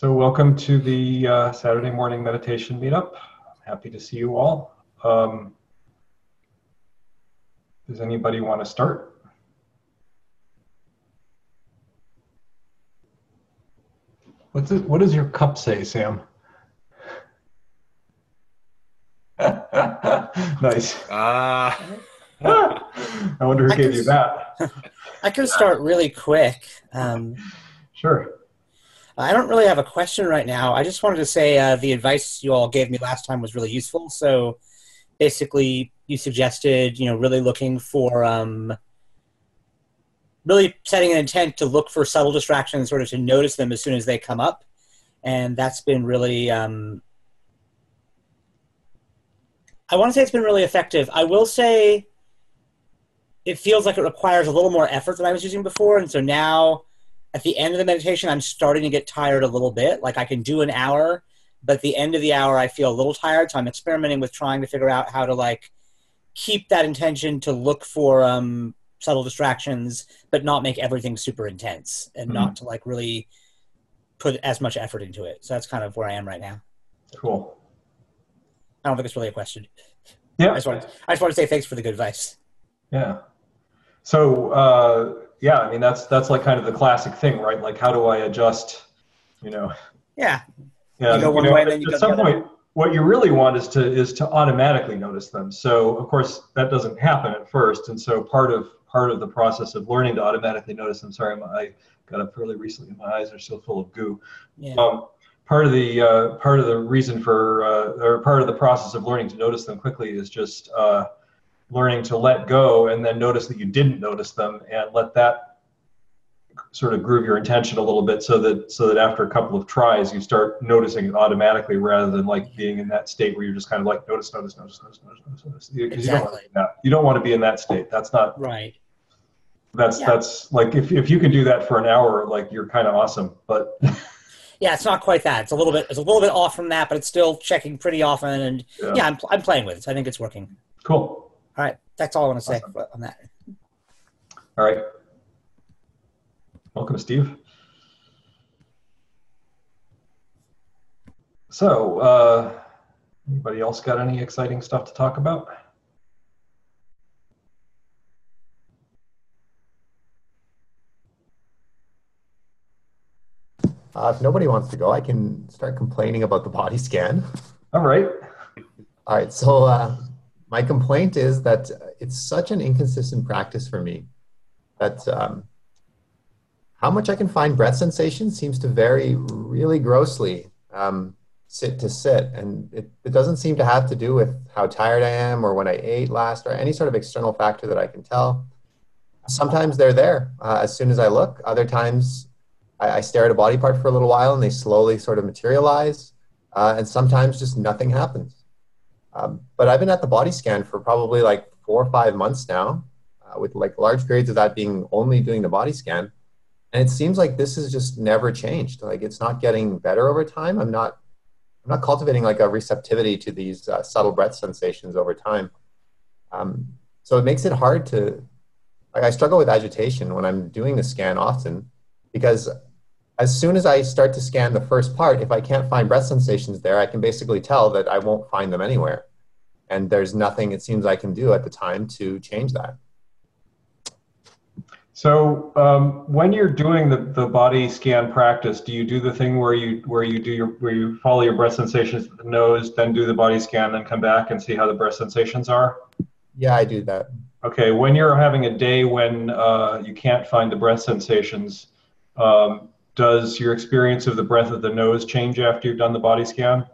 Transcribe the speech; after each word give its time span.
So 0.00 0.14
welcome 0.14 0.56
to 0.56 0.78
the 0.78 1.26
uh, 1.26 1.52
Saturday 1.52 1.90
morning 1.90 2.22
meditation 2.22 2.80
meetup. 2.80 3.10
I'm 3.12 3.60
happy 3.66 3.90
to 3.90 4.00
see 4.00 4.16
you 4.16 4.34
all. 4.34 4.74
Um, 5.04 5.52
does 7.86 8.00
anybody 8.00 8.40
want 8.40 8.62
to 8.62 8.64
start? 8.64 9.20
What's 14.52 14.70
it, 14.70 14.88
what 14.88 15.00
does 15.02 15.14
your 15.14 15.26
cup 15.26 15.58
say, 15.58 15.84
Sam? 15.84 16.22
nice. 19.38 20.98
Ah. 21.10 21.78
I 22.40 23.44
wonder 23.44 23.66
who 23.66 23.72
I 23.74 23.76
gave 23.76 23.94
you 23.94 24.04
that. 24.04 24.56
I 25.22 25.28
can 25.28 25.46
start 25.46 25.78
really 25.80 26.08
quick. 26.08 26.66
Um, 26.94 27.36
Sure. 27.92 28.39
I 29.22 29.32
don't 29.32 29.48
really 29.48 29.66
have 29.66 29.78
a 29.78 29.84
question 29.84 30.26
right 30.26 30.46
now. 30.46 30.74
I 30.74 30.82
just 30.82 31.02
wanted 31.02 31.16
to 31.16 31.26
say 31.26 31.58
uh, 31.58 31.76
the 31.76 31.92
advice 31.92 32.42
you 32.42 32.52
all 32.52 32.68
gave 32.68 32.90
me 32.90 32.98
last 32.98 33.26
time 33.26 33.40
was 33.40 33.54
really 33.54 33.70
useful. 33.70 34.08
So 34.08 34.58
basically, 35.18 35.92
you 36.06 36.16
suggested, 36.16 36.98
you 36.98 37.06
know, 37.06 37.16
really 37.16 37.40
looking 37.40 37.78
for, 37.78 38.24
um, 38.24 38.76
really 40.44 40.74
setting 40.84 41.12
an 41.12 41.18
intent 41.18 41.56
to 41.58 41.66
look 41.66 41.90
for 41.90 42.04
subtle 42.04 42.32
distractions, 42.32 42.88
sort 42.88 43.02
of 43.02 43.08
to 43.08 43.18
notice 43.18 43.56
them 43.56 43.72
as 43.72 43.82
soon 43.82 43.94
as 43.94 44.06
they 44.06 44.18
come 44.18 44.40
up. 44.40 44.64
And 45.22 45.56
that's 45.56 45.82
been 45.82 46.04
really, 46.04 46.50
um, 46.50 47.02
I 49.88 49.96
want 49.96 50.10
to 50.10 50.12
say 50.14 50.22
it's 50.22 50.30
been 50.30 50.42
really 50.42 50.62
effective. 50.62 51.10
I 51.12 51.24
will 51.24 51.46
say 51.46 52.06
it 53.44 53.58
feels 53.58 53.86
like 53.86 53.98
it 53.98 54.02
requires 54.02 54.46
a 54.46 54.52
little 54.52 54.70
more 54.70 54.88
effort 54.88 55.16
than 55.16 55.26
I 55.26 55.32
was 55.32 55.42
using 55.42 55.62
before. 55.62 55.98
And 55.98 56.10
so 56.10 56.20
now, 56.20 56.84
at 57.32 57.42
the 57.42 57.56
end 57.56 57.74
of 57.74 57.78
the 57.78 57.84
meditation, 57.84 58.28
I'm 58.28 58.40
starting 58.40 58.82
to 58.82 58.90
get 58.90 59.06
tired 59.06 59.44
a 59.44 59.48
little 59.48 59.70
bit. 59.70 60.02
Like 60.02 60.18
I 60.18 60.24
can 60.24 60.42
do 60.42 60.60
an 60.62 60.70
hour, 60.70 61.22
but 61.62 61.74
at 61.74 61.82
the 61.82 61.96
end 61.96 62.14
of 62.14 62.20
the 62.20 62.32
hour, 62.32 62.58
I 62.58 62.68
feel 62.68 62.90
a 62.90 62.94
little 62.94 63.14
tired. 63.14 63.50
So 63.50 63.58
I'm 63.58 63.68
experimenting 63.68 64.20
with 64.20 64.32
trying 64.32 64.60
to 64.62 64.66
figure 64.66 64.90
out 64.90 65.10
how 65.10 65.26
to 65.26 65.34
like 65.34 65.70
keep 66.34 66.68
that 66.68 66.84
intention 66.84 67.40
to 67.40 67.52
look 67.52 67.84
for 67.84 68.24
um, 68.24 68.74
subtle 68.98 69.22
distractions, 69.22 70.06
but 70.30 70.44
not 70.44 70.62
make 70.62 70.78
everything 70.78 71.16
super 71.16 71.46
intense 71.46 72.10
and 72.14 72.30
not 72.30 72.56
to 72.56 72.64
like 72.64 72.84
really 72.84 73.28
put 74.18 74.36
as 74.42 74.60
much 74.60 74.76
effort 74.76 75.02
into 75.02 75.24
it. 75.24 75.44
So 75.44 75.54
that's 75.54 75.66
kind 75.66 75.84
of 75.84 75.96
where 75.96 76.08
I 76.08 76.12
am 76.12 76.26
right 76.26 76.40
now. 76.40 76.60
Cool. 77.16 77.56
I 78.84 78.88
don't 78.88 78.96
think 78.96 79.06
it's 79.06 79.16
really 79.16 79.28
a 79.28 79.32
question. 79.32 79.66
Yeah. 80.38 80.52
I 80.52 80.54
just 80.54 80.66
want 80.66 80.82
to, 80.82 80.88
I 81.06 81.12
just 81.12 81.22
want 81.22 81.32
to 81.32 81.36
say 81.36 81.46
thanks 81.46 81.66
for 81.66 81.74
the 81.74 81.82
good 81.82 81.92
advice. 81.92 82.36
Yeah. 82.90 83.18
So 84.02 84.50
uh, 84.52 85.14
yeah, 85.40 85.58
I 85.58 85.70
mean 85.70 85.80
that's 85.80 86.06
that's 86.06 86.30
like 86.30 86.42
kind 86.42 86.58
of 86.58 86.66
the 86.66 86.72
classic 86.72 87.14
thing, 87.14 87.38
right? 87.38 87.60
Like 87.60 87.78
how 87.78 87.92
do 87.92 88.06
I 88.06 88.18
adjust? 88.18 88.84
You 89.42 89.50
know. 89.50 89.72
Yeah. 90.16 90.40
Yeah. 90.98 91.14
You 91.14 91.20
go 91.20 91.30
one 91.30 91.44
know, 91.44 91.54
way, 91.54 91.62
at, 91.62 91.68
then 91.68 91.80
you 91.80 91.88
at 91.88 91.92
go 91.92 91.98
some 91.98 92.16
the 92.16 92.22
other. 92.22 92.32
point, 92.32 92.46
what 92.74 92.92
you 92.92 93.02
really 93.02 93.30
want 93.30 93.56
is 93.56 93.68
to 93.68 93.84
is 93.84 94.12
to 94.14 94.28
automatically 94.28 94.96
notice 94.96 95.28
them. 95.30 95.50
So 95.50 95.96
of 95.96 96.08
course 96.08 96.42
that 96.54 96.70
doesn't 96.70 96.98
happen 96.98 97.32
at 97.32 97.50
first, 97.50 97.88
and 97.88 98.00
so 98.00 98.22
part 98.22 98.52
of 98.52 98.68
part 98.86 99.10
of 99.10 99.20
the 99.20 99.28
process 99.28 99.74
of 99.74 99.88
learning 99.88 100.16
to 100.16 100.22
automatically 100.22 100.74
notice 100.74 101.00
them. 101.00 101.12
Sorry, 101.12 101.36
my, 101.36 101.46
I 101.46 101.70
got 102.06 102.20
up 102.20 102.34
fairly 102.34 102.56
recently. 102.56 102.90
And 102.90 102.98
my 102.98 103.06
eyes 103.06 103.32
are 103.32 103.38
still 103.38 103.60
full 103.60 103.80
of 103.80 103.92
goo. 103.92 104.20
Yeah. 104.58 104.74
Um, 104.74 105.06
part 105.46 105.66
of 105.66 105.72
the 105.72 106.00
uh, 106.00 106.34
part 106.36 106.60
of 106.60 106.66
the 106.66 106.78
reason 106.78 107.22
for 107.22 107.64
uh, 107.64 108.04
or 108.04 108.20
part 108.22 108.40
of 108.40 108.46
the 108.46 108.54
process 108.54 108.94
of 108.94 109.04
learning 109.04 109.28
to 109.28 109.36
notice 109.36 109.64
them 109.64 109.78
quickly 109.78 110.10
is 110.10 110.28
just 110.28 110.70
uh, 110.76 111.06
learning 111.70 112.02
to 112.04 112.16
let 112.16 112.46
go 112.46 112.88
and 112.88 113.04
then 113.04 113.18
notice 113.18 113.46
that 113.46 113.58
you 113.58 113.64
didn't 113.66 114.00
notice 114.00 114.32
them 114.32 114.60
and 114.70 114.92
let 114.92 115.14
that 115.14 115.46
sort 116.72 116.92
of 116.94 117.02
groove 117.02 117.24
your 117.24 117.36
intention 117.36 117.78
a 117.78 117.80
little 117.80 118.02
bit 118.02 118.22
so 118.22 118.38
that 118.38 118.70
so 118.70 118.86
that 118.88 118.98
after 118.98 119.24
a 119.24 119.30
couple 119.30 119.58
of 119.58 119.66
tries 119.66 120.12
you 120.12 120.20
start 120.20 120.60
noticing 120.62 121.06
it 121.06 121.14
automatically 121.14 121.76
rather 121.76 122.10
than 122.10 122.26
like 122.26 122.54
being 122.56 122.78
in 122.78 122.86
that 122.88 123.08
state 123.08 123.34
where 123.36 123.44
you're 123.44 123.54
just 123.54 123.68
kind 123.70 123.80
of 123.80 123.86
like 123.86 124.06
notice 124.08 124.32
notice 124.34 124.56
notice 124.56 124.80
notice 124.82 125.00
notice 125.04 125.20
notice, 125.26 125.44
notice. 125.46 125.68
'Cause 125.68 125.76
you 125.76 125.88
don't 125.88 125.90
want 125.90 126.32
to 126.32 126.38
Exactly. 126.38 126.40
be 126.54 126.60
you 126.84 126.90
don't 126.90 127.04
want 127.04 127.16
to 127.16 127.20
be 127.22 127.32
in 127.32 127.40
that 127.40 127.60
state 127.60 127.88
that's 127.90 128.12
not 128.12 128.38
Right. 128.38 128.74
that's 129.74 130.00
Yeah. 130.00 130.06
that's 130.06 130.52
like 130.52 130.74
if, 130.74 130.92
if 130.92 131.08
you 131.08 131.18
can 131.18 131.30
do 131.30 131.44
that 131.44 131.66
for 131.66 131.78
an 131.78 131.86
hour 131.86 132.26
like 132.26 132.50
you're 132.52 132.68
kind 132.68 132.86
of 132.86 132.94
awesome 132.94 133.32
but 133.46 133.78
Yeah, 134.62 134.74
it's 134.74 134.84
not 134.84 135.00
quite 135.00 135.22
that. 135.22 135.44
It's 135.44 135.52
a 135.52 135.56
little 135.56 135.72
bit. 135.72 135.86
It's 135.88 135.98
a 135.98 136.02
little 136.02 136.20
bit 136.20 136.28
off 136.28 136.54
from 136.54 136.68
that, 136.68 136.90
but 136.90 136.98
it's 136.98 137.06
still 137.08 137.38
checking 137.38 137.78
pretty 137.78 138.02
often. 138.02 138.28
And 138.42 138.64
Yeah. 138.78 138.92
yeah, 138.94 139.06
I'm, 139.06 139.18
I'm 139.30 139.40
playing 139.40 139.64
with 139.64 139.78
it. 139.78 139.84
So 139.84 139.90
I 139.90 139.94
think 139.94 140.06
it's 140.06 140.20
working. 140.20 140.54
cool 140.84 141.29
All 141.60 141.66
right, 141.66 141.76
that's 141.98 142.16
all 142.16 142.24
I 142.24 142.28
want 142.28 142.38
to 142.40 142.46
say 142.46 142.62
on 142.94 143.00
that. 143.00 143.18
All 144.56 144.64
right. 144.64 144.78
Welcome, 146.72 146.98
Steve. 146.98 147.36
So, 151.50 151.98
uh, 151.98 152.60
anybody 153.28 153.60
else 153.60 153.82
got 153.82 154.00
any 154.00 154.22
exciting 154.22 154.62
stuff 154.62 154.86
to 154.86 154.94
talk 154.94 155.18
about? 155.18 155.48
Uh, 163.94 164.14
if 164.16 164.22
nobody 164.22 164.46
wants 164.46 164.68
to 164.68 164.78
go, 164.78 164.92
I 164.92 165.02
can 165.02 165.46
start 165.50 165.76
complaining 165.76 166.22
about 166.22 166.44
the 166.44 166.48
body 166.48 166.78
scan. 166.78 167.22
All 167.74 167.82
right. 167.82 168.08
All 169.06 169.16
right, 169.18 169.30
so 169.30 169.64
uh, 169.64 169.98
my 170.50 170.62
complaint 170.62 171.16
is 171.16 171.42
that 171.42 171.70
it's 172.00 172.20
such 172.20 172.50
an 172.50 172.60
inconsistent 172.60 173.24
practice 173.24 173.68
for 173.68 173.82
me 173.82 174.04
that 174.78 175.06
um, 175.08 175.44
how 176.74 176.90
much 176.90 177.08
I 177.08 177.16
can 177.16 177.28
find 177.28 177.56
breath 177.56 177.76
sensation 177.76 178.30
seems 178.30 178.58
to 178.60 178.68
vary 178.68 179.14
really 179.16 179.78
grossly 179.78 180.50
um, 180.72 181.14
sit 181.46 181.78
to 181.80 181.88
sit. 181.88 182.24
And 182.32 182.72
it, 182.72 182.90
it 183.04 183.12
doesn't 183.12 183.36
seem 183.36 183.56
to 183.56 183.64
have 183.64 183.88
to 183.90 183.96
do 183.96 184.14
with 184.14 184.34
how 184.54 184.66
tired 184.66 185.02
I 185.02 185.10
am 185.10 185.44
or 185.44 185.54
when 185.54 185.68
I 185.68 185.78
ate 185.82 186.08
last 186.08 186.46
or 186.46 186.52
any 186.52 186.72
sort 186.72 186.88
of 186.88 186.94
external 186.94 187.32
factor 187.32 187.66
that 187.66 187.78
I 187.78 187.86
can 187.86 188.02
tell. 188.02 188.46
Sometimes 189.28 189.76
they're 189.76 189.92
there 189.92 190.32
uh, 190.40 190.60
as 190.62 190.76
soon 190.76 190.90
as 190.90 190.98
I 190.98 191.08
look, 191.08 191.40
other 191.44 191.64
times 191.64 192.28
I, 192.80 192.90
I 192.90 193.00
stare 193.02 193.26
at 193.26 193.30
a 193.30 193.34
body 193.34 193.58
part 193.58 193.80
for 193.80 193.88
a 193.88 193.90
little 193.90 194.08
while 194.08 194.34
and 194.34 194.42
they 194.42 194.50
slowly 194.50 194.98
sort 194.98 195.18
of 195.18 195.24
materialize. 195.24 196.12
Uh, 196.52 196.74
and 196.78 196.88
sometimes 196.88 197.38
just 197.38 197.56
nothing 197.56 197.90
happens. 197.90 198.39
Um, 199.12 199.40
but 199.56 199.68
I've 199.68 199.80
been 199.80 199.90
at 199.90 200.00
the 200.00 200.06
body 200.06 200.30
scan 200.30 200.64
for 200.64 200.78
probably 200.78 201.22
like 201.22 201.50
four 201.64 201.82
or 201.82 201.90
five 201.90 202.14
months 202.14 202.48
now, 202.48 202.84
uh, 203.22 203.38
with 203.38 203.54
like 203.54 203.78
large 203.78 204.06
periods 204.06 204.28
of 204.28 204.36
that 204.36 204.54
being 204.54 204.86
only 204.92 205.20
doing 205.20 205.42
the 205.42 205.48
body 205.48 205.72
scan. 205.72 206.12
And 206.72 206.86
it 206.86 206.90
seems 206.90 207.18
like 207.18 207.36
this 207.36 207.56
has 207.56 207.72
just 207.72 207.98
never 207.98 208.30
changed. 208.30 208.82
Like 208.82 209.02
it's 209.02 209.18
not 209.18 209.40
getting 209.40 209.78
better 209.78 210.08
over 210.08 210.24
time. 210.24 210.60
I'm 210.60 210.70
not, 210.70 210.98
I'm 211.64 211.70
not 211.70 211.82
cultivating 211.82 212.22
like 212.22 212.40
a 212.40 212.48
receptivity 212.48 213.16
to 213.18 213.32
these 213.32 213.68
uh, 213.68 213.82
subtle 213.82 214.12
breath 214.12 214.34
sensations 214.34 214.94
over 214.94 215.12
time. 215.12 215.50
Um, 216.30 216.68
so 217.02 217.18
it 217.18 217.24
makes 217.24 217.44
it 217.44 217.52
hard 217.52 217.86
to, 217.86 218.22
like 218.94 219.02
I 219.02 219.10
struggle 219.10 219.38
with 219.38 219.48
agitation 219.48 220.14
when 220.14 220.24
I'm 220.24 220.48
doing 220.48 220.76
the 220.76 220.84
scan 220.84 221.18
often, 221.18 221.70
because 222.12 222.48
as 223.20 223.38
soon 223.38 223.54
as 223.54 223.66
I 223.66 223.82
start 223.82 224.14
to 224.14 224.20
scan 224.20 224.54
the 224.54 224.62
first 224.62 224.96
part, 224.96 225.20
if 225.20 225.30
I 225.30 225.42
can't 225.42 225.68
find 225.68 225.86
breath 225.86 226.06
sensations 226.06 226.62
there, 226.62 226.78
I 226.78 226.86
can 226.86 227.02
basically 227.02 227.40
tell 227.40 227.68
that 227.70 227.86
I 227.86 227.98
won't 227.98 228.28
find 228.30 228.50
them 228.50 228.62
anywhere. 228.62 229.04
And 229.68 229.90
there's 229.90 230.14
nothing 230.14 230.52
it 230.52 230.62
seems 230.62 230.86
I 230.86 230.96
can 230.96 231.12
do 231.12 231.34
at 231.34 231.44
the 231.44 231.50
time 231.50 231.86
to 231.98 232.18
change 232.18 232.54
that. 232.54 232.76
So, 234.94 235.52
um, 235.54 236.10
when 236.12 236.32
you're 236.32 236.52
doing 236.52 236.88
the, 236.88 236.96
the 236.96 237.26
body 237.26 237.68
scan 237.68 238.10
practice, 238.10 238.60
do 238.62 238.72
you 238.72 238.84
do 238.84 239.00
the 239.00 239.12
thing 239.12 239.38
where 239.38 239.54
you 239.54 239.82
where 239.86 240.02
you 240.02 240.18
do 240.18 240.30
your 240.30 240.48
where 240.58 240.72
you 240.72 240.98
follow 240.98 241.22
your 241.22 241.34
breath 241.34 241.54
sensations 241.54 242.08
with 242.08 242.18
the 242.18 242.28
nose, 242.28 242.74
then 242.74 242.92
do 242.92 243.06
the 243.06 243.14
body 243.14 243.38
scan, 243.38 243.72
then 243.72 243.84
come 243.84 244.00
back 244.00 244.30
and 244.30 244.42
see 244.42 244.54
how 244.54 244.66
the 244.66 244.74
breath 244.74 244.94
sensations 244.94 245.48
are? 245.48 245.76
Yeah, 246.36 246.54
I 246.54 246.64
do 246.64 246.82
that. 246.82 247.10
Okay, 247.44 247.70
when 247.70 247.94
you're 247.94 248.16
having 248.16 248.46
a 248.46 248.58
day 248.58 248.84
when 248.84 249.30
uh, 249.30 249.82
you 249.84 249.94
can't 249.94 250.26
find 250.26 250.52
the 250.52 250.56
breath 250.56 250.82
sensations, 250.82 251.68
um, 252.16 252.69
does 252.94 253.38
your 253.38 253.52
experience 253.52 254.06
of 254.06 254.16
the 254.16 254.22
breath 254.22 254.50
of 254.50 254.62
the 254.62 254.68
nose 254.68 255.04
change 255.04 255.38
after 255.38 255.68
you've 255.68 255.78
done 255.78 255.92
the 255.92 255.98
body 255.98 256.24
scan? 256.24 256.66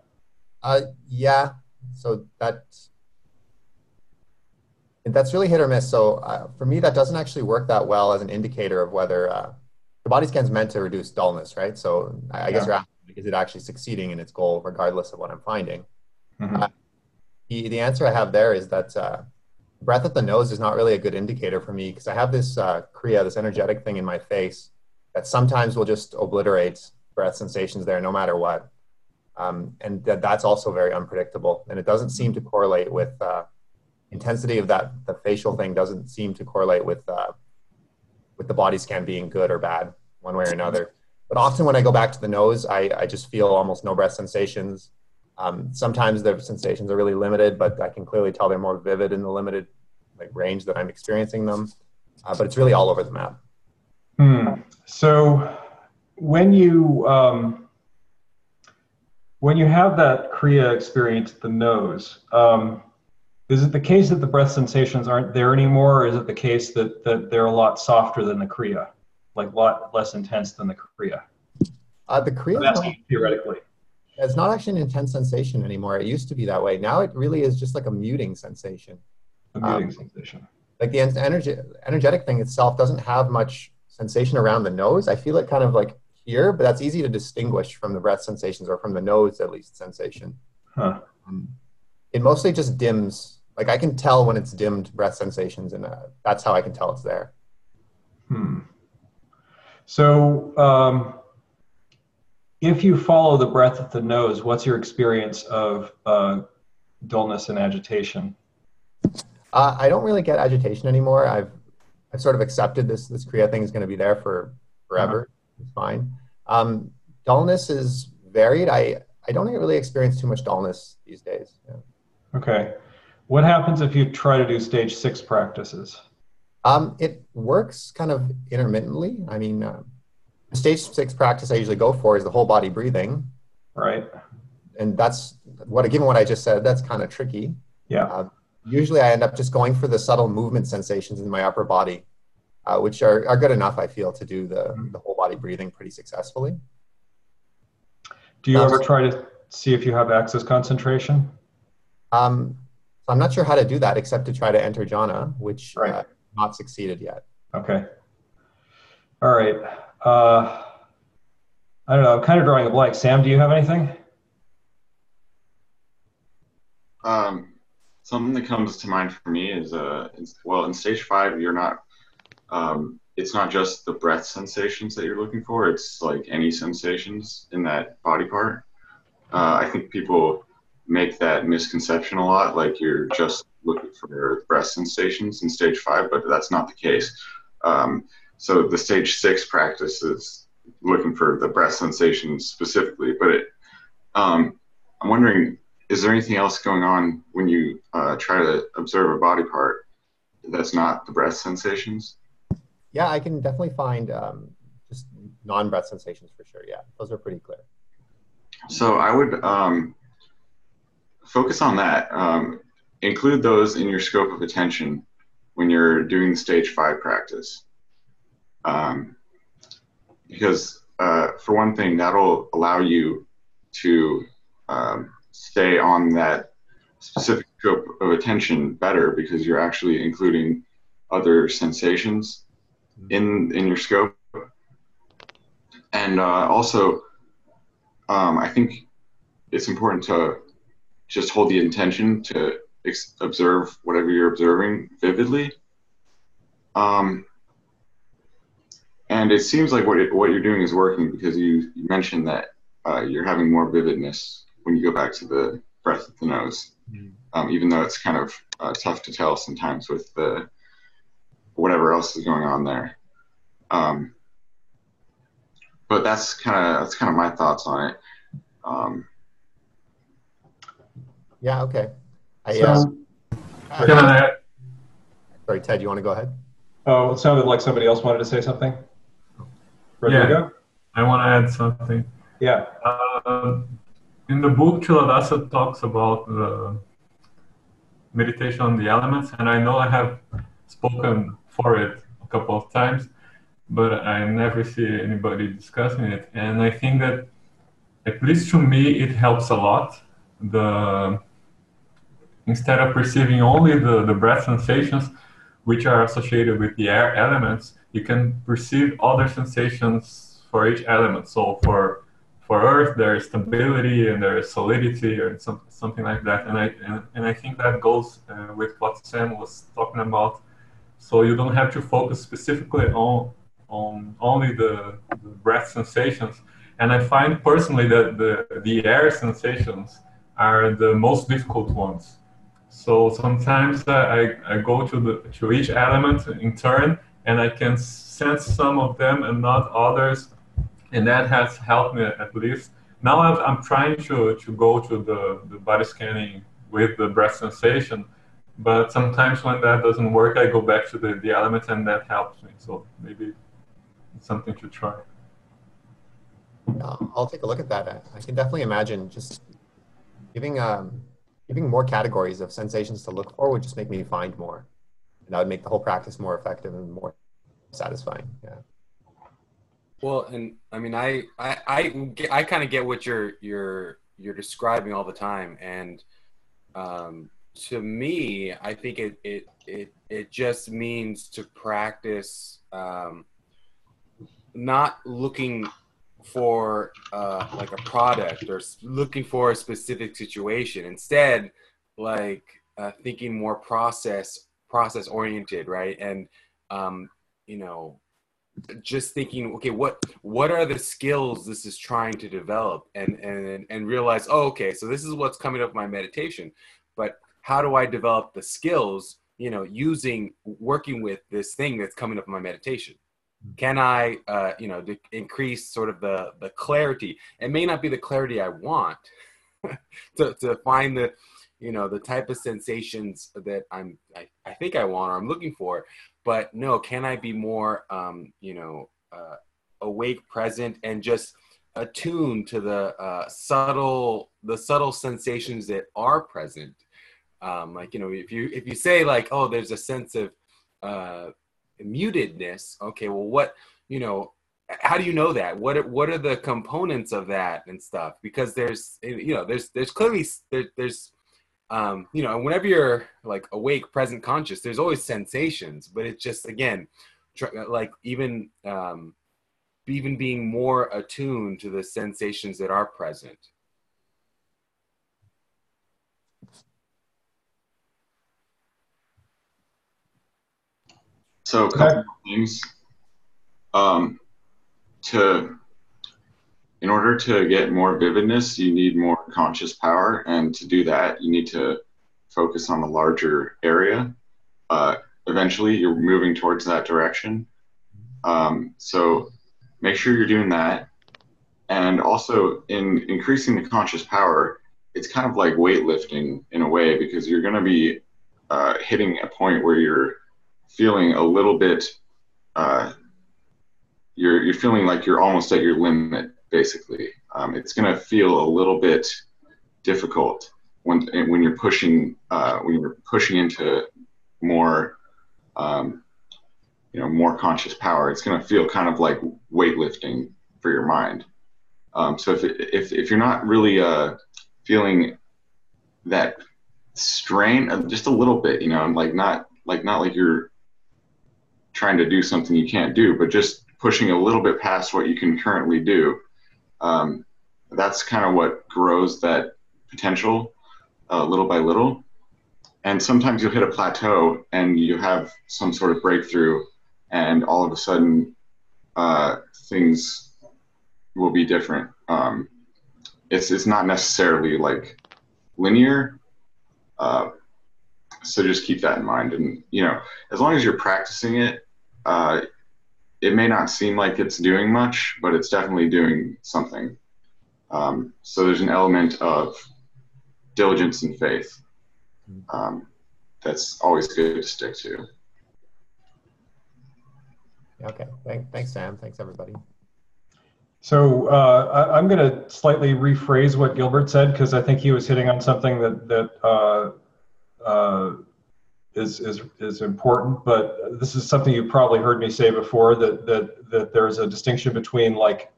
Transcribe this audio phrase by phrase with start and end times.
[0.62, 1.50] Uh, yeah,
[1.94, 2.64] so that
[5.04, 5.88] that's really hit or miss.
[5.88, 9.30] So uh, for me, that doesn't actually work that well as an indicator of whether
[9.32, 9.52] uh,
[10.02, 11.78] the body scan's meant to reduce dullness, right?
[11.78, 15.18] So I, I guess you're asking, is it actually succeeding in its goal, regardless of
[15.18, 15.84] what I'm finding?
[16.40, 16.62] Mhm.
[16.62, 16.68] Uh,
[17.48, 19.22] the, the answer I have there is that uh,
[19.82, 22.32] breath at the nose is not really a good indicator for me because I have
[22.32, 24.70] this uh, kriya, this energetic thing in my face
[25.16, 28.68] that sometimes will just obliterate breath sensations there no matter what.
[29.38, 31.64] Um, and that, that's also very unpredictable.
[31.70, 33.44] And it doesn't seem to correlate with uh,
[34.10, 37.32] intensity of that, the facial thing doesn't seem to correlate with, uh,
[38.36, 40.92] with the body scan being good or bad one way or another.
[41.30, 43.94] but often when I go back to the nose, I, I just feel almost no
[43.94, 44.90] breath sensations.
[45.38, 49.14] Um, sometimes the sensations are really limited, but I can clearly tell they're more vivid
[49.14, 49.66] in the limited
[50.18, 51.72] like range that I'm experiencing them.
[52.22, 53.40] Uh, but it's really all over the map.
[54.18, 54.60] Hmm.
[54.86, 55.56] So
[56.16, 57.68] when you um,
[59.40, 62.82] when you have that Kriya experience at the nose, um,
[63.48, 66.34] is it the case that the breath sensations aren't there anymore, or is it the
[66.34, 68.88] case that, that they're a lot softer than the Kriya,
[69.34, 71.22] like a lot less intense than the Kriya?
[72.08, 73.58] Uh, the Kriya That's theoretically.
[74.18, 75.98] It's not actually an intense sensation anymore.
[75.98, 76.78] It used to be that way.
[76.78, 78.98] Now it really is just like a muting sensation.
[79.54, 80.48] A muting um, sensation.
[80.80, 85.08] Like the energy, energetic thing itself doesn't have much sensation around the nose.
[85.08, 88.22] I feel it kind of like here, but that's easy to distinguish from the breath
[88.22, 90.34] sensations or from the nose at least sensation.
[90.74, 91.00] Huh.
[91.26, 91.48] Um,
[92.12, 93.40] it mostly just dims.
[93.56, 96.74] Like I can tell when it's dimmed breath sensations, and uh, that's how I can
[96.74, 97.32] tell it's there.
[98.28, 98.60] Hmm.
[99.86, 101.14] So, um,
[102.60, 106.42] if you follow the breath at the nose, what's your experience of uh,
[107.06, 108.34] dullness and agitation?
[109.52, 111.26] Uh, I don't really get agitation anymore.
[111.26, 111.50] I've
[112.12, 114.54] I've sort of accepted this this Kriya thing is going to be there for
[114.88, 115.22] forever.
[115.22, 115.62] Uh-huh.
[115.62, 116.12] It's fine.
[116.46, 116.90] Um,
[117.24, 118.68] dullness is varied.
[118.68, 121.58] I I don't really experience too much dullness these days.
[121.68, 121.76] Yeah.
[122.36, 122.74] Okay.
[123.26, 126.00] What happens if you try to do stage six practices?
[126.64, 129.18] Um, it works kind of intermittently.
[129.28, 129.82] I mean, uh,
[130.52, 133.28] stage six practice I usually go for is the whole body breathing.
[133.74, 134.04] Right.
[134.78, 137.54] And that's what, given what I just said, that's kind of tricky.
[137.88, 138.04] Yeah.
[138.04, 138.28] Uh,
[138.66, 142.04] usually I end up just going for the subtle movement sensations in my upper body,
[142.66, 144.92] uh, which are, are good enough, I feel, to do the, mm-hmm.
[144.92, 146.58] the whole body breathing pretty successfully.
[148.42, 151.30] Do you ever try to see if you have access concentration?
[152.12, 152.56] Um,
[153.08, 155.92] I'm not sure how to do that except to try to enter jhana, which right.
[155.92, 156.02] uh,
[156.36, 157.24] not succeeded yet.
[157.54, 157.84] Okay.
[159.22, 159.56] All right.
[160.04, 160.62] Uh,
[161.88, 162.18] I don't know.
[162.18, 162.94] I'm kind of drawing a blank.
[162.94, 163.90] Sam, do you have anything?
[167.04, 167.54] Um,
[168.06, 170.06] something that comes to mind for me is, uh,
[170.44, 171.82] well, in stage five, you're not,
[172.50, 175.68] um, it's not just the breath sensations that you're looking for.
[175.68, 178.62] It's like any sensations in that body part.
[179.32, 180.44] Uh, I think people
[180.86, 186.08] make that misconception a lot, like you're just looking for breath sensations in stage five,
[186.08, 187.10] but that's not the case.
[187.64, 188.04] Um,
[188.36, 190.46] so the stage six practice is
[190.80, 193.46] looking for the breath sensations specifically, but it,
[194.14, 194.60] um,
[195.02, 199.18] I'm wondering, is there anything else going on when you uh, try to observe a
[199.18, 199.86] body part
[200.48, 202.16] that's not the breath sensations?
[202.92, 204.50] Yeah, I can definitely find um,
[204.88, 205.06] just
[205.44, 206.62] non-breath sensations for sure.
[206.66, 207.58] Yeah, those are pretty clear.
[208.68, 209.94] So I would um,
[211.24, 212.08] focus on that.
[212.10, 212.60] Um,
[213.02, 215.04] include those in your scope of attention
[215.54, 217.64] when you're doing the stage five practice.
[218.64, 219.16] Um,
[220.28, 223.26] because uh, for one thing, that'll allow you
[223.82, 224.24] to
[224.68, 226.52] um, stay on that
[227.00, 230.64] specific scope of attention better because you're actually including
[231.10, 232.44] other sensations
[233.10, 234.16] in in your scope.
[235.92, 237.02] And uh, also,
[238.08, 238.86] um, I think
[239.52, 240.38] it's important to
[241.08, 245.52] just hold the intention to ex- observe whatever you're observing vividly.
[246.74, 247.24] Um,
[249.08, 252.26] and it seems like what, it, what you're doing is working because you, you mentioned
[252.26, 252.48] that
[252.84, 256.72] uh, you're having more vividness when you go back to the breath of the nose,
[256.92, 257.06] mm-hmm.
[257.34, 260.50] um, even though it's kind of uh, tough to tell sometimes with the
[261.54, 262.98] whatever else is going on there.
[263.70, 264.12] Um,
[265.88, 267.96] but that's kind of that's kind of my thoughts on it.
[268.64, 269.06] Um,
[271.40, 271.62] yeah.
[271.62, 271.90] Okay.
[272.44, 272.96] I, so,
[273.70, 274.32] uh, can I,
[275.46, 275.80] sorry, Ted.
[275.80, 276.36] You want to go ahead?
[276.86, 278.74] Oh, it sounded like somebody else wanted to say something.
[280.08, 280.48] yeah,
[280.96, 282.04] I want to add something.
[282.40, 282.66] Yeah.
[282.84, 283.60] Uh,
[284.28, 286.76] in the book, Culadasa talks about the
[288.12, 290.18] meditation on the elements, and I know I have
[290.66, 293.08] spoken for it a couple of times,
[293.70, 296.28] but I never see anybody discussing it.
[296.34, 297.28] And I think that,
[298.04, 300.00] at least to me, it helps a lot.
[300.40, 301.20] The
[302.46, 305.10] instead of perceiving only the, the breath sensations,
[305.64, 311.28] which are associated with the air elements, you can perceive other sensations for each element.
[311.28, 312.05] So for
[312.46, 316.46] for Earth, there is stability and there is solidity or some, something like that.
[316.46, 320.42] And I and, and I think that goes uh, with what Sam was talking about.
[320.98, 323.30] So you don't have to focus specifically on
[323.68, 326.36] on only the, the breath sensations.
[326.78, 329.98] And I find personally that the the air sensations
[330.36, 332.18] are the most difficult ones
[332.76, 337.78] so sometimes I, I go to the to each element in turn, and I can
[337.78, 340.28] sense some of them and not others.
[340.92, 342.70] And that has helped me at least.
[343.02, 347.36] Now i am trying to, to go to the, the body scanning with the breath
[347.36, 348.04] sensation,
[348.58, 352.06] but sometimes when that doesn't work, I go back to the, the elements and that
[352.08, 352.50] helps me.
[352.58, 353.32] So maybe
[354.16, 354.94] it's something to try.
[357.14, 358.04] I'll take a look at that.
[358.14, 359.42] I can definitely imagine just
[360.34, 361.02] giving um,
[361.48, 364.66] giving more categories of sensations to look for would just make me find more,
[365.24, 367.14] and that would make the whole practice more effective and more
[367.70, 368.28] satisfying.
[368.42, 368.56] Yeah.
[370.02, 374.34] Well, and I mean, I I I, I kind of get what you're you're you're
[374.34, 376.02] describing all the time, and
[376.74, 377.30] um,
[377.68, 383.24] to me, I think it it it it just means to practice um,
[384.54, 385.66] not looking
[386.24, 390.84] for uh, like a product or looking for a specific situation.
[390.84, 391.52] Instead,
[391.96, 392.44] like
[392.76, 395.96] uh, thinking more process process oriented, right?
[396.00, 396.28] And
[396.70, 397.08] um,
[397.46, 398.00] you know,
[398.82, 403.66] just thinking, okay, what what are the skills this is trying to develop, and and
[403.68, 406.52] and realize, oh, okay, so this is what's coming up my meditation,
[406.96, 409.18] but how do I develop the skills?
[409.38, 412.94] You know, using working with this thing that's coming up in my meditation?
[413.56, 417.18] Can i uh, you know increase sort of the the clarity?
[417.38, 418.98] It may not be the clarity i want
[420.16, 421.12] to, to find the
[421.58, 425.28] you know the type of sensations that i'm I, I think i want or i'm
[425.28, 425.84] looking for
[426.26, 429.36] but no can i be more um you know uh,
[429.80, 431.32] awake present and just
[431.76, 436.74] attuned to the uh, subtle the subtle sensations that are present?
[437.40, 440.32] Um like you know if you if you say like oh there's a sense of
[440.82, 441.26] uh
[441.82, 443.54] mutedness okay well what
[443.88, 444.32] you know
[444.68, 445.56] how do you know that?
[445.56, 448.14] What what are the components of that and stuff?
[448.22, 451.12] Because there's you know there's there's clearly there, there's
[451.70, 456.46] um you know whenever you're like awake present conscious there's always sensations but it's just
[456.46, 456.86] again
[457.68, 459.14] like even um
[459.88, 463.38] even being more attuned to the sensations that are present
[471.46, 472.60] So a couple things.
[473.72, 474.18] Um,
[475.02, 475.56] to
[476.80, 481.22] in order to get more vividness, you need more conscious power, and to do that,
[481.22, 481.80] you need to
[482.28, 484.14] focus on a larger area.
[484.68, 487.46] Uh, eventually, you're moving towards that direction.
[488.24, 489.30] Um, so
[489.80, 490.88] make sure you're doing that,
[491.68, 494.60] and also in increasing the conscious power,
[494.94, 498.00] it's kind of like weightlifting in a way because you're going to be
[498.50, 500.16] uh, hitting a point where you're
[500.68, 501.84] feeling a little bit
[502.56, 502.92] uh,
[504.16, 508.40] you're you're feeling like you're almost at your limit basically um, it's going to feel
[508.40, 509.06] a little bit
[509.82, 510.50] difficult
[510.82, 513.86] when when you're pushing uh, when you're pushing into
[514.40, 514.98] more
[515.56, 516.04] um,
[516.92, 519.20] you know more conscious power it's going to feel kind of like
[519.52, 521.24] weightlifting for your mind
[521.94, 524.14] um, so if, if if you're not really uh,
[524.64, 525.16] feeling
[526.04, 526.36] that
[526.94, 530.50] strain just a little bit you know like not like not like you're
[531.76, 535.06] trying to do something you can't do, but just pushing a little bit past what
[535.06, 536.18] you can currently do.
[536.80, 537.24] Um,
[537.70, 539.52] that's kind of what grows that
[539.90, 540.52] potential
[541.10, 542.04] uh, little by little.
[542.84, 546.62] And sometimes you'll hit a plateau and you have some sort of breakthrough,
[547.10, 548.36] and all of a sudden
[548.94, 549.36] uh,
[549.68, 550.30] things
[551.16, 551.90] will be different.
[552.08, 552.48] Um,
[553.30, 555.00] it's it's not necessarily like
[555.56, 556.20] linear.
[556.98, 557.30] Uh,
[558.22, 561.66] so just keep that in mind, and you know, as long as you're practicing it
[562.04, 562.42] uh,
[563.26, 566.96] it may not seem like it's doing much, but it's definitely doing something.
[567.70, 569.56] Um, so there's an element of
[570.54, 571.60] diligence and faith
[572.50, 572.86] um,
[573.42, 575.06] that's always good to stick to.
[577.84, 578.96] Okay, Thank, thanks, Sam.
[578.96, 579.52] Thanks, everybody.
[580.80, 584.92] So uh, I, am going to slightly rephrase what Gilbert said because I think he
[584.92, 586.92] was hitting on something that that uh,
[587.64, 588.12] uh,
[588.96, 593.26] is, is, is important, but this is something you've probably heard me say before that,
[593.26, 595.52] that, that there's a distinction between like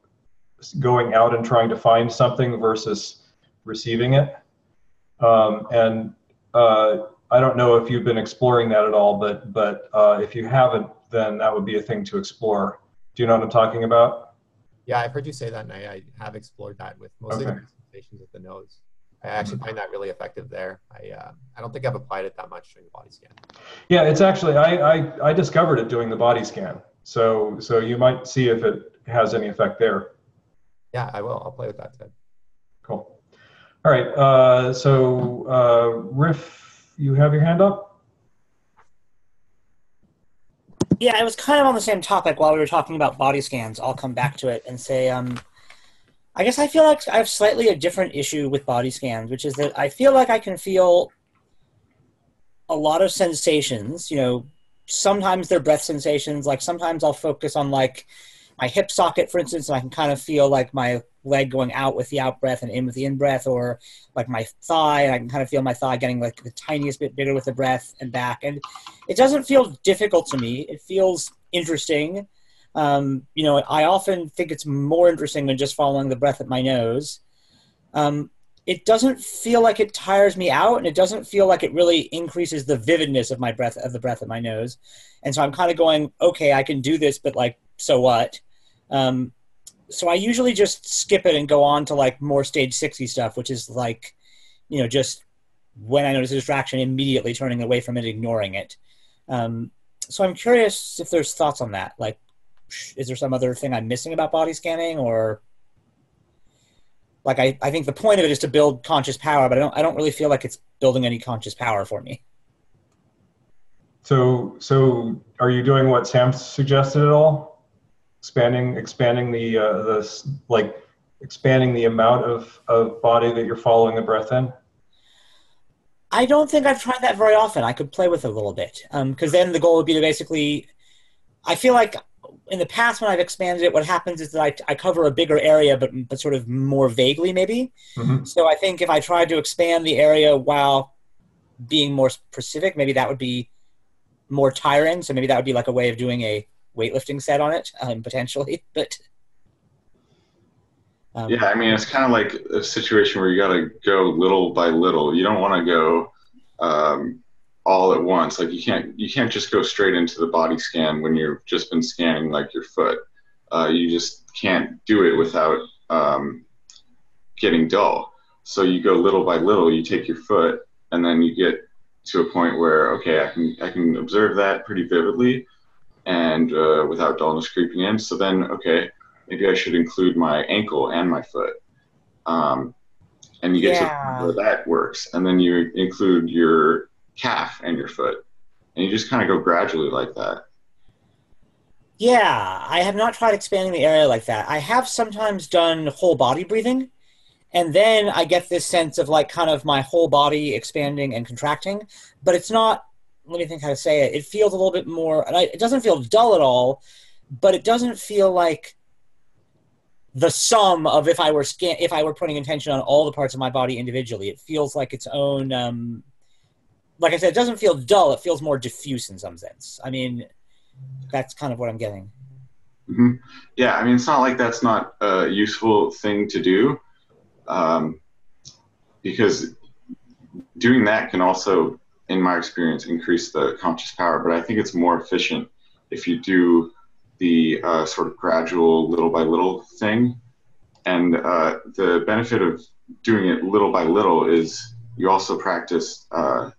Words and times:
going 0.81 1.15
out 1.15 1.35
and 1.35 1.45
trying 1.45 1.69
to 1.69 1.77
find 1.77 2.13
something 2.13 2.59
versus 2.59 3.29
receiving 3.65 4.15
it. 4.15 4.37
Um, 5.21 5.69
and 5.71 6.15
uh, 6.53 7.05
I 7.31 7.39
don't 7.39 7.57
know 7.57 7.77
if 7.77 7.89
you've 7.89 8.05
been 8.05 8.19
exploring 8.19 8.69
that 8.71 8.85
at 8.85 8.93
all, 8.93 9.19
but, 9.19 9.53
but 9.53 9.89
uh, 9.95 10.19
if 10.21 10.35
you 10.35 10.47
haven't, 10.47 10.89
then 11.11 11.39
that 11.39 11.55
would 11.55 11.65
be 11.65 11.79
a 11.79 11.83
thing 11.83 12.05
to 12.07 12.19
explore. 12.19 12.81
Do 13.15 13.23
you 13.23 13.29
know 13.29 13.35
what 13.35 13.45
I'm 13.45 13.51
talking 13.51 13.85
about? 13.85 14.35
Yeah, 14.87 15.01
I've 15.01 15.13
heard 15.13 15.27
you 15.27 15.33
say 15.33 15.51
that, 15.51 15.65
and 15.65 15.73
I, 15.73 16.03
I 16.19 16.25
have 16.25 16.35
explored 16.35 16.79
that 16.79 16.99
with 16.99 17.13
mostly 17.21 17.47
okay. 17.47 17.55
the 17.55 17.61
presentations 17.61 18.23
at 18.23 18.33
the 18.33 18.41
nose. 18.41 18.81
I 19.25 19.29
actually 19.29 19.59
find 19.59 19.77
that 19.77 19.91
really 19.91 20.11
effective 20.11 20.49
there. 20.49 20.81
I 20.93 21.11
uh, 21.11 21.33
I 21.57 21.61
don't 21.61 21.73
think 21.73 21.85
I've 21.85 21.95
applied 21.95 22.25
it 22.25 22.37
that 22.37 22.51
much 22.51 22.73
during 22.73 22.87
the 22.87 22.91
body 22.93 23.11
scan. 23.11 23.33
Yeah, 23.89 24.03
it's 24.03 24.21
actually 24.21 24.57
I, 24.57 24.77
I 24.77 25.29
I 25.31 25.33
discovered 25.33 25.79
it 25.79 25.89
doing 25.89 26.09
the 26.09 26.17
body 26.17 26.45
scan. 26.45 26.81
So 27.03 27.59
so 27.59 27.81
you 27.81 27.99
might 27.99 28.27
see 28.29 28.49
if 28.49 28.63
it 28.63 28.93
has 29.07 29.35
any 29.35 29.49
effect 29.49 29.79
there. 29.79 30.13
Yeah, 30.95 31.11
I 31.13 31.23
will. 31.23 31.43
I'll 31.45 31.53
play 31.53 31.67
with 31.67 31.79
that 31.79 31.99
Ted. 31.99 32.13
Cool. 32.83 33.21
All 33.85 33.93
right. 33.93 34.07
Uh, 34.07 34.73
so 34.73 35.47
uh, 35.49 35.89
Riff, 36.13 36.93
you 36.97 37.15
have 37.15 37.33
your 37.33 37.43
hand 37.43 37.61
up. 37.61 38.01
Yeah, 41.01 41.17
I 41.17 41.23
was 41.23 41.37
kind 41.37 41.61
of 41.61 41.67
on 41.67 41.75
the 41.75 41.81
same 41.81 42.01
topic 42.01 42.41
while 42.41 42.53
we 42.53 42.59
were 42.59 42.67
talking 42.67 42.97
about 42.97 43.19
body 43.19 43.41
scans. 43.41 43.79
I'll 43.79 43.95
come 43.95 44.15
back 44.15 44.37
to 44.39 44.49
it 44.49 44.65
and 44.67 44.81
say, 44.81 45.09
um, 45.11 45.39
I 46.39 46.45
guess 46.45 46.61
I 46.61 46.69
feel 46.69 46.85
like 46.85 47.07
I 47.09 47.17
have 47.17 47.29
slightly 47.29 47.67
a 47.67 47.75
different 47.75 48.15
issue 48.15 48.49
with 48.49 48.65
body 48.65 48.91
scans, 48.91 49.29
which 49.29 49.45
is 49.45 49.55
that 49.55 49.77
I 49.77 49.89
feel 49.89 50.15
like 50.15 50.31
I 50.31 50.39
can 50.39 50.57
feel 50.57 51.11
a 52.69 52.77
lot 52.77 53.03
of 53.03 53.11
sensations. 53.11 54.09
You 54.09 54.19
know, 54.19 54.47
sometimes 54.87 55.49
they're 55.49 55.59
breath 55.59 55.83
sensations. 55.83 56.47
Like 56.47 56.63
sometimes 56.63 57.03
I'll 57.03 57.13
focus 57.13 57.57
on 57.57 57.73
like 57.73 58.07
my 58.57 58.69
hip 58.69 58.89
socket, 58.89 59.33
for 59.33 59.41
instance, 59.41 59.69
and 59.69 59.75
I 59.75 59.81
can 59.81 59.91
kind 59.91 60.13
of 60.13 60.23
feel 60.23 60.49
like 60.49 60.73
my 60.73 61.03
leg 61.25 61.51
going 61.51 61.73
out 61.73 61.97
with 61.97 62.09
the 62.11 62.21
out 62.21 62.41
breath 62.41 62.63
and 62.63 62.71
in 62.71 62.87
with 62.87 62.95
the 62.95 63.05
in 63.05 63.17
breath, 63.17 63.49
or 63.49 63.81
like 64.15 64.29
my 64.29 64.47
thigh, 64.63 65.03
and 65.03 65.15
I 65.15 65.19
can 65.19 65.29
kind 65.29 65.43
of 65.43 65.49
feel 65.49 65.63
my 65.63 65.75
thigh 65.75 65.97
getting 65.97 66.21
like 66.21 66.45
the 66.45 66.53
tiniest 66.53 67.01
bit 67.01 67.17
bigger 67.17 67.35
with 67.35 67.47
the 67.47 67.53
breath 67.53 67.95
and 68.01 68.13
back. 68.13 68.45
And 68.45 68.63
it 69.09 69.17
doesn't 69.17 69.43
feel 69.43 69.77
difficult 69.83 70.29
to 70.29 70.39
me. 70.39 70.61
It 70.69 70.83
feels 70.83 71.33
interesting. 71.51 72.29
Um, 72.75 73.27
you 73.35 73.45
know, 73.45 73.59
I 73.59 73.85
often 73.85 74.29
think 74.29 74.51
it's 74.51 74.67
more 74.67 75.09
interesting 75.09 75.47
than 75.47 75.57
just 75.57 75.75
following 75.75 76.09
the 76.09 76.17
breath 76.17 76.41
at 76.41 76.49
my 76.49 76.63
nose. 76.63 77.21
Um, 77.95 78.31
it 78.67 78.85
doesn't 78.85 79.21
feel 79.21 79.63
like 79.63 79.81
it 79.81 79.95
tires 79.95 80.37
me 80.37 80.51
out, 80.51 80.77
and 80.77 80.87
it 80.87 80.95
doesn't 80.95 81.27
feel 81.27 81.47
like 81.47 81.63
it 81.63 81.73
really 81.73 82.01
increases 82.01 82.67
the 82.67 82.77
vividness 82.77 83.31
of 83.31 83.41
my 83.41 83.51
breath 83.51 83.79
of 83.79 83.93
the 83.93 83.99
breath 83.99 84.21
at 84.21 84.29
my 84.29 84.41
nose. 84.41 84.77
And 85.23 85.35
so 85.35 85.43
I'm 85.43 85.53
kind 85.53 85.71
of 85.71 85.77
going, 85.77 86.13
okay, 86.21 86.53
I 86.53 86.63
can 86.63 86.81
do 86.81 86.99
this, 86.99 87.19
but 87.19 87.35
like, 87.35 87.59
so 87.79 88.01
what? 88.01 88.41
Um, 88.91 89.33
so 89.91 90.09
I 90.09 90.15
usually 90.15 90.53
just 90.53 90.87
skip 90.89 91.25
it 91.25 91.35
and 91.35 91.49
go 91.49 91.65
on 91.65 91.85
to 91.87 91.95
like 91.95 92.21
more 92.21 92.45
stage 92.45 92.75
60 92.75 93.07
stuff, 93.07 93.37
which 93.37 93.51
is 93.51 93.71
like, 93.71 94.15
you 94.69 94.83
know, 94.83 94.89
just 94.89 95.25
when 95.81 96.05
I 96.05 96.13
notice 96.13 96.31
a 96.33 96.35
distraction, 96.35 96.79
immediately 96.79 97.35
turning 97.35 97.63
away 97.63 97.81
from 97.81 97.97
it, 97.97 98.05
ignoring 98.05 98.55
it. 98.55 98.77
Um, 99.29 99.71
so 100.01 100.25
I'm 100.25 100.35
curious 100.35 101.01
if 101.01 101.11
there's 101.11 101.35
thoughts 101.35 101.61
on 101.61 101.73
that. 101.73 101.95
Like, 101.99 102.19
is 102.97 103.07
there 103.07 103.17
some 103.17 103.33
other 103.33 103.55
thing 103.55 103.75
I'm 103.75 103.89
missing 103.89 104.13
about 104.13 104.33
body 104.33 104.53
scanning 104.53 104.99
or 104.99 105.43
like 107.25 107.39
I, 107.39 107.59
I 107.61 107.71
think 107.71 107.87
the 107.87 107.93
point 107.93 108.21
of 108.21 108.25
it 108.25 108.31
is 108.31 108.39
to 108.41 108.49
build 108.49 108.85
conscious 108.85 109.17
power, 109.17 109.49
but 109.49 109.59
I 109.59 109.61
don't 109.61 109.77
I 109.77 109.83
don't 109.83 109.97
really 109.97 110.11
feel 110.11 110.29
like 110.29 110.45
it's 110.45 110.59
building 110.81 111.05
any 111.05 111.19
conscious 111.19 111.55
power 111.55 111.85
for 111.85 112.01
me. 112.01 112.23
So 114.03 114.57
so 114.59 115.21
are 115.41 115.51
you 115.51 115.63
doing 115.63 115.89
what 115.89 116.07
Sam 116.07 116.33
suggested 116.33 117.03
at 117.03 117.11
all? 117.11 117.59
expanding 118.19 118.77
expanding 118.77 119.33
the 119.33 119.59
uh, 119.59 119.73
the 119.83 120.29
like 120.49 120.77
expanding 121.21 121.75
the 121.75 121.85
amount 121.85 122.25
of 122.25 122.61
of 122.69 123.01
body 123.01 123.33
that 123.33 123.47
you're 123.47 123.57
following 123.57 123.97
the 123.97 124.03
breath 124.03 124.33
in? 124.33 124.53
I 126.11 126.27
don't 126.27 126.51
think 126.51 126.67
I've 126.67 126.83
tried 126.83 127.03
that 127.03 127.17
very 127.17 127.35
often. 127.35 127.65
I 127.65 127.73
could 127.73 127.93
play 127.93 128.09
with 128.09 128.25
it 128.25 128.29
a 128.29 128.31
little 128.31 128.55
bit 128.55 128.83
because 128.91 129.29
um, 129.29 129.33
then 129.33 129.53
the 129.53 129.61
goal 129.61 129.77
would 129.77 129.87
be 129.87 129.95
to 129.95 130.01
basically. 130.01 130.67
I 131.45 131.55
feel 131.55 131.73
like 131.73 131.97
in 132.51 132.59
the 132.59 132.67
past 132.67 133.01
when 133.01 133.11
I've 133.11 133.21
expanded 133.21 133.65
it, 133.65 133.73
what 133.73 133.85
happens 133.85 134.21
is 134.21 134.33
that 134.33 134.43
I, 134.43 134.55
I 134.73 134.75
cover 134.75 135.07
a 135.07 135.11
bigger 135.11 135.39
area, 135.39 135.77
but 135.77 135.91
but 136.09 136.21
sort 136.21 136.35
of 136.35 136.49
more 136.49 136.89
vaguely 136.89 137.33
maybe. 137.33 137.73
Mm-hmm. 137.97 138.25
So 138.25 138.49
I 138.49 138.55
think 138.55 138.81
if 138.81 138.91
I 138.91 139.01
tried 139.01 139.29
to 139.31 139.39
expand 139.39 139.87
the 139.87 139.97
area 139.97 140.37
while 140.37 140.95
being 141.67 141.93
more 141.93 142.11
specific, 142.11 142.77
maybe 142.77 142.93
that 142.95 143.09
would 143.09 143.19
be 143.19 143.51
more 144.29 144.51
tiring. 144.51 145.03
So 145.03 145.13
maybe 145.13 145.27
that 145.27 145.37
would 145.37 145.45
be 145.45 145.53
like 145.53 145.69
a 145.69 145.73
way 145.73 145.89
of 145.89 145.97
doing 145.97 146.23
a 146.23 146.47
weightlifting 146.77 147.21
set 147.21 147.41
on 147.41 147.53
it 147.53 147.71
um, 147.81 148.03
potentially, 148.03 148.65
but. 148.75 148.99
Um, 151.15 151.31
yeah, 151.31 151.47
I 151.47 151.55
mean, 151.55 151.71
it's 151.75 151.87
kind 151.87 152.05
of 152.05 152.11
like 152.13 152.35
a 152.55 152.63
situation 152.63 153.21
where 153.21 153.31
you 153.31 153.41
got 153.41 153.49
to 153.49 153.71
go 153.85 154.11
little 154.11 154.51
by 154.51 154.67
little. 154.69 155.15
You 155.15 155.25
don't 155.25 155.41
want 155.41 155.67
to 155.67 155.73
go 155.73 156.13
um, 156.61 157.25
all 157.69 157.93
at 157.93 158.03
once. 158.03 158.39
Like 158.39 158.51
you 158.51 158.63
can't 158.63 158.99
you 158.99 159.13
can't 159.13 159.31
just 159.31 159.51
go 159.51 159.63
straight 159.63 159.95
into 159.95 160.19
the 160.21 160.27
body 160.27 160.59
scan 160.59 161.03
when 161.03 161.15
you've 161.15 161.45
just 161.45 161.71
been 161.71 161.83
scanning 161.83 162.31
like 162.31 162.55
your 162.55 162.65
foot. 162.65 163.01
Uh, 163.53 163.69
you 163.71 163.91
just 163.91 164.25
can't 164.35 164.83
do 164.87 165.05
it 165.05 165.17
without 165.17 165.59
um, 165.91 166.47
getting 167.39 167.69
dull. 167.69 168.15
So 168.43 168.63
you 168.63 168.83
go 168.83 168.95
little 168.95 169.23
by 169.23 169.37
little. 169.37 169.71
You 169.71 169.83
take 169.83 170.09
your 170.09 170.17
foot, 170.17 170.61
and 170.93 171.05
then 171.05 171.21
you 171.21 171.35
get 171.35 171.69
to 172.05 172.23
a 172.23 172.33
point 172.33 172.59
where 172.59 172.95
okay, 172.95 173.23
I 173.23 173.29
can 173.29 173.55
I 173.61 173.69
can 173.71 173.97
observe 173.97 174.35
that 174.37 174.65
pretty 174.65 174.89
vividly, 174.89 175.47
and 176.07 176.51
uh, 176.55 176.87
without 176.89 177.19
dullness 177.19 177.51
creeping 177.51 177.81
in. 177.81 177.99
So 177.99 178.17
then, 178.17 178.45
okay, 178.45 178.89
maybe 179.29 179.47
I 179.47 179.53
should 179.53 179.75
include 179.75 180.17
my 180.17 180.43
ankle 180.45 180.93
and 180.93 181.11
my 181.11 181.21
foot. 181.21 181.57
Um, 182.25 182.75
and 183.43 183.55
you 183.55 183.63
get 183.63 183.81
yeah. 183.81 184.19
to 184.19 184.25
where 184.25 184.35
that 184.35 184.67
works. 184.67 185.09
And 185.13 185.25
then 185.25 185.39
you 185.39 185.71
include 185.75 186.29
your 186.29 186.88
calf 187.19 187.61
and 187.63 187.77
your 187.77 187.89
foot. 187.89 188.25
And 188.77 188.85
you 188.85 188.91
just 188.91 189.11
kind 189.11 189.23
of 189.23 189.29
go 189.29 189.43
gradually 189.43 189.91
like 189.91 190.15
that. 190.15 190.45
Yeah, 191.99 192.65
I 192.69 192.81
have 192.81 192.95
not 192.95 193.15
tried 193.15 193.35
expanding 193.35 193.73
the 193.73 193.85
area 193.85 194.07
like 194.07 194.27
that. 194.27 194.49
I 194.49 194.59
have 194.59 194.89
sometimes 194.89 195.49
done 195.49 195.89
whole 195.89 196.15
body 196.15 196.45
breathing. 196.45 196.91
And 197.53 197.75
then 197.75 198.09
I 198.09 198.25
get 198.25 198.49
this 198.49 198.67
sense 198.67 198.99
of 198.99 199.09
like 199.09 199.29
kind 199.29 199.51
of 199.51 199.65
my 199.65 199.81
whole 199.81 200.09
body 200.09 200.55
expanding 200.55 201.15
and 201.15 201.27
contracting, 201.27 201.83
but 202.23 202.35
it's 202.35 202.51
not 202.51 202.85
let 203.29 203.39
me 203.39 203.47
think 203.47 203.63
how 203.63 203.69
to 203.69 203.77
say 203.77 204.03
it. 204.05 204.15
It 204.15 204.25
feels 204.25 204.53
a 204.53 204.57
little 204.57 204.73
bit 204.73 204.87
more, 204.87 205.27
and 205.27 205.37
I, 205.37 205.43
it 205.43 205.59
doesn't 205.59 205.83
feel 205.83 206.01
dull 206.01 206.35
at 206.35 206.41
all, 206.41 206.83
but 207.41 207.55
it 207.55 207.63
doesn't 207.63 207.99
feel 207.99 208.33
like 208.33 208.77
the 210.15 210.31
sum 210.31 210.87
of 210.87 211.07
if 211.09 211.21
I 211.21 211.31
were 211.31 211.45
scan 211.45 211.77
if 211.79 211.93
I 211.93 212.03
were 212.03 212.15
putting 212.15 212.39
attention 212.39 212.73
on 212.73 212.81
all 212.81 213.05
the 213.05 213.13
parts 213.13 213.35
of 213.35 213.41
my 213.41 213.51
body 213.51 213.79
individually. 213.79 214.29
It 214.29 214.41
feels 214.41 214.75
like 214.75 214.93
its 214.93 215.07
own. 215.13 215.53
Um, 215.53 216.03
like 216.99 217.13
I 217.13 217.17
said, 217.17 217.31
it 217.31 217.35
doesn't 217.35 217.59
feel 217.59 217.75
dull. 217.75 218.13
It 218.13 218.21
feels 218.21 218.43
more 218.43 218.59
diffuse 218.59 219.11
in 219.11 219.19
some 219.19 219.39
sense. 219.39 219.81
I 219.85 219.91
mean, 219.91 220.27
that's 221.11 221.35
kind 221.35 221.53
of 221.53 221.59
what 221.59 221.69
I'm 221.69 221.79
getting. 221.79 222.11
Mm-hmm. 222.91 223.13
Yeah, 223.57 223.77
I 223.77 223.85
mean, 223.85 223.97
it's 223.97 224.07
not 224.07 224.21
like 224.21 224.39
that's 224.39 224.63
not 224.63 224.95
a 225.01 225.29
useful 225.29 225.91
thing 225.91 226.29
to 226.29 226.41
do, 226.41 226.81
um, 227.47 228.01
because 229.03 229.55
doing 230.57 230.85
that 230.85 231.11
can 231.11 231.21
also 231.21 231.79
in 232.09 232.21
my 232.21 232.37
experience, 232.37 232.87
increase 232.87 233.33
the 233.33 233.57
conscious 233.61 233.93
power. 233.93 234.19
But 234.19 234.33
I 234.33 234.43
think 234.43 234.59
it's 234.59 234.75
more 234.75 235.01
efficient 235.01 235.49
if 235.91 236.07
you 236.07 236.21
do 236.21 236.73
the 237.19 237.61
uh, 237.63 237.87
sort 237.87 238.09
of 238.09 238.17
gradual, 238.17 238.89
little 238.89 239.11
by 239.11 239.23
little 239.23 239.63
thing. 239.79 240.21
And 240.87 241.17
uh, 241.17 241.59
the 241.77 242.05
benefit 242.07 242.41
of 242.41 242.63
doing 243.03 243.29
it 243.29 243.45
little 243.45 243.71
by 243.71 243.85
little 243.85 244.29
is 244.29 244.75
you 244.97 245.11
also 245.11 245.39
practice 245.39 246.07
uh, 246.11 246.51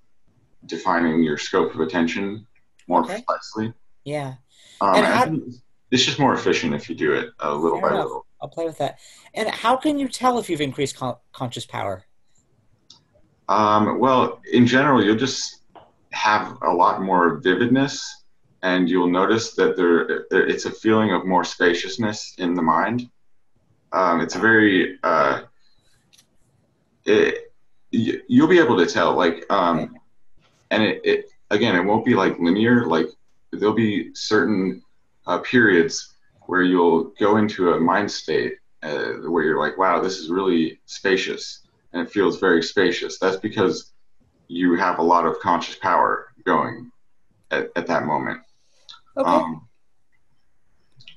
defining 0.65 1.23
your 1.23 1.37
scope 1.37 1.73
of 1.73 1.79
attention 1.79 2.45
more 2.87 3.03
okay. 3.03 3.23
precisely. 3.25 3.73
Yeah. 4.03 4.35
Um, 4.81 4.95
and 4.95 5.05
how, 5.05 5.37
it's 5.91 6.05
just 6.05 6.19
more 6.19 6.33
efficient 6.33 6.73
if 6.73 6.89
you 6.89 6.95
do 6.95 7.13
it 7.13 7.29
uh, 7.43 7.53
little 7.53 7.81
by 7.81 7.89
enough. 7.89 8.05
little. 8.05 8.25
I'll 8.41 8.49
play 8.49 8.65
with 8.65 8.77
that. 8.77 8.99
And 9.33 9.49
how 9.49 9.75
can 9.75 9.99
you 9.99 10.07
tell 10.07 10.39
if 10.39 10.49
you've 10.49 10.61
increased 10.61 10.95
con- 10.95 11.17
conscious 11.33 11.65
power? 11.65 12.03
Um, 13.49 13.99
well, 13.99 14.41
in 14.51 14.67
general, 14.67 15.03
you'll 15.03 15.17
just 15.17 15.63
have 16.11 16.57
a 16.61 16.71
lot 16.71 17.01
more 17.01 17.37
vividness, 17.37 18.23
and 18.61 18.89
you'll 18.89 19.09
notice 19.09 19.53
that 19.55 19.75
there, 19.75 20.25
there 20.29 20.47
it's 20.47 20.65
a 20.65 20.71
feeling 20.71 21.11
of 21.13 21.25
more 21.25 21.43
spaciousness 21.43 22.35
in 22.37 22.53
the 22.53 22.61
mind. 22.61 23.09
Um, 23.91 24.21
it's 24.21 24.35
a 24.35 24.39
very 24.39 24.99
uh, 25.03 25.41
it, 27.05 27.53
you'll 27.91 28.47
be 28.47 28.59
able 28.59 28.77
to 28.77 28.85
tell 28.85 29.15
like 29.15 29.45
um, 29.49 29.95
and 30.71 30.83
it, 30.83 31.01
it 31.03 31.25
again 31.49 31.75
it 31.75 31.83
won't 31.83 32.05
be 32.05 32.15
like 32.15 32.37
linear 32.39 32.85
like 32.85 33.07
there'll 33.51 33.73
be 33.73 34.13
certain 34.13 34.81
uh, 35.27 35.39
periods 35.39 36.15
where 36.43 36.61
you'll 36.61 37.05
go 37.19 37.37
into 37.37 37.73
a 37.73 37.79
mind 37.79 38.11
state 38.11 38.53
uh, 38.83 39.13
where 39.27 39.43
you're 39.43 39.59
like 39.59 39.77
wow 39.77 39.99
this 39.99 40.17
is 40.17 40.29
really 40.29 40.79
spacious 40.85 41.67
and 41.93 42.01
it 42.01 42.11
feels 42.11 42.39
very 42.39 42.61
spacious. 42.61 43.17
That's 43.19 43.37
because 43.37 43.93
you 44.47 44.75
have 44.75 44.99
a 44.99 45.03
lot 45.03 45.25
of 45.25 45.39
conscious 45.39 45.75
power 45.75 46.27
going 46.45 46.91
at, 47.51 47.69
at 47.75 47.87
that 47.87 48.05
moment. 48.05 48.41
Okay. 49.17 49.29
Um, 49.29 49.67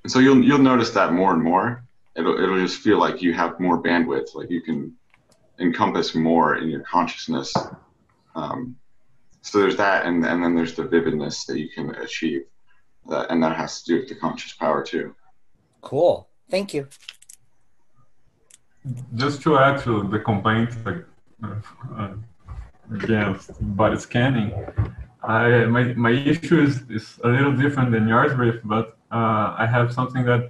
so 0.07 0.19
you'll 0.19 0.43
you'll 0.43 0.59
notice 0.59 0.91
that 0.91 1.13
more 1.13 1.33
and 1.33 1.43
more. 1.43 1.85
It'll 2.17 2.37
it'll 2.39 2.59
just 2.59 2.81
feel 2.81 2.99
like 2.99 3.23
you 3.23 3.33
have 3.35 3.61
more 3.61 3.83
bandwidth, 3.83 4.35
like 4.35 4.51
you 4.51 4.61
can 4.61 4.95
encompass 5.59 6.15
more 6.15 6.57
in 6.57 6.69
your 6.69 6.81
consciousness. 6.81 7.55
Um, 8.35 8.77
so 9.43 9.61
there's 9.61 9.77
that, 9.77 10.07
and 10.07 10.25
and 10.25 10.43
then 10.43 10.55
there's 10.55 10.75
the 10.75 10.85
vividness 10.85 11.45
that 11.47 11.59
you 11.59 11.69
can 11.69 11.95
achieve, 11.97 12.43
that, 13.09 13.31
and 13.31 13.43
that 13.43 13.57
has 13.57 13.83
to 13.83 13.93
do 13.93 14.01
with 14.01 14.09
the 14.09 14.15
conscious 14.15 14.55
power 14.55 14.83
too. 14.83 15.15
Cool. 15.83 16.29
Thank 16.51 16.75
you 16.75 16.89
just 19.15 19.43
to 19.43 19.59
add 19.59 19.83
to 19.83 20.09
the 20.09 20.19
complaint 20.19 20.71
uh, 20.87 22.09
against 22.93 23.51
body 23.77 23.97
scanning, 23.97 24.53
I 25.23 25.65
my, 25.67 25.95
my 25.95 26.11
issue 26.11 26.61
is, 26.63 26.83
is 26.91 27.19
a 27.23 27.29
little 27.29 27.53
different 27.53 27.93
than 27.93 28.09
yours, 28.09 28.33
Riff, 28.33 28.61
but 28.65 28.99
uh, 29.13 29.55
I 29.57 29.67
have 29.67 29.93
something 29.93 30.25
that 30.25 30.49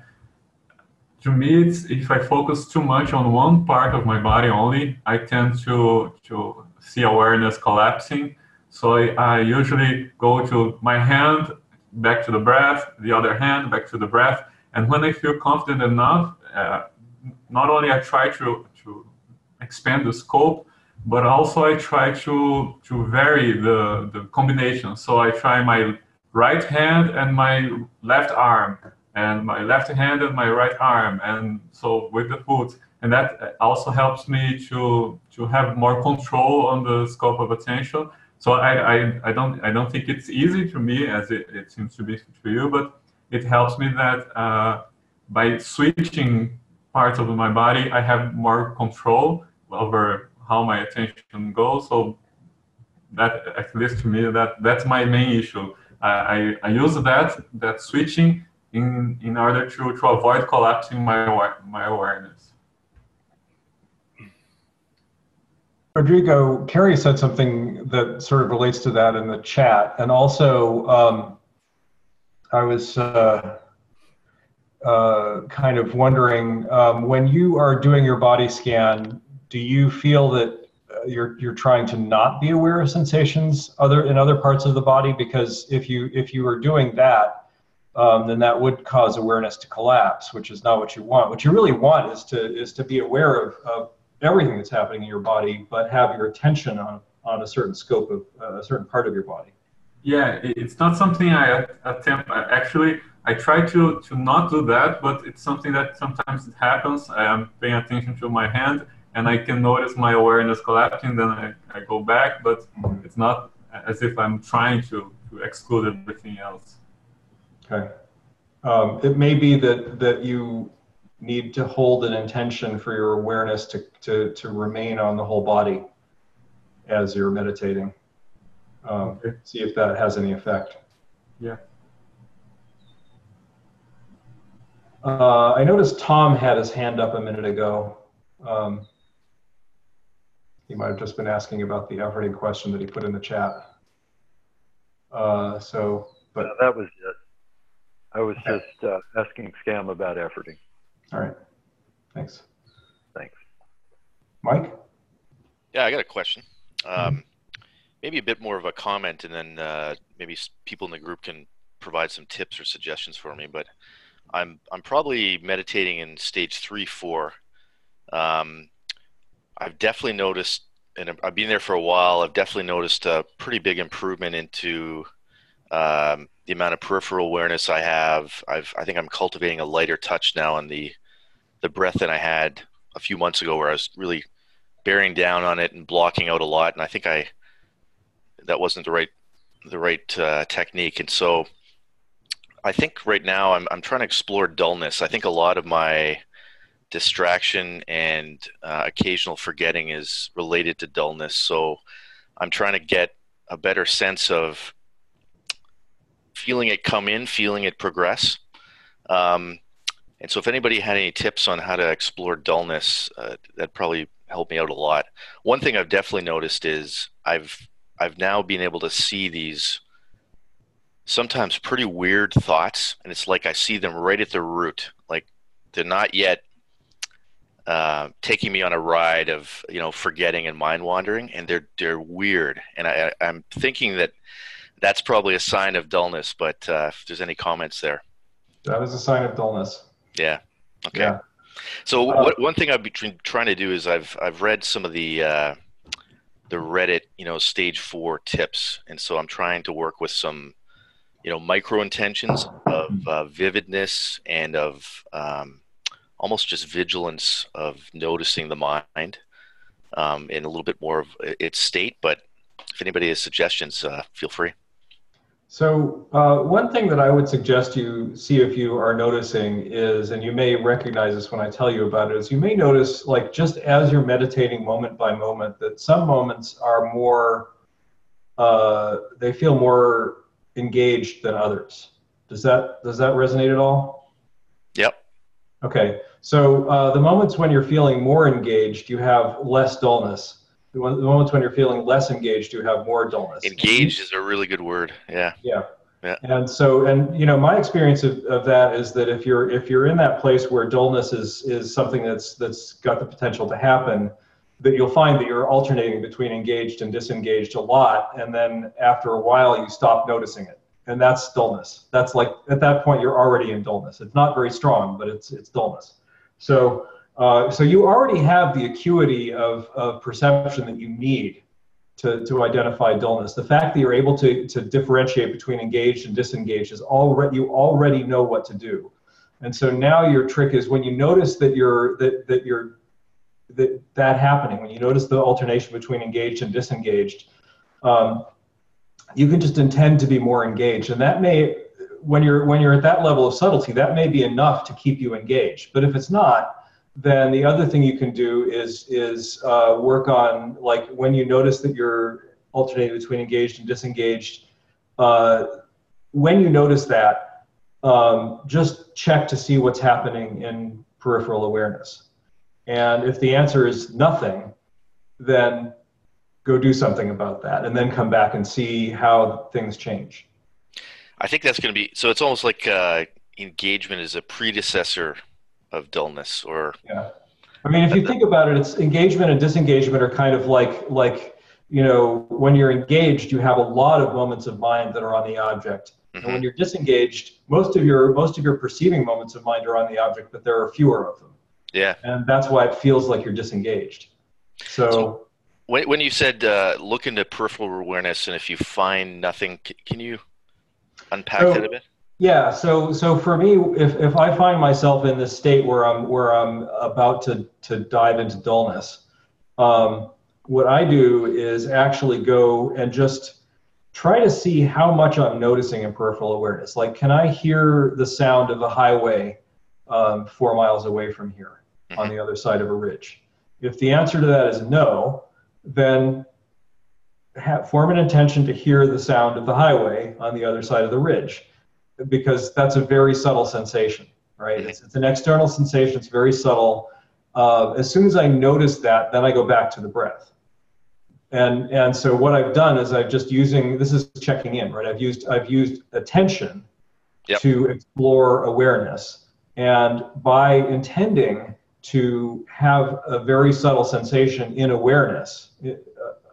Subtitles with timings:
[1.23, 4.99] to me it's if I focus too much on one part of my body only,
[5.05, 8.37] I tend to to see awareness collapsing.
[8.73, 11.53] So I, usually go to my hand
[11.93, 14.45] back to the breath, the other hand back to the breath.
[14.73, 16.85] And when I feel confident enough, uh,
[17.51, 19.07] not only I try to, to
[19.61, 20.67] expand the scope,
[21.05, 24.97] but also I try to, to vary the, the combination.
[24.97, 25.99] So I try my
[26.33, 27.69] right hand and my
[28.03, 28.79] left arm,
[29.15, 32.79] and my left hand and my right arm, and so with the foot.
[33.03, 38.09] And that also helps me to, to have more control on the scope of attention.
[38.43, 41.71] So I, I, I don't I don't think it's easy to me as it, it
[41.71, 43.01] seems to be to you, but
[43.31, 44.83] it helps me that uh,
[45.29, 46.59] by switching
[46.93, 51.89] parts of my body, I have more control over how my attention goes.
[51.89, 52.19] So
[53.13, 55.73] that, at least to me, that that's my main issue.
[56.01, 61.55] I, I, I use that that switching in in order to, to avoid collapsing my
[61.65, 62.52] my awareness.
[65.95, 70.87] Rodrigo, Carrie said something that sort of relates to that in the chat, and also
[70.87, 71.39] um,
[72.51, 73.59] I was uh,
[74.85, 80.31] uh, kind of wondering um, when you are doing your body scan, do you feel
[80.31, 84.65] that uh, you're you're trying to not be aware of sensations other in other parts
[84.65, 85.13] of the body?
[85.13, 87.51] Because if you if you are doing that,
[87.97, 91.29] um, then that would cause awareness to collapse, which is not what you want.
[91.29, 93.91] What you really want is to is to be aware of, of
[94.23, 98.11] everything that's happening in your body, but have your attention on on a certain scope
[98.11, 99.53] of uh, a certain part of your body.
[100.03, 102.29] Yeah, it's not something I attempt.
[102.31, 107.09] Actually, I try to to not do that, but it's something that sometimes it happens.
[107.11, 111.15] I am paying attention to my hand, and I can notice my awareness collapsing.
[111.15, 112.67] Then I, I go back, but
[113.05, 113.53] it's not
[113.87, 116.77] as if I'm trying to to exclude everything else.
[117.71, 117.93] Okay.
[118.65, 120.71] Um, it may be that that you
[121.23, 125.43] need to hold an intention for your awareness to, to, to remain on the whole
[125.43, 125.85] body
[126.89, 127.95] as you're meditating.
[128.85, 129.37] Um, okay.
[129.45, 130.79] See if that has any effect.
[131.39, 131.57] Yeah.
[135.05, 137.99] Uh, I noticed Tom had his hand up a minute ago.
[138.45, 138.87] Um,
[140.67, 143.21] he might have just been asking about the efforting question that he put in the
[143.21, 143.53] chat.
[145.13, 147.17] Uh, so, but no, that was it.
[148.13, 150.57] I was just uh, asking Sam about efforting.
[151.13, 151.35] All right.
[152.15, 152.43] Thanks.
[153.15, 153.35] Thanks.
[154.43, 154.73] Mike?
[155.75, 156.43] Yeah, I got a question.
[156.87, 157.23] Um,
[158.03, 161.23] maybe a bit more of a comment, and then uh, maybe people in the group
[161.23, 161.47] can
[161.81, 163.47] provide some tips or suggestions for me.
[163.47, 163.67] But
[164.33, 167.35] I'm I'm probably meditating in stage three, four.
[168.13, 168.69] Um,
[169.59, 170.63] I've definitely noticed,
[170.97, 172.23] and I've been there for a while.
[172.23, 175.05] I've definitely noticed a pretty big improvement into
[175.71, 178.43] um, the amount of peripheral awareness I have.
[178.49, 180.93] I've I think I'm cultivating a lighter touch now on the
[181.63, 182.63] the breath that I had
[182.95, 184.25] a few months ago, where I was really
[184.85, 186.75] bearing down on it and blocking out a lot.
[186.75, 187.29] And I think I
[188.45, 189.09] that wasn't the right
[189.65, 191.01] the right uh, technique.
[191.01, 191.47] And so
[192.65, 195.03] I think right now I'm I'm trying to explore dullness.
[195.03, 196.21] I think a lot of my
[196.91, 201.35] distraction and uh, occasional forgetting is related to dullness.
[201.35, 201.77] So
[202.37, 203.11] I'm trying to get
[203.49, 204.75] a better sense of
[206.35, 208.39] feeling it come in, feeling it progress.
[209.09, 209.59] Um,
[210.23, 214.09] and so, if anybody had any tips on how to explore dullness, uh, that probably
[214.29, 215.07] helped me out a lot.
[215.43, 219.81] One thing I've definitely noticed is I've I've now been able to see these
[221.07, 224.93] sometimes pretty weird thoughts, and it's like I see them right at the root.
[225.11, 225.27] Like
[225.73, 226.45] they're not yet
[227.67, 231.67] uh, taking me on a ride of you know forgetting and mind wandering, and they're
[231.79, 232.63] they're weird.
[232.77, 234.13] And I, I'm thinking that
[234.81, 236.33] that's probably a sign of dullness.
[236.33, 238.05] But uh, if there's any comments there,
[238.67, 239.89] that is a sign of dullness.
[240.19, 240.41] Yeah.
[240.87, 241.01] Okay.
[241.01, 241.19] Yeah.
[241.85, 244.85] So uh, what, one thing I've been trying to do is I've I've read some
[244.85, 245.55] of the uh,
[246.49, 250.55] the Reddit you know stage four tips, and so I'm trying to work with some
[251.25, 255.61] you know micro intentions of uh, vividness and of um,
[256.19, 259.19] almost just vigilance of noticing the mind
[259.97, 261.97] um, in a little bit more of its state.
[262.01, 262.21] But
[262.73, 264.53] if anybody has suggestions, uh, feel free.
[265.53, 270.11] So uh, one thing that I would suggest you see if you are noticing is,
[270.11, 273.05] and you may recognize this when I tell you about it, is you may notice
[273.05, 277.51] like just as you're meditating moment by moment that some moments are more,
[278.39, 280.25] uh, they feel more
[280.57, 281.91] engaged than others.
[282.31, 284.15] Does that does that resonate at all?
[284.77, 285.05] Yep.
[285.65, 286.01] Okay.
[286.23, 290.42] So uh, the moments when you're feeling more engaged, you have less dullness
[290.73, 293.45] the moments when you're feeling less engaged, you have more dullness.
[293.45, 294.93] Engaged is a really good word.
[295.09, 295.35] Yeah.
[295.43, 295.63] Yeah.
[296.03, 296.17] Yeah.
[296.23, 299.71] And so, and you know, my experience of, of that is that if you're if
[299.71, 303.57] you're in that place where dullness is is something that's that's got the potential to
[303.57, 304.11] happen,
[304.61, 309.11] that you'll find that you're alternating between engaged and disengaged a lot, and then after
[309.11, 310.59] a while you stop noticing it.
[310.87, 311.85] and that's dullness.
[311.91, 314.01] That's like at that point you're already in dullness.
[314.01, 315.95] It's not very strong, but it's it's dullness.
[316.39, 321.43] So uh, so you already have the acuity of, of perception that you need
[321.99, 323.35] to, to identify dullness.
[323.35, 327.51] The fact that you're able to, to differentiate between engaged and disengaged is already you
[327.51, 328.91] already know what to do.
[329.43, 332.79] And so now your trick is when you notice that you're that that you're
[333.51, 337.29] that that happening, when you notice the alternation between engaged and disengaged,
[337.83, 338.25] um,
[339.15, 341.57] you can just intend to be more engaged, and that may
[342.01, 345.01] when you're when you're at that level of subtlety, that may be enough to keep
[345.01, 345.73] you engaged.
[345.73, 346.62] But if it's not,
[346.97, 351.25] then the other thing you can do is is uh, work on like when you
[351.25, 354.49] notice that you're alternating between engaged and disengaged.
[354.99, 355.47] Uh,
[356.11, 357.47] when you notice that,
[357.83, 362.05] um, just check to see what's happening in peripheral awareness.
[362.67, 364.53] And if the answer is nothing,
[365.19, 365.73] then
[366.45, 370.29] go do something about that, and then come back and see how things change.
[371.19, 372.11] I think that's going to be so.
[372.11, 373.07] It's almost like uh,
[373.39, 375.17] engagement is a predecessor
[375.73, 377.11] of dullness or yeah.
[377.65, 380.89] I mean if you think about it it's engagement and disengagement are kind of like
[380.91, 381.37] like
[381.69, 385.15] you know when you're engaged you have a lot of moments of mind that are
[385.15, 385.93] on the object.
[385.93, 386.17] Mm-hmm.
[386.17, 386.43] and when mm-hmm.
[386.45, 389.99] you're disengaged most of your most of your perceiving moments of mind are on the
[389.99, 391.31] object but there are fewer of them.
[391.73, 391.95] Yeah.
[392.05, 394.09] And that's why it feels like you're disengaged.
[394.63, 395.27] So, so
[395.67, 399.99] when, when you said uh, look into peripheral awareness and if you find nothing can
[399.99, 400.19] you
[401.11, 401.83] unpack so, that a bit
[402.23, 406.07] yeah, so so for me, if, if I find myself in this state where I'm
[406.07, 409.07] where I'm about to to dive into dullness,
[409.59, 410.13] um,
[410.47, 413.41] what I do is actually go and just
[413.93, 416.77] try to see how much I'm noticing in peripheral awareness.
[416.77, 419.41] Like, can I hear the sound of a highway
[419.89, 421.65] um, four miles away from here
[421.99, 423.21] on the other side of a ridge?
[423.61, 425.25] If the answer to that is no,
[425.65, 426.25] then
[427.35, 430.85] have, form an intention to hear the sound of the highway on the other side
[430.85, 431.47] of the ridge
[432.09, 434.07] because that's a very subtle sensation,
[434.39, 434.61] right?
[434.61, 436.91] It's, it's an external sensation, it's very subtle.
[437.35, 440.33] Uh, as soon as I notice that, then I go back to the breath.
[441.31, 444.87] And, and so what I've done is I've just using, this is checking in, right?
[444.87, 446.63] I've used, I've used attention
[447.27, 447.41] yep.
[447.41, 449.27] to explore awareness.
[449.57, 455.79] And by intending to have a very subtle sensation in awareness, in,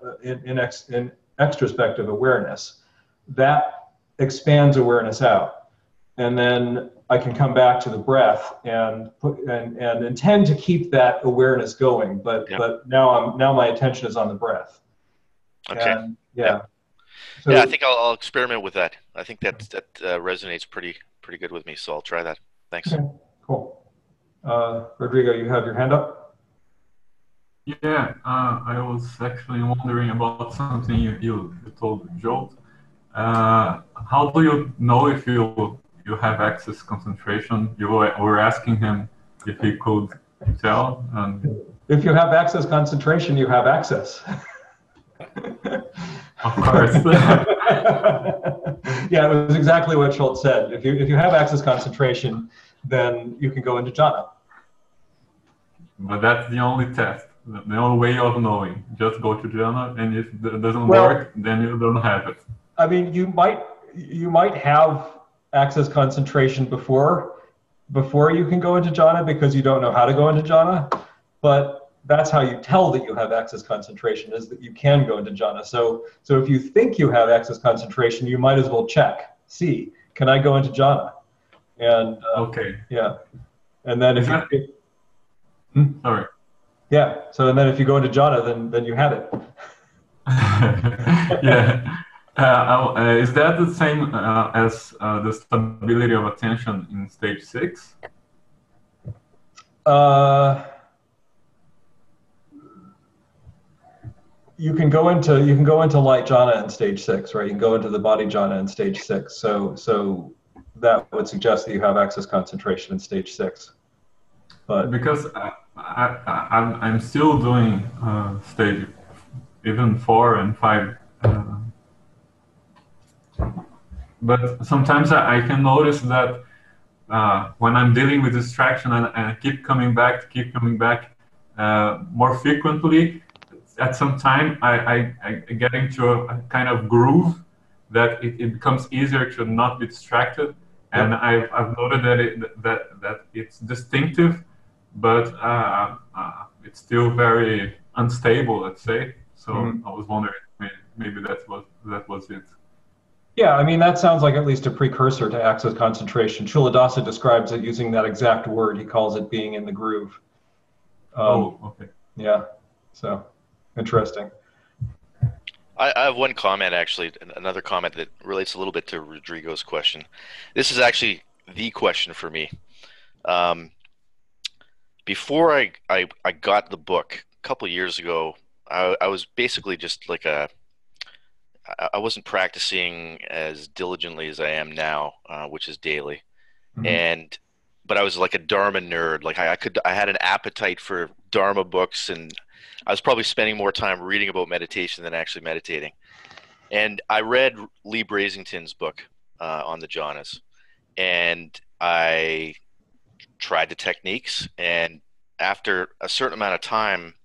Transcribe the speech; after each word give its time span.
uh, 0.05 0.15
in, 0.21 0.41
in, 0.45 0.59
ex, 0.59 0.89
in 0.89 1.11
extrospective 1.39 2.07
awareness, 2.07 2.83
that 3.29 3.91
expands 4.19 4.77
awareness 4.77 5.21
out. 5.21 5.58
And 6.19 6.37
then 6.37 6.91
I 7.09 7.17
can 7.17 7.33
come 7.33 7.53
back 7.53 7.79
to 7.81 7.89
the 7.89 7.97
breath 7.97 8.55
and 8.65 9.09
put, 9.19 9.39
and, 9.39 9.77
and 9.77 10.05
intend 10.05 10.45
to 10.47 10.55
keep 10.55 10.91
that 10.91 11.21
awareness 11.23 11.73
going. 11.73 12.19
But 12.19 12.47
but 12.57 12.87
now 12.87 13.09
I'm 13.09 13.37
now 13.37 13.53
my 13.53 13.67
attention 13.67 14.07
is 14.07 14.15
on 14.15 14.27
the 14.27 14.35
breath. 14.35 14.81
Okay. 15.71 15.91
And, 15.91 16.17
yeah. 16.35 16.61
So, 17.41 17.51
yeah, 17.51 17.61
I 17.61 17.65
think 17.65 17.83
I'll, 17.83 17.97
I'll, 17.97 18.13
experiment 18.13 18.63
with 18.63 18.73
that. 18.73 18.97
I 19.15 19.23
think 19.23 19.39
that 19.39 19.59
that 19.69 19.85
uh, 20.03 20.19
resonates 20.19 20.69
pretty 20.69 20.97
pretty 21.21 21.37
good 21.37 21.51
with 21.51 21.65
me. 21.65 21.75
So 21.75 21.93
I'll 21.93 22.01
try 22.01 22.21
that. 22.21 22.37
Thanks. 22.69 22.91
Okay, 22.91 23.03
cool. 23.47 23.81
Uh, 24.43 24.85
Rodrigo, 24.97 25.31
you 25.31 25.47
have 25.49 25.65
your 25.65 25.73
hand 25.73 25.93
up. 25.93 26.37
Yeah, 27.65 28.13
uh, 28.25 28.59
I 28.65 28.81
was 28.81 29.21
actually 29.21 29.61
wondering 29.61 30.09
about 30.09 30.53
something 30.53 30.95
you, 30.95 31.17
you, 31.21 31.55
you 31.63 31.71
told 31.79 32.09
Joel. 32.17 32.53
Uh, 33.13 33.81
how 34.09 34.31
do 34.33 34.43
you 34.43 34.73
know 34.79 35.07
if 35.07 35.27
you 35.27 35.79
you 36.09 36.15
have 36.17 36.41
access 36.41 36.81
concentration? 36.81 37.57
You 37.77 37.87
were 37.89 38.39
asking 38.39 38.77
him 38.77 39.07
if 39.45 39.59
he 39.61 39.77
could 39.77 40.07
tell. 40.61 41.05
And 41.13 41.35
if 41.87 42.03
you 42.03 42.13
have 42.21 42.31
access 42.33 42.65
concentration, 42.65 43.37
you 43.37 43.47
have 43.47 43.67
access. 43.67 44.07
of 46.47 46.53
course. 46.65 46.95
yeah, 49.13 49.25
it 49.27 49.47
was 49.47 49.55
exactly 49.55 49.95
what 49.95 50.13
Schultz 50.15 50.41
said. 50.41 50.73
If 50.73 50.83
you 50.85 50.93
if 51.03 51.07
you 51.11 51.17
have 51.25 51.33
access 51.41 51.61
concentration, 51.61 52.49
then 52.93 53.35
you 53.39 53.49
can 53.51 53.61
go 53.69 53.77
into 53.79 53.91
jhana. 53.91 54.23
But 55.99 56.19
that's 56.21 56.49
the 56.49 56.59
only 56.69 56.87
test. 57.01 57.25
The 57.45 57.77
only 57.85 57.99
way 58.05 58.17
of 58.17 58.41
knowing. 58.41 58.83
Just 59.03 59.21
go 59.21 59.31
to 59.41 59.47
jhana, 59.47 59.83
and 59.99 60.17
if 60.21 60.27
it 60.27 60.61
doesn't 60.61 60.87
well, 60.87 61.07
work, 61.07 61.31
then 61.35 61.61
you 61.61 61.77
don't 61.77 62.01
have 62.11 62.27
it. 62.31 62.37
I 62.77 62.85
mean, 62.87 63.13
you 63.13 63.27
might 63.27 63.59
you 63.95 64.29
might 64.39 64.55
have 64.55 65.18
access 65.53 65.87
concentration 65.87 66.65
before 66.65 67.35
before 67.91 68.31
you 68.31 68.45
can 68.45 68.59
go 68.59 68.75
into 68.75 68.89
jhana 68.91 69.25
because 69.25 69.55
you 69.55 69.61
don't 69.61 69.81
know 69.81 69.91
how 69.91 70.05
to 70.05 70.13
go 70.13 70.29
into 70.29 70.43
jhana, 70.43 71.01
but 71.41 71.91
that's 72.05 72.29
how 72.29 72.41
you 72.41 72.57
tell 72.61 72.91
that 72.91 73.03
you 73.03 73.13
have 73.15 73.31
access 73.31 73.61
concentration 73.61 74.31
is 74.33 74.47
that 74.47 74.61
you 74.61 74.71
can 74.71 75.07
go 75.07 75.17
into 75.17 75.31
jhana. 75.31 75.65
So 75.65 76.05
so 76.23 76.39
if 76.39 76.47
you 76.47 76.59
think 76.59 76.99
you 76.99 77.09
have 77.11 77.29
access 77.29 77.57
concentration, 77.57 78.27
you 78.27 78.37
might 78.37 78.59
as 78.59 78.69
well 78.69 78.85
check, 78.85 79.37
see, 79.47 79.91
can 80.13 80.29
I 80.29 80.39
go 80.39 80.55
into 80.57 80.69
jhana? 80.69 81.13
And 81.77 82.17
uh, 82.23 82.41
okay, 82.41 82.79
yeah, 82.89 83.17
and 83.85 84.01
then 84.01 84.17
if 84.17 84.27
you 84.27 84.67
hmm? 85.73 85.99
sorry, 86.03 86.25
yeah, 86.89 87.21
so 87.31 87.47
and 87.47 87.57
then 87.57 87.67
if 87.67 87.79
you 87.79 87.85
go 87.85 87.97
into 87.97 88.09
jhana, 88.09 88.45
then 88.45 88.69
then 88.69 88.85
you 88.85 88.93
have 88.93 89.13
it. 89.13 89.33
yeah. 91.43 91.97
Uh, 92.39 92.93
uh, 92.95 93.17
is 93.17 93.33
that 93.33 93.59
the 93.59 93.73
same 93.73 94.15
uh, 94.15 94.49
as 94.53 94.93
uh, 95.01 95.19
the 95.19 95.33
stability 95.33 96.13
of 96.13 96.25
attention 96.25 96.87
in 96.89 97.09
stage 97.09 97.41
six? 97.43 97.95
Uh, 99.85 100.63
you 104.55 104.73
can 104.73 104.89
go 104.89 105.09
into 105.09 105.41
you 105.43 105.53
can 105.53 105.65
go 105.65 105.81
into 105.81 105.99
light 105.99 106.25
jhana 106.25 106.63
in 106.63 106.69
stage 106.69 107.03
six, 107.03 107.35
right? 107.35 107.43
You 107.43 107.49
can 107.49 107.59
go 107.59 107.75
into 107.75 107.89
the 107.89 107.99
body 107.99 108.25
jhana 108.25 108.57
in 108.57 108.69
stage 108.69 109.01
six. 109.01 109.35
So 109.35 109.75
so 109.75 110.33
that 110.77 111.11
would 111.11 111.27
suggest 111.27 111.65
that 111.65 111.73
you 111.73 111.81
have 111.81 111.97
access 111.97 112.25
concentration 112.25 112.93
in 112.93 112.99
stage 112.99 113.33
six. 113.33 113.73
But 114.65 114.91
because 114.91 115.27
I, 115.35 115.51
I, 115.75 116.47
I'm 116.51 116.75
I'm 116.75 116.99
still 117.01 117.37
doing 117.37 117.83
uh, 118.01 118.39
stage 118.39 118.87
even 119.65 119.97
four 119.97 120.35
and 120.35 120.57
five 120.57 120.95
but 124.21 124.65
sometimes 124.65 125.11
I, 125.11 125.37
I 125.37 125.41
can 125.47 125.63
notice 125.63 126.01
that 126.01 126.43
uh, 127.09 127.51
when 127.57 127.75
I'm 127.75 127.93
dealing 127.93 128.21
with 128.21 128.33
distraction 128.33 128.91
and, 128.91 129.07
and 129.07 129.27
I 129.27 129.35
keep 129.35 129.65
coming 129.65 129.93
back, 129.95 130.29
keep 130.29 130.53
coming 130.53 130.77
back 130.77 131.15
uh, 131.57 132.03
more 132.11 132.37
frequently, 132.37 133.23
at 133.79 133.95
some 133.95 134.19
time 134.19 134.57
I, 134.61 134.73
I, 134.79 135.13
I 135.23 135.53
get 135.53 135.73
into 135.73 136.07
a, 136.07 136.25
a, 136.25 136.41
kind 136.49 136.67
of 136.67 136.89
groove 136.89 137.41
that 137.91 138.23
it, 138.23 138.39
it, 138.39 138.53
becomes 138.53 138.87
easier 138.91 139.31
to 139.31 139.45
not 139.45 139.79
be 139.79 139.87
distracted. 139.87 140.53
And 140.91 141.11
yep. 141.11 141.21
I've, 141.21 141.49
I've 141.53 141.77
noted 141.77 142.03
that, 142.03 142.19
it, 142.19 142.61
that, 142.61 143.01
that 143.01 143.25
it's 143.33 143.59
distinctive, 143.59 144.43
but 144.95 145.33
uh, 145.35 145.95
uh 146.15 146.43
it's 146.63 146.79
still 146.79 147.09
very 147.09 147.75
unstable, 147.95 148.61
let's 148.61 148.81
say. 148.81 149.15
So 149.35 149.53
mm-hmm. 149.53 149.87
I 149.87 149.91
was 149.91 150.07
wondering 150.07 150.35
maybe, 150.59 150.73
maybe 150.97 151.21
that 151.21 151.47
was 151.47 151.63
that 151.85 152.07
was 152.09 152.29
it. 152.29 152.43
Yeah, 153.39 153.55
I 153.55 153.63
mean, 153.63 153.79
that 153.79 153.97
sounds 153.97 154.21
like 154.21 154.35
at 154.35 154.45
least 154.45 154.65
a 154.65 154.69
precursor 154.69 155.29
to 155.29 155.41
access 155.41 155.73
concentration. 155.73 156.45
Culadasa 156.45 157.05
describes 157.05 157.53
it 157.53 157.63
using 157.63 157.89
that 157.91 158.03
exact 158.03 158.47
word. 158.47 158.77
He 158.77 158.83
calls 158.83 159.15
it 159.15 159.29
being 159.29 159.53
in 159.53 159.65
the 159.65 159.71
groove. 159.71 160.19
Um, 161.15 161.25
oh, 161.25 161.59
okay. 161.67 161.89
Yeah, 162.17 162.43
so 162.91 163.25
interesting. 163.77 164.29
I, 165.77 165.93
I 165.95 166.03
have 166.03 166.17
one 166.17 166.33
comment, 166.33 166.73
actually, 166.73 167.13
another 167.37 167.61
comment 167.61 167.95
that 167.95 168.09
relates 168.25 168.55
a 168.55 168.57
little 168.57 168.73
bit 168.73 168.87
to 168.87 168.99
Rodrigo's 168.99 169.63
question. 169.63 170.03
This 170.53 170.69
is 170.69 170.77
actually 170.77 171.23
the 171.55 171.71
question 171.71 172.13
for 172.13 172.29
me. 172.29 172.51
Um, 173.23 173.71
before 175.05 175.53
I, 175.53 175.71
I, 175.89 176.09
I 176.25 176.33
got 176.33 176.71
the 176.71 176.77
book 176.77 177.23
a 177.41 177.47
couple 177.47 177.69
years 177.69 177.99
ago, 177.99 178.35
I, 178.69 178.97
I 178.99 179.07
was 179.07 179.23
basically 179.23 179.77
just 179.77 180.09
like 180.09 180.25
a 180.25 180.49
I 181.93 181.97
wasn't 181.97 182.25
practicing 182.25 183.19
as 183.29 183.67
diligently 183.67 184.27
as 184.27 184.39
I 184.39 184.49
am 184.51 184.71
now, 184.71 185.13
uh, 185.27 185.47
which 185.47 185.67
is 185.67 185.77
daily, 185.77 186.23
mm-hmm. 186.77 186.85
and 186.85 187.39
but 187.85 187.97
I 187.97 188.03
was 188.03 188.17
like 188.17 188.35
a 188.35 188.39
Dharma 188.39 188.79
nerd. 188.79 189.23
Like 189.23 189.39
I, 189.39 189.53
I, 189.53 189.55
could, 189.55 189.79
I 189.83 189.93
had 189.93 190.09
an 190.09 190.17
appetite 190.21 190.79
for 190.79 191.09
Dharma 191.31 191.63
books, 191.63 192.09
and 192.09 192.31
I 192.85 192.91
was 192.91 193.01
probably 193.01 193.23
spending 193.23 193.57
more 193.57 193.71
time 193.71 193.99
reading 193.99 194.29
about 194.29 194.47
meditation 194.47 195.03
than 195.03 195.13
actually 195.13 195.43
meditating. 195.43 195.91
And 196.71 197.01
I 197.09 197.21
read 197.21 197.55
Leigh 197.83 198.03
Brasington's 198.03 198.73
book 198.73 199.03
uh, 199.39 199.63
on 199.65 199.79
the 199.79 199.87
jhanas, 199.87 200.39
and 200.97 201.59
I 201.81 202.53
tried 203.39 203.69
the 203.69 203.75
techniques. 203.75 204.47
And 204.57 205.01
after 205.39 205.89
a 205.99 206.07
certain 206.07 206.37
amount 206.37 206.55
of 206.55 206.61
time 206.61 207.15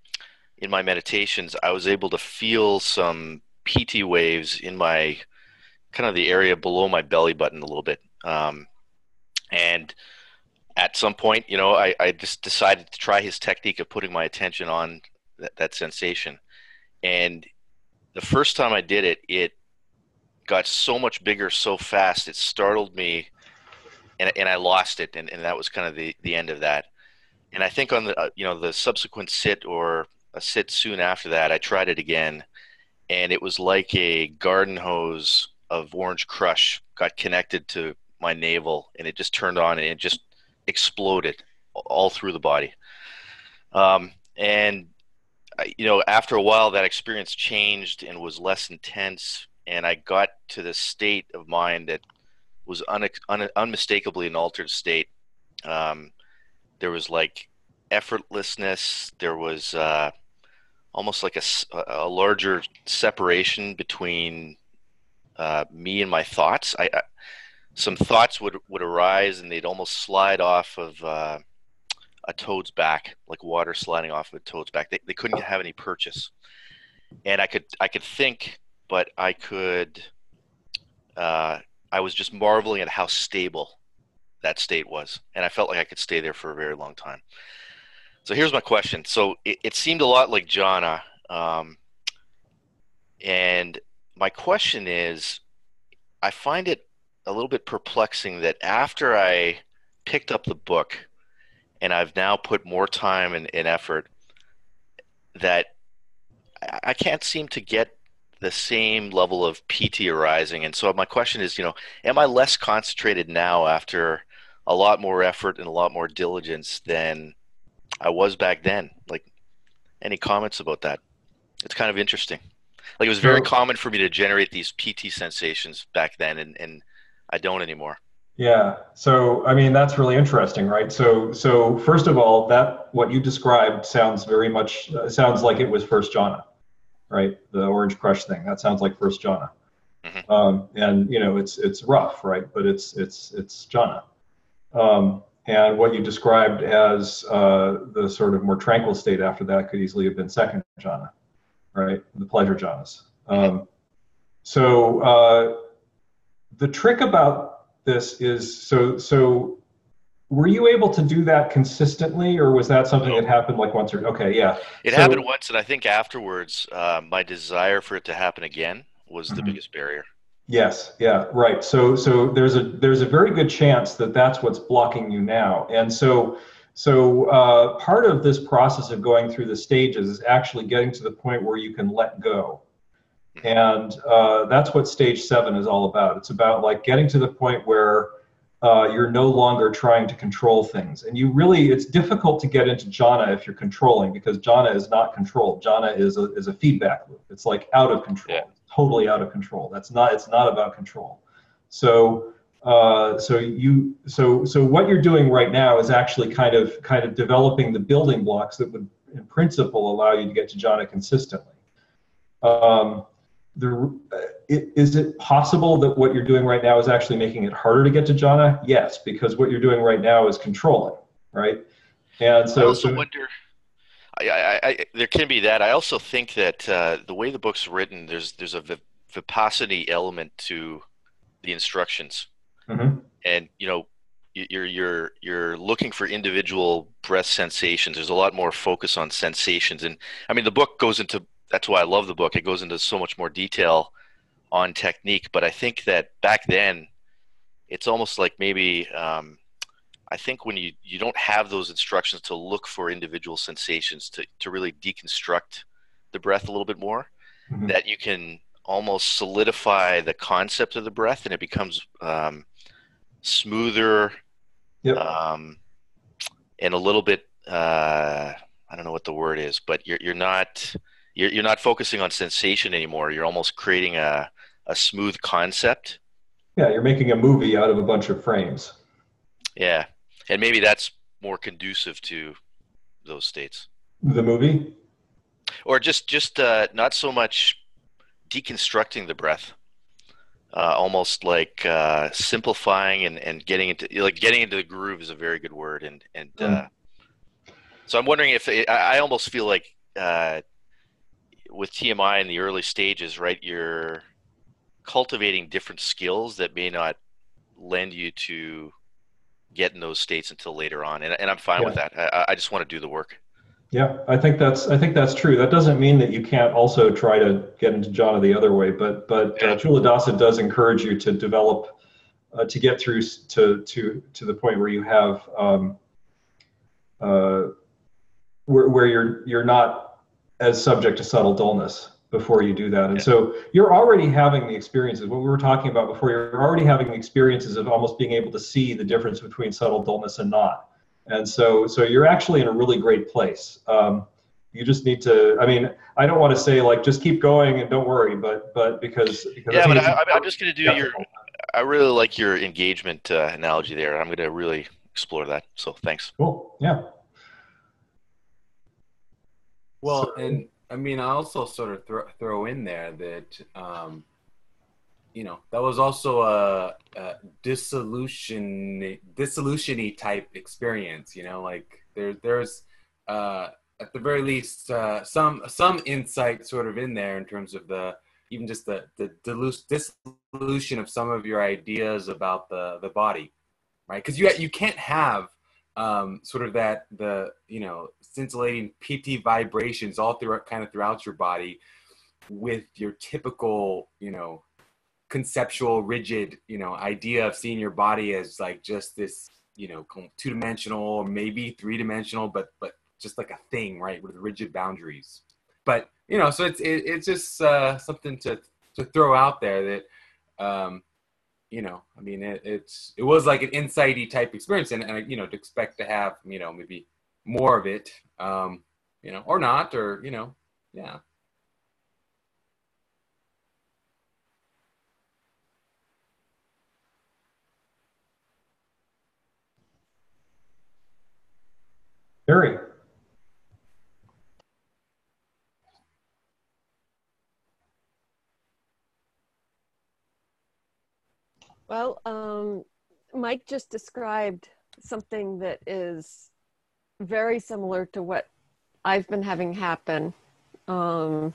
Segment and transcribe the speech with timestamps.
[0.57, 5.19] in my meditations, I was able to feel some piti waves in my
[5.93, 8.01] kind of the area below my belly button a little bit.
[8.25, 8.67] Um,
[9.51, 9.95] and
[10.77, 14.13] at some point, you know, I, I just decided to try his technique of putting
[14.13, 15.01] my attention on
[15.39, 16.39] that, that sensation.
[17.03, 17.47] And
[18.15, 19.53] the first time I did it, it
[20.47, 23.29] got so much bigger so fast, it startled me
[24.19, 25.17] and, and I lost it.
[25.17, 26.87] And, and that was kind of the, the end of that.
[27.53, 30.99] And I think on the, uh, you know, the subsequent sit or a sit soon
[30.99, 32.45] after that, I tried it again
[33.09, 38.91] and it was like a garden hose of orange crush got connected to my navel
[38.99, 40.21] and it just turned on and it just
[40.67, 41.43] exploded
[41.75, 42.73] all through the body.
[43.73, 44.89] Um, and
[45.79, 50.31] you know after a while that experience changed and was less intense and i got
[50.49, 52.01] to this state of mind that
[52.67, 55.09] was un- un- unmistakably an altered state.
[55.65, 56.13] Um,
[56.79, 57.49] there was like
[57.91, 59.13] effortlessness.
[59.19, 60.11] There was uh,
[60.95, 61.43] almost like a,
[61.89, 64.57] a larger separation between
[65.37, 66.75] uh, me and my thoughts.
[66.79, 67.03] I, I,
[67.75, 71.39] some thoughts would would arise and they'd almost slide off of uh,
[72.29, 74.91] a toad's back, like water sliding off of a toad's back.
[74.91, 76.31] They, they couldn't have any purchase,
[77.25, 80.03] and I could I could think, but I could.
[81.17, 81.59] Uh,
[81.93, 83.79] I was just marveling at how stable
[84.43, 86.95] that state was, and I felt like I could stay there for a very long
[86.95, 87.21] time.
[88.25, 89.05] So here's my question.
[89.05, 91.77] So it, it seemed a lot like Jhana, Um,
[93.23, 93.79] and
[94.17, 95.41] my question is
[96.23, 96.87] I find it
[97.27, 99.61] a little bit perplexing that after I
[100.05, 101.07] picked up the book
[101.81, 104.09] and I've now put more time and, and effort,
[105.35, 105.67] that
[106.83, 107.97] I can't seem to get
[108.41, 110.65] the same level of piti arising.
[110.65, 114.23] And so my question is, you know, am I less concentrated now after
[114.67, 117.35] a lot more effort and a lot more diligence than
[118.05, 118.91] I was back then.
[119.09, 119.25] Like,
[120.03, 121.01] any comments about that?
[121.65, 122.39] It's kind of interesting.
[123.01, 126.57] Like, it was very common for me to generate these piti sensations back then, and,
[126.61, 126.83] and
[127.31, 127.99] I don't anymore.
[128.37, 128.77] Yeah.
[128.95, 130.93] So, I mean, that's really interesting, right?
[130.93, 135.61] So, so first of all, that what you described sounds very much uh, sounds like
[135.61, 136.43] it was first jhana,
[137.09, 137.39] right?
[137.53, 138.45] The orange crush thing.
[138.45, 139.51] That sounds like first jhana.
[140.05, 140.31] Mm-hmm.
[140.31, 142.53] Um, and you know, it's it's rough, right?
[142.53, 144.03] But it's it's it's jhana.
[144.75, 149.71] Um, and what you described as uh, the sort of more tranquil state after that
[149.71, 151.11] could easily have been second jhana,
[151.75, 152.03] right?
[152.15, 153.03] The pleasure jhanas.
[153.27, 153.69] Um,
[154.43, 155.57] so uh,
[156.57, 159.59] the trick about this is so so.
[160.31, 163.93] Were you able to do that consistently, or was that something that happened like once
[163.95, 164.35] or okay?
[164.35, 168.15] Yeah, it so, happened once, and I think afterwards, uh, my desire for it to
[168.15, 169.47] happen again was the mm-hmm.
[169.47, 170.05] biggest barrier.
[170.47, 171.65] Yes, yeah, right.
[171.65, 175.67] So so there's a there's a very good chance that that's what's blocking you now.
[175.71, 176.39] And so
[176.75, 181.03] so uh, part of this process of going through the stages is actually getting to
[181.03, 182.61] the point where you can let go.
[183.43, 186.17] And uh, that's what stage seven is all about.
[186.17, 188.11] It's about like getting to the point where
[188.63, 191.03] uh, you're no longer trying to control things.
[191.03, 194.89] And you really, it's difficult to get into jhana if you're controlling because jhana is
[194.89, 195.65] not controlled.
[195.65, 197.23] Jhana is a, is a feedback loop.
[197.29, 198.37] It's like out of control.
[198.37, 199.71] Yeah totally out of control.
[199.73, 200.13] That's not.
[200.13, 201.23] It's not about control.
[201.69, 202.31] So.
[202.63, 207.05] Uh, so you so so what you're doing right now is actually kind of kind
[207.05, 210.89] of developing the building blocks that would in principle allow you to get to jhana
[210.89, 211.53] consistently
[212.43, 213.05] um,
[213.57, 213.95] the,
[214.49, 217.85] it, is it possible that what you're doing right now is actually making it harder
[217.85, 220.95] to get to jhana yes because what you're doing right now is controlling
[221.33, 221.67] right
[222.21, 223.29] and so i also so, wonder
[224.21, 225.63] I, I, I, there can be that.
[225.63, 228.63] I also think that uh, the way the book's written, there's there's a
[229.13, 230.83] vipassana element to
[231.43, 232.29] the instructions,
[232.69, 232.99] mm-hmm.
[233.25, 233.87] and you know,
[234.35, 237.97] you're you're you're looking for individual breath sensations.
[237.97, 239.97] There's a lot more focus on sensations, and
[240.29, 241.25] I mean, the book goes into.
[241.51, 242.37] That's why I love the book.
[242.37, 243.93] It goes into so much more detail
[244.51, 246.89] on technique, but I think that back then,
[247.69, 249.39] it's almost like maybe um,
[250.15, 254.25] I think when you you don't have those instructions to look for individual sensations to
[254.43, 255.65] to really deconstruct
[256.13, 257.11] the breath a little bit more,
[257.51, 257.67] Mhm.
[257.73, 262.47] that you can almost solidify the concept of the breath, and it becomes um,
[263.23, 264.13] smoother
[264.85, 264.97] Yep.
[264.99, 265.59] um,
[266.61, 268.33] and a little bit uh,
[268.71, 270.75] I don't know what the word is, but you're you're not
[271.15, 273.11] you're you're not focusing on sensation anymore.
[273.11, 274.31] You're almost creating a
[274.67, 275.99] a smooth concept.
[276.57, 278.73] Yeah, you're making a movie out of a bunch of frames.
[279.57, 279.87] Yeah,
[280.29, 280.91] and maybe that's
[281.23, 282.35] more conducive to
[283.07, 283.69] those states,
[284.03, 284.77] The movie?
[285.65, 287.57] or just just uh, not so much
[288.31, 289.53] deconstructing the breath.
[290.57, 295.11] Uh, almost like uh, simplifying and, and getting into like getting into the groove is
[295.11, 296.67] a very good word and and uh,
[297.87, 299.67] so I'm wondering if I, I almost feel like
[299.97, 300.43] uh,
[301.51, 303.39] with TMI in the early stages, right?
[303.43, 304.03] You're
[304.87, 306.97] cultivating different skills that may not
[307.57, 308.71] lend you to
[309.55, 311.93] get in those states until later on, and, and I'm fine with that.
[311.97, 313.21] I, I just want to do the work.
[313.71, 315.37] Yeah, I think that's I think that's true.
[315.37, 318.71] That doesn't mean that you can't also try to get into jhana the other way,
[318.71, 321.81] but but uh, Culadasa does encourage you to develop
[322.33, 325.77] uh, to get through to to to the point where you have um,
[327.01, 327.49] uh,
[328.45, 330.03] where where you're you're not
[330.39, 332.91] as subject to subtle dullness before you do that.
[332.91, 335.07] And so you're already having the experiences.
[335.07, 338.31] What we were talking about before, you're already having the experiences of almost being able
[338.33, 340.69] to see the difference between subtle dullness and not.
[341.09, 343.59] And so, so you're actually in a really great place.
[343.67, 344.07] Um,
[344.53, 345.37] you just need to.
[345.41, 348.55] I mean, I don't want to say like just keep going and don't worry, but
[348.55, 350.93] but because, because Yeah, think but I, I- I'm just going to do your.
[351.53, 353.99] I really like your engagement uh, analogy there.
[354.01, 355.45] I'm going to really explore that.
[355.57, 356.13] So thanks.
[356.17, 356.57] cool.
[356.61, 356.83] Yeah.
[359.83, 364.05] Well, So- and I mean, I also sort of throw, throw in there that, um,
[365.13, 371.15] you know, that was also a, a dissolution, dissolution-y type experience.
[371.15, 372.63] You know, like there, there's
[373.07, 373.49] uh,
[373.81, 377.69] at the very least uh, some some insight sort of in there in terms of
[377.69, 377.95] the
[378.31, 379.11] even just the the
[379.69, 383.33] dissolution of some of your ideas about the the body,
[383.89, 384.03] right?
[384.03, 385.29] Because you you can't have
[385.77, 391.05] um, sort of that the you know scintillating piti vibrations all throughout kind of throughout
[391.05, 391.59] your body
[392.29, 394.43] with your typical you know
[395.11, 399.87] conceptual rigid you know idea of seeing your body as like just this you know
[400.17, 404.53] two dimensional or maybe three dimensional but but just like a thing right with rigid
[404.53, 405.23] boundaries.
[405.65, 408.41] But you know so it's it, it's just uh, something to
[408.77, 409.83] to throw out there
[410.39, 410.83] that um
[411.55, 415.09] you know i mean it, it's it was like an insighty type experience and, and
[415.11, 416.87] you know to expect to have you know maybe
[417.25, 418.65] more of it um
[419.03, 420.35] you know or not or you know
[420.73, 420.99] yeah
[432.27, 432.59] Harry.
[441.69, 442.65] Well, um,
[443.15, 444.49] Mike just described
[444.81, 446.31] something that is
[447.01, 448.29] very similar to what
[448.85, 450.13] I've been having happen,
[450.69, 451.33] um,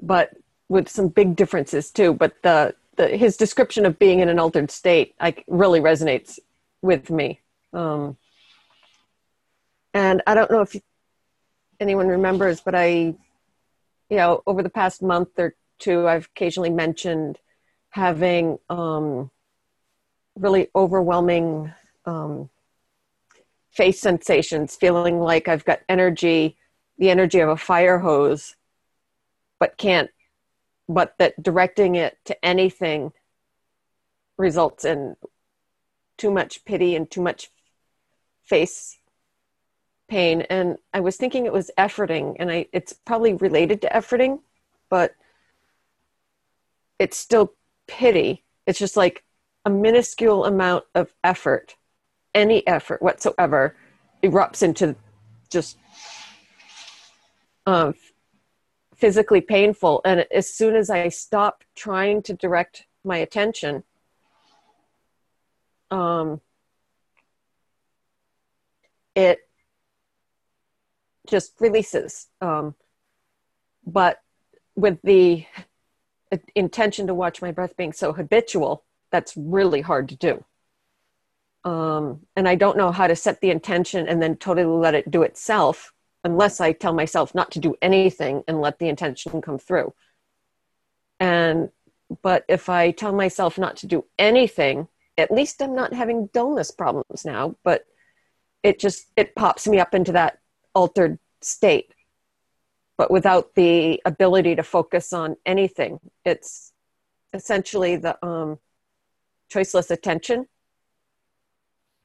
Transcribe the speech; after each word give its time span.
but 0.00 0.30
with 0.68 0.88
some 0.88 1.08
big 1.08 1.34
differences 1.34 1.90
too. 1.90 2.12
But 2.12 2.40
the, 2.42 2.74
the 2.96 3.08
his 3.08 3.36
description 3.36 3.84
of 3.84 3.98
being 3.98 4.20
in 4.20 4.28
an 4.28 4.38
altered 4.38 4.70
state, 4.70 5.14
like, 5.20 5.44
really 5.48 5.80
resonates 5.80 6.38
with 6.82 7.10
me. 7.10 7.40
Um, 7.72 8.16
and 9.92 10.22
I 10.26 10.34
don't 10.34 10.50
know 10.50 10.60
if 10.60 10.76
anyone 11.80 12.06
remembers, 12.06 12.60
but 12.60 12.74
I, 12.74 12.88
you 14.08 14.16
know, 14.16 14.42
over 14.46 14.62
the 14.62 14.70
past 14.70 15.02
month 15.02 15.30
or 15.36 15.56
two, 15.78 16.06
I've 16.06 16.26
occasionally 16.26 16.70
mentioned 16.70 17.38
having 17.96 18.58
um, 18.68 19.30
really 20.38 20.68
overwhelming 20.76 21.72
um, 22.04 22.50
face 23.70 23.98
sensations, 23.98 24.76
feeling 24.76 25.18
like 25.18 25.48
I've 25.48 25.64
got 25.64 25.80
energy, 25.88 26.58
the 26.98 27.08
energy 27.08 27.40
of 27.40 27.48
a 27.48 27.56
fire 27.56 28.00
hose, 28.00 28.54
but 29.58 29.78
can't, 29.78 30.10
but 30.86 31.14
that 31.16 31.42
directing 31.42 31.94
it 31.94 32.18
to 32.26 32.44
anything 32.44 33.12
results 34.36 34.84
in 34.84 35.16
too 36.18 36.30
much 36.30 36.66
piti 36.66 36.94
and 36.94 37.10
too 37.10 37.22
much 37.22 37.50
face 38.44 38.98
pain. 40.06 40.42
And 40.42 40.76
I 40.92 41.00
was 41.00 41.16
thinking 41.16 41.46
it 41.46 41.52
was 41.52 41.70
efforting, 41.78 42.36
and 42.38 42.50
I 42.50 42.66
it's 42.74 42.92
probably 42.92 43.32
related 43.32 43.80
to 43.80 43.88
efforting, 43.88 44.40
but 44.90 45.14
it's 46.98 47.16
still 47.16 47.55
piti. 47.86 48.44
It's 48.66 48.78
just 48.78 48.96
like 48.96 49.24
a 49.64 49.70
minuscule 49.70 50.44
amount 50.44 50.84
of 50.94 51.12
effort, 51.24 51.76
any 52.34 52.66
effort 52.66 53.02
whatsoever, 53.02 53.76
erupts 54.22 54.62
into 54.62 54.96
just 55.50 55.78
um, 57.66 57.94
physically 58.94 59.40
painful. 59.40 60.00
And 60.04 60.26
as 60.30 60.48
soon 60.48 60.74
as 60.74 60.90
I 60.90 61.08
stop 61.08 61.64
trying 61.74 62.22
to 62.22 62.34
direct 62.34 62.86
my 63.04 63.18
attention, 63.18 63.82
um, 65.90 66.40
it 69.14 69.40
just 71.26 71.52
releases. 71.60 72.28
Um, 72.40 72.74
but 73.86 74.20
with 74.74 74.98
the 75.02 75.46
intention 76.54 77.06
to 77.06 77.14
watch 77.14 77.42
my 77.42 77.52
breath 77.52 77.76
being 77.76 77.92
so 77.92 78.12
habitual, 78.12 78.84
that's 79.10 79.36
really 79.36 79.80
hard 79.80 80.08
to 80.10 80.16
do. 80.16 80.44
Um, 81.64 82.20
and 82.36 82.48
I 82.48 82.54
don't 82.54 82.76
know 82.76 82.92
how 82.92 83.06
to 83.08 83.16
set 83.16 83.40
the 83.40 83.50
intention 83.50 84.06
and 84.08 84.22
then 84.22 84.36
totally 84.36 84.66
let 84.66 84.94
it 84.94 85.10
do 85.10 85.22
itself 85.22 85.92
unless 86.24 86.60
I 86.60 86.72
tell 86.72 86.92
myself 86.92 87.34
not 87.34 87.50
to 87.52 87.60
do 87.60 87.74
anything 87.82 88.42
and 88.48 88.60
let 88.60 88.78
the 88.78 88.88
intention 88.88 89.40
come 89.42 89.58
through. 89.58 89.92
and 91.20 91.70
but 92.22 92.44
if 92.48 92.68
i 92.68 92.90
tell 92.90 93.12
myself 93.12 93.58
not 93.58 93.76
to 93.76 93.86
do 93.86 94.04
anything 94.18 94.88
at 95.18 95.30
least 95.30 95.62
i'm 95.62 95.74
not 95.74 95.92
having 95.92 96.28
dullness 96.32 96.70
problems 96.70 97.24
now 97.24 97.56
but 97.64 97.84
it 98.62 98.78
just 98.78 99.06
it 99.16 99.34
pops 99.34 99.66
me 99.66 99.78
up 99.80 99.94
into 99.94 100.12
that 100.12 100.38
altered 100.74 101.18
state 101.40 101.92
but 102.98 103.10
without 103.10 103.54
the 103.54 104.00
ability 104.04 104.54
to 104.56 104.62
focus 104.62 105.12
on 105.12 105.36
anything 105.44 106.00
it's 106.24 106.72
essentially 107.32 107.96
the 107.96 108.16
um, 108.26 108.58
choiceless 109.52 109.90
attention. 109.90 110.46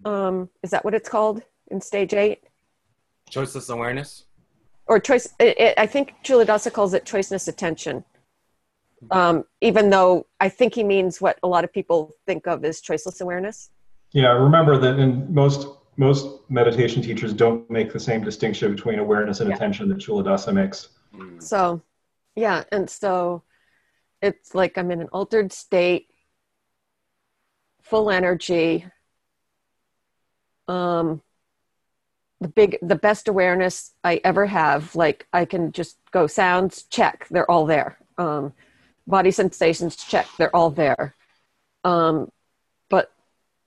Um, 0.06 0.50
is 0.64 0.72
that 0.72 0.84
what 0.84 0.94
it's 0.94 1.10
called 1.10 1.42
in 1.70 1.80
stage 1.82 2.14
eight? 2.14 2.44
Choiceless 3.30 3.74
awareness. 3.74 4.26
or 4.88 5.00
choice 5.00 5.26
it, 5.40 5.58
it, 5.58 5.74
i 5.78 5.86
think 5.86 6.16
Culadasa 6.26 6.72
calls 6.74 6.94
it 6.94 7.06
choiceless 7.06 7.48
attention. 7.48 8.04
Um, 9.10 9.46
even 9.62 9.90
though 9.90 10.28
i 10.40 10.50
think 10.50 10.76
he 10.76 10.84
means 10.84 11.22
what 11.22 11.40
a 11.44 11.48
lot 11.48 11.64
of 11.64 11.72
people 11.72 12.16
think 12.28 12.48
of 12.48 12.66
as 12.66 12.82
choiceless 12.82 13.22
awareness. 13.22 13.70
Yeah, 14.12 14.30
I 14.30 14.34
remember 14.34 14.78
that 14.78 15.00
in 15.00 15.34
most 15.34 15.68
most 16.02 16.50
meditation 16.50 17.00
teachers 17.00 17.32
don't 17.32 17.70
make 17.70 17.94
the 17.94 18.00
same 18.00 18.24
distinction 18.24 18.74
between 18.76 18.98
awareness 18.98 19.40
and 19.40 19.50
Yeah. 19.50 19.56
attention 19.56 19.88
that 19.90 20.00
Culadasa 20.00 20.52
makes. 20.52 20.90
Mm. 21.16 21.44
so 21.44 21.82
yeah 22.36 22.64
and 22.72 22.90
so 22.90 23.44
it's 24.22 24.56
like 24.56 24.78
i'm 24.78 24.90
in 24.92 25.02
an 25.02 25.10
altered 25.12 25.52
state 25.52 26.08
full 27.82 28.10
energy 28.10 28.86
um 30.70 31.22
the 32.40 32.48
big 32.48 32.78
the 32.82 32.96
best 32.96 33.28
awareness 33.28 33.92
i 34.06 34.22
ever 34.24 34.46
have 34.46 34.96
like 34.96 35.28
i 35.34 35.44
can 35.44 35.74
just 35.74 35.98
go 36.12 36.28
sounds 36.28 36.84
check 36.84 37.28
they're 37.30 37.52
all 37.52 37.66
there 37.66 37.98
um 38.18 38.54
body 39.06 39.32
sensations 39.32 39.98
check 39.98 40.28
they're 40.38 40.56
all 40.56 40.70
there 40.70 41.14
um 41.84 42.32
but 42.90 43.12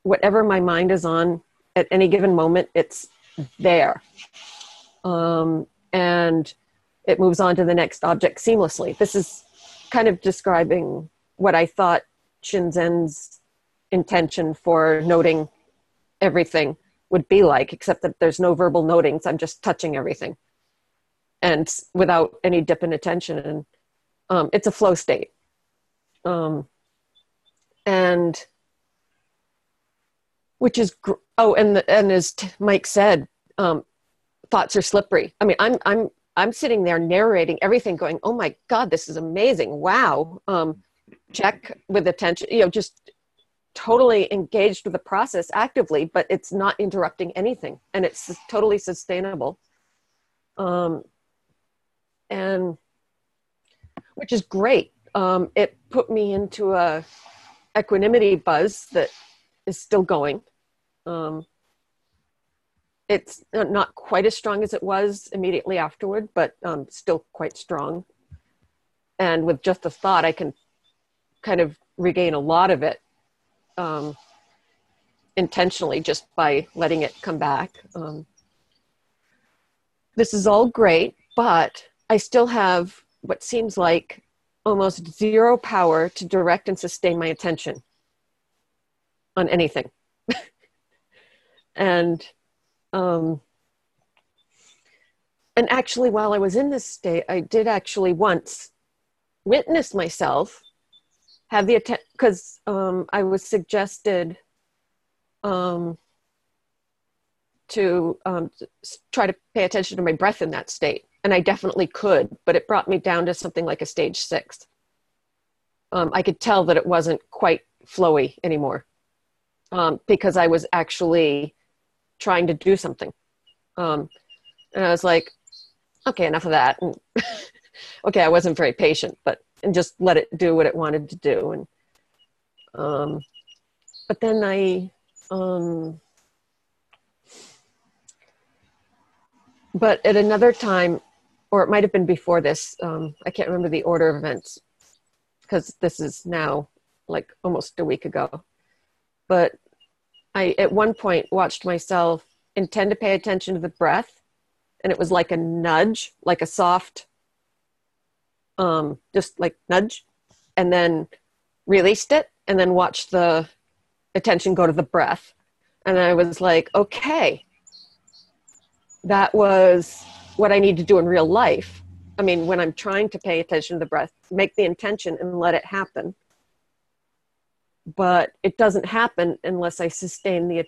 whatever 0.03 0.43
my 0.43 0.61
mind 0.61 0.91
is 0.91 1.05
on 1.05 1.43
at 1.77 1.87
any 1.91 2.09
given 2.09 2.35
moment 2.35 2.69
it's 2.75 3.09
there 3.59 4.03
um 5.05 5.67
and 5.93 6.55
it 7.07 7.21
moves 7.21 7.41
on 7.41 7.57
to 7.57 7.65
the 7.65 7.75
next 7.75 8.05
object 8.05 8.39
seamlessly 8.39 8.97
this 8.99 9.15
is 9.15 9.45
kind 9.91 10.09
of 10.09 10.21
describing 10.21 11.09
what 11.37 11.55
i 11.55 11.67
thought 11.67 12.03
shinzen's 12.43 13.41
intention 13.91 14.55
for 14.55 15.01
noting 15.03 15.49
everything 16.21 16.77
would 17.11 17.29
be 17.29 17.45
like, 17.45 17.73
except 17.73 18.03
that 18.03 18.19
there's 18.19 18.41
no 18.41 18.55
verbal 18.55 18.83
notings. 18.83 19.25
I'm 19.25 19.39
just 19.39 19.63
touching 19.63 19.97
everything, 19.97 20.37
and 21.41 21.73
without 21.95 22.35
any 22.43 22.61
dip 22.61 22.83
in 22.83 22.93
attention, 22.93 23.39
and 23.39 23.67
um, 24.31 24.51
it's 24.53 24.67
a 24.67 24.73
flow 24.73 24.95
state. 24.95 25.31
Um, 26.25 26.67
and 27.87 28.43
which 30.59 30.79
is 30.79 30.95
gr- 30.95 31.24
oh, 31.39 31.55
and 31.55 31.77
the, 31.77 31.91
and 31.91 32.11
as 32.13 32.35
Mike 32.59 32.87
said, 32.87 33.27
um, 33.59 33.85
thoughts 34.51 34.77
are 34.77 34.83
slippery. 34.83 35.35
I 35.41 35.45
mean, 35.45 35.57
I'm 35.59 35.79
I'm 35.85 36.09
I'm 36.37 36.53
sitting 36.53 36.85
there 36.85 36.99
narrating 36.99 37.59
everything, 37.63 37.97
going, 37.97 38.19
"Oh 38.23 38.33
my 38.33 38.55
God, 38.69 38.91
this 38.91 39.09
is 39.09 39.17
amazing! 39.17 39.71
Wow!" 39.71 40.43
Um, 40.49 40.83
check 41.33 41.79
with 41.89 42.09
attention, 42.09 42.49
you 42.51 42.61
know, 42.61 42.71
just 42.71 43.11
totally 43.75 44.33
engaged 44.33 44.85
with 44.85 44.93
the 44.93 44.99
process 44.99 45.51
actively, 45.53 46.05
but 46.05 46.27
it's 46.31 46.53
not 46.53 46.79
interrupting 46.79 47.33
anything, 47.33 47.81
and 47.93 48.05
it's 48.05 48.31
totally 48.49 48.79
sustainable. 48.79 49.59
Um, 50.57 51.03
and 52.31 52.79
which 54.15 54.33
is 54.33 54.43
great. 54.43 54.93
Um, 55.15 55.51
it 55.55 55.77
put 55.91 56.11
me 56.11 56.33
into 56.33 56.73
a 56.73 57.05
equanimity 57.77 58.37
buzz 58.37 58.87
that 58.93 59.11
is 59.67 59.81
still 59.81 60.03
going. 60.03 60.43
Um, 61.07 61.47
it's 63.09 63.45
not 63.53 63.95
quite 63.95 64.27
as 64.27 64.37
strong 64.37 64.63
as 64.63 64.73
it 64.73 64.83
was 64.83 65.29
immediately 65.33 65.77
afterward, 65.77 66.29
but 66.35 66.57
um, 66.65 66.87
still 66.89 67.27
quite 67.33 67.57
strong. 67.57 68.05
And 69.19 69.45
with 69.45 69.63
just 69.63 69.85
a 69.87 69.91
thought, 69.91 70.25
I 70.25 70.33
can 70.33 70.55
kind 71.43 71.61
of 71.61 71.79
regain 71.99 72.35
a 72.35 72.39
lot 72.39 72.71
of 72.71 72.83
it 72.83 73.01
um, 73.77 74.17
intentionally 75.37 76.01
just 76.01 76.27
by 76.35 76.67
letting 76.75 77.03
it 77.03 77.15
come 77.21 77.39
back. 77.39 77.83
Um, 77.95 78.27
this 80.17 80.33
is 80.33 80.47
all 80.47 80.69
great, 80.69 81.17
but 81.37 81.85
I 82.09 82.17
still 82.17 82.47
have 82.47 83.03
what 83.21 83.43
seems 83.43 83.77
like 83.77 84.23
almost 84.65 85.13
zero 85.13 85.57
power 85.57 86.09
to 86.09 86.25
direct 86.25 86.69
and 86.69 86.79
sustain 86.79 87.19
my 87.19 87.27
attention 87.27 87.83
on 89.37 89.49
anything. 89.49 89.91
and 91.77 92.27
um, 92.93 93.41
and 95.57 95.71
actually, 95.71 96.11
while 96.11 96.33
I 96.33 96.39
was 96.39 96.57
in 96.57 96.71
this 96.71 96.85
state, 96.85 97.25
I 97.29 97.41
did 97.41 97.69
actually 97.69 98.13
once 98.13 98.71
witness 99.45 99.95
myself 99.95 100.63
have 101.49 101.67
the 101.67 101.77
attention 101.77 102.05
because 102.13 102.61
um, 102.67 103.07
I 103.13 103.23
was 103.23 103.45
suggested 103.45 104.37
um, 105.45 105.99
to 107.69 108.19
um, 108.27 108.51
try 109.13 109.27
to 109.27 109.35
pay 109.55 109.65
attention 109.65 109.97
to 109.97 110.03
my 110.03 110.13
breath 110.13 110.43
in 110.43 110.51
that 110.51 110.71
state, 110.71 111.05
and 111.23 111.33
I 111.33 111.41
definitely 111.41 111.87
could, 111.87 112.37
but 112.45 112.57
it 112.57 112.67
brought 112.67 112.89
me 112.89 112.99
down 112.99 113.27
to 113.27 113.35
something 113.35 113.65
like 113.65 113.83
a 113.83 113.87
stage 113.87 114.19
six. 114.19 114.67
Um, 115.93 116.11
I 116.13 116.23
could 116.23 116.41
tell 116.41 116.65
that 116.65 116.77
it 116.77 116.87
wasn't 116.87 117.21
quite 117.31 117.61
flowy 117.87 118.37
anymore 118.43 118.85
um, 119.71 120.01
because 120.07 120.37
I 120.37 120.49
was 120.49 120.67
actually 120.73 121.55
trying 122.19 122.47
to 122.49 122.55
do 122.55 122.77
something, 122.77 123.13
um, 123.77 124.09
and 124.75 124.85
I 124.85 124.91
was 124.91 125.05
like, 125.05 125.31
"Okay, 126.07 126.27
enough 126.27 126.45
of 126.45 126.53
that." 126.53 126.79
And 126.81 126.97
okay, 128.07 128.23
I 128.23 128.29
wasn't 128.29 128.57
very 128.57 128.73
patient, 128.73 129.19
but 129.25 129.39
and 129.63 129.75
just 129.75 129.95
let 129.99 130.17
it 130.17 130.29
do 130.37 130.55
what 130.55 130.67
it 130.67 130.75
wanted 130.75 131.11
to 131.11 131.17
do. 131.17 131.53
And 131.53 131.67
um 132.77 133.21
but 134.09 134.21
then 134.21 134.43
i 134.43 134.91
um 135.31 136.01
but 139.73 140.05
at 140.05 140.17
another 140.17 140.53
time 140.53 141.01
or 141.53 141.63
it 141.63 141.71
might 141.71 141.85
have 141.85 141.93
been 141.93 142.05
before 142.05 142.41
this 142.41 142.75
um 142.83 143.15
i 143.25 143.31
can't 143.31 143.49
remember 143.49 143.69
the 143.69 143.85
order 143.85 144.09
of 144.09 144.17
events 144.17 144.59
because 145.43 145.77
this 145.81 146.01
is 146.01 146.27
now 146.27 146.69
like 147.09 147.33
almost 147.43 147.79
a 147.79 147.85
week 147.85 148.05
ago. 148.05 148.43
But 149.29 149.53
i 150.35 150.55
at 150.59 150.73
one 150.73 150.95
point 150.95 151.27
watched 151.31 151.65
myself 151.65 152.25
intend 152.57 152.91
to 152.91 152.97
pay 152.97 153.15
attention 153.15 153.55
to 153.55 153.61
the 153.61 153.69
breath 153.69 154.21
and 154.83 154.93
it 154.93 154.99
was 154.99 155.11
like 155.11 155.31
a 155.31 155.37
nudge 155.37 156.13
like 156.25 156.43
a 156.43 156.47
soft 156.47 157.07
um, 158.59 158.99
just 159.13 159.39
like 159.41 159.57
nudge, 159.69 160.05
and 160.57 160.73
then 160.73 161.09
released 161.67 162.13
it, 162.13 162.31
and 162.47 162.59
then 162.59 162.75
watched 162.75 163.11
the 163.11 163.49
attention 164.15 164.55
go 164.55 164.67
to 164.67 164.73
the 164.73 164.83
breath. 164.83 165.35
And 165.87 165.99
I 165.99 166.15
was 166.15 166.41
like, 166.41 166.71
okay, 166.75 167.45
that 169.05 169.35
was 169.35 170.05
what 170.37 170.53
I 170.53 170.59
need 170.59 170.77
to 170.79 170.85
do 170.85 170.99
in 170.99 171.07
real 171.07 171.27
life. 171.27 171.83
I 172.19 172.23
mean, 172.23 172.47
when 172.47 172.61
I'm 172.61 172.73
trying 172.73 173.09
to 173.11 173.19
pay 173.19 173.41
attention 173.41 173.77
to 173.77 173.79
the 173.85 173.89
breath, 173.89 174.13
make 174.31 174.55
the 174.55 174.65
intention 174.65 175.19
and 175.21 175.39
let 175.39 175.55
it 175.55 175.65
happen. 175.65 176.15
But 177.87 178.33
it 178.43 178.57
doesn't 178.57 178.87
happen 178.87 179.39
unless 179.45 179.81
I 179.81 179.89
sustain 179.89 180.49
the. 180.49 180.65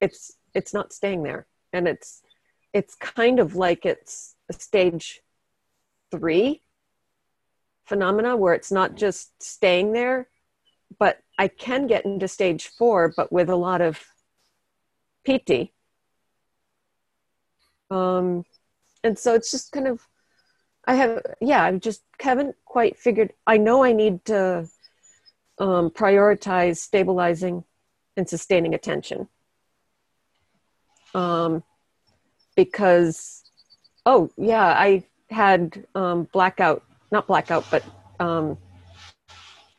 It's 0.00 0.32
it's 0.54 0.74
not 0.74 0.92
staying 0.92 1.22
there, 1.22 1.46
and 1.72 1.88
it's 1.88 2.22
it's 2.72 2.94
kind 2.94 3.40
of 3.40 3.56
like 3.56 3.86
it's 3.86 4.34
a 4.48 4.52
stage 4.52 5.20
three 6.10 6.62
phenomena 7.86 8.36
where 8.36 8.54
it's 8.54 8.70
not 8.70 8.94
just 8.94 9.42
staying 9.42 9.92
there, 9.92 10.28
but 10.98 11.18
I 11.38 11.48
can 11.48 11.86
get 11.86 12.04
into 12.04 12.28
stage 12.28 12.68
four, 12.68 13.12
but 13.16 13.32
with 13.32 13.48
a 13.48 13.56
lot 13.56 13.80
of 13.80 13.98
piti. 15.24 15.72
Um, 17.90 18.44
and 19.02 19.18
so 19.18 19.34
it's 19.34 19.50
just 19.50 19.72
kind 19.72 19.88
of, 19.88 20.06
I 20.86 20.94
have, 20.94 21.22
yeah, 21.40 21.62
I 21.62 21.72
just 21.78 22.02
haven't 22.20 22.56
quite 22.64 22.98
figured. 22.98 23.32
I 23.46 23.56
know 23.56 23.82
I 23.82 23.92
need 23.92 24.24
to 24.26 24.68
um, 25.60 25.90
prioritize 25.90 26.78
stabilizing 26.78 27.64
and 28.16 28.28
sustaining 28.28 28.74
attention. 28.74 29.28
Um, 31.14 31.62
because, 32.56 33.44
oh, 34.04 34.30
yeah, 34.36 34.64
I 34.64 35.04
had 35.30 35.86
um, 35.94 36.28
blackout 36.32 36.82
not 37.10 37.26
blackout, 37.26 37.64
but 37.70 37.84
um, 38.20 38.58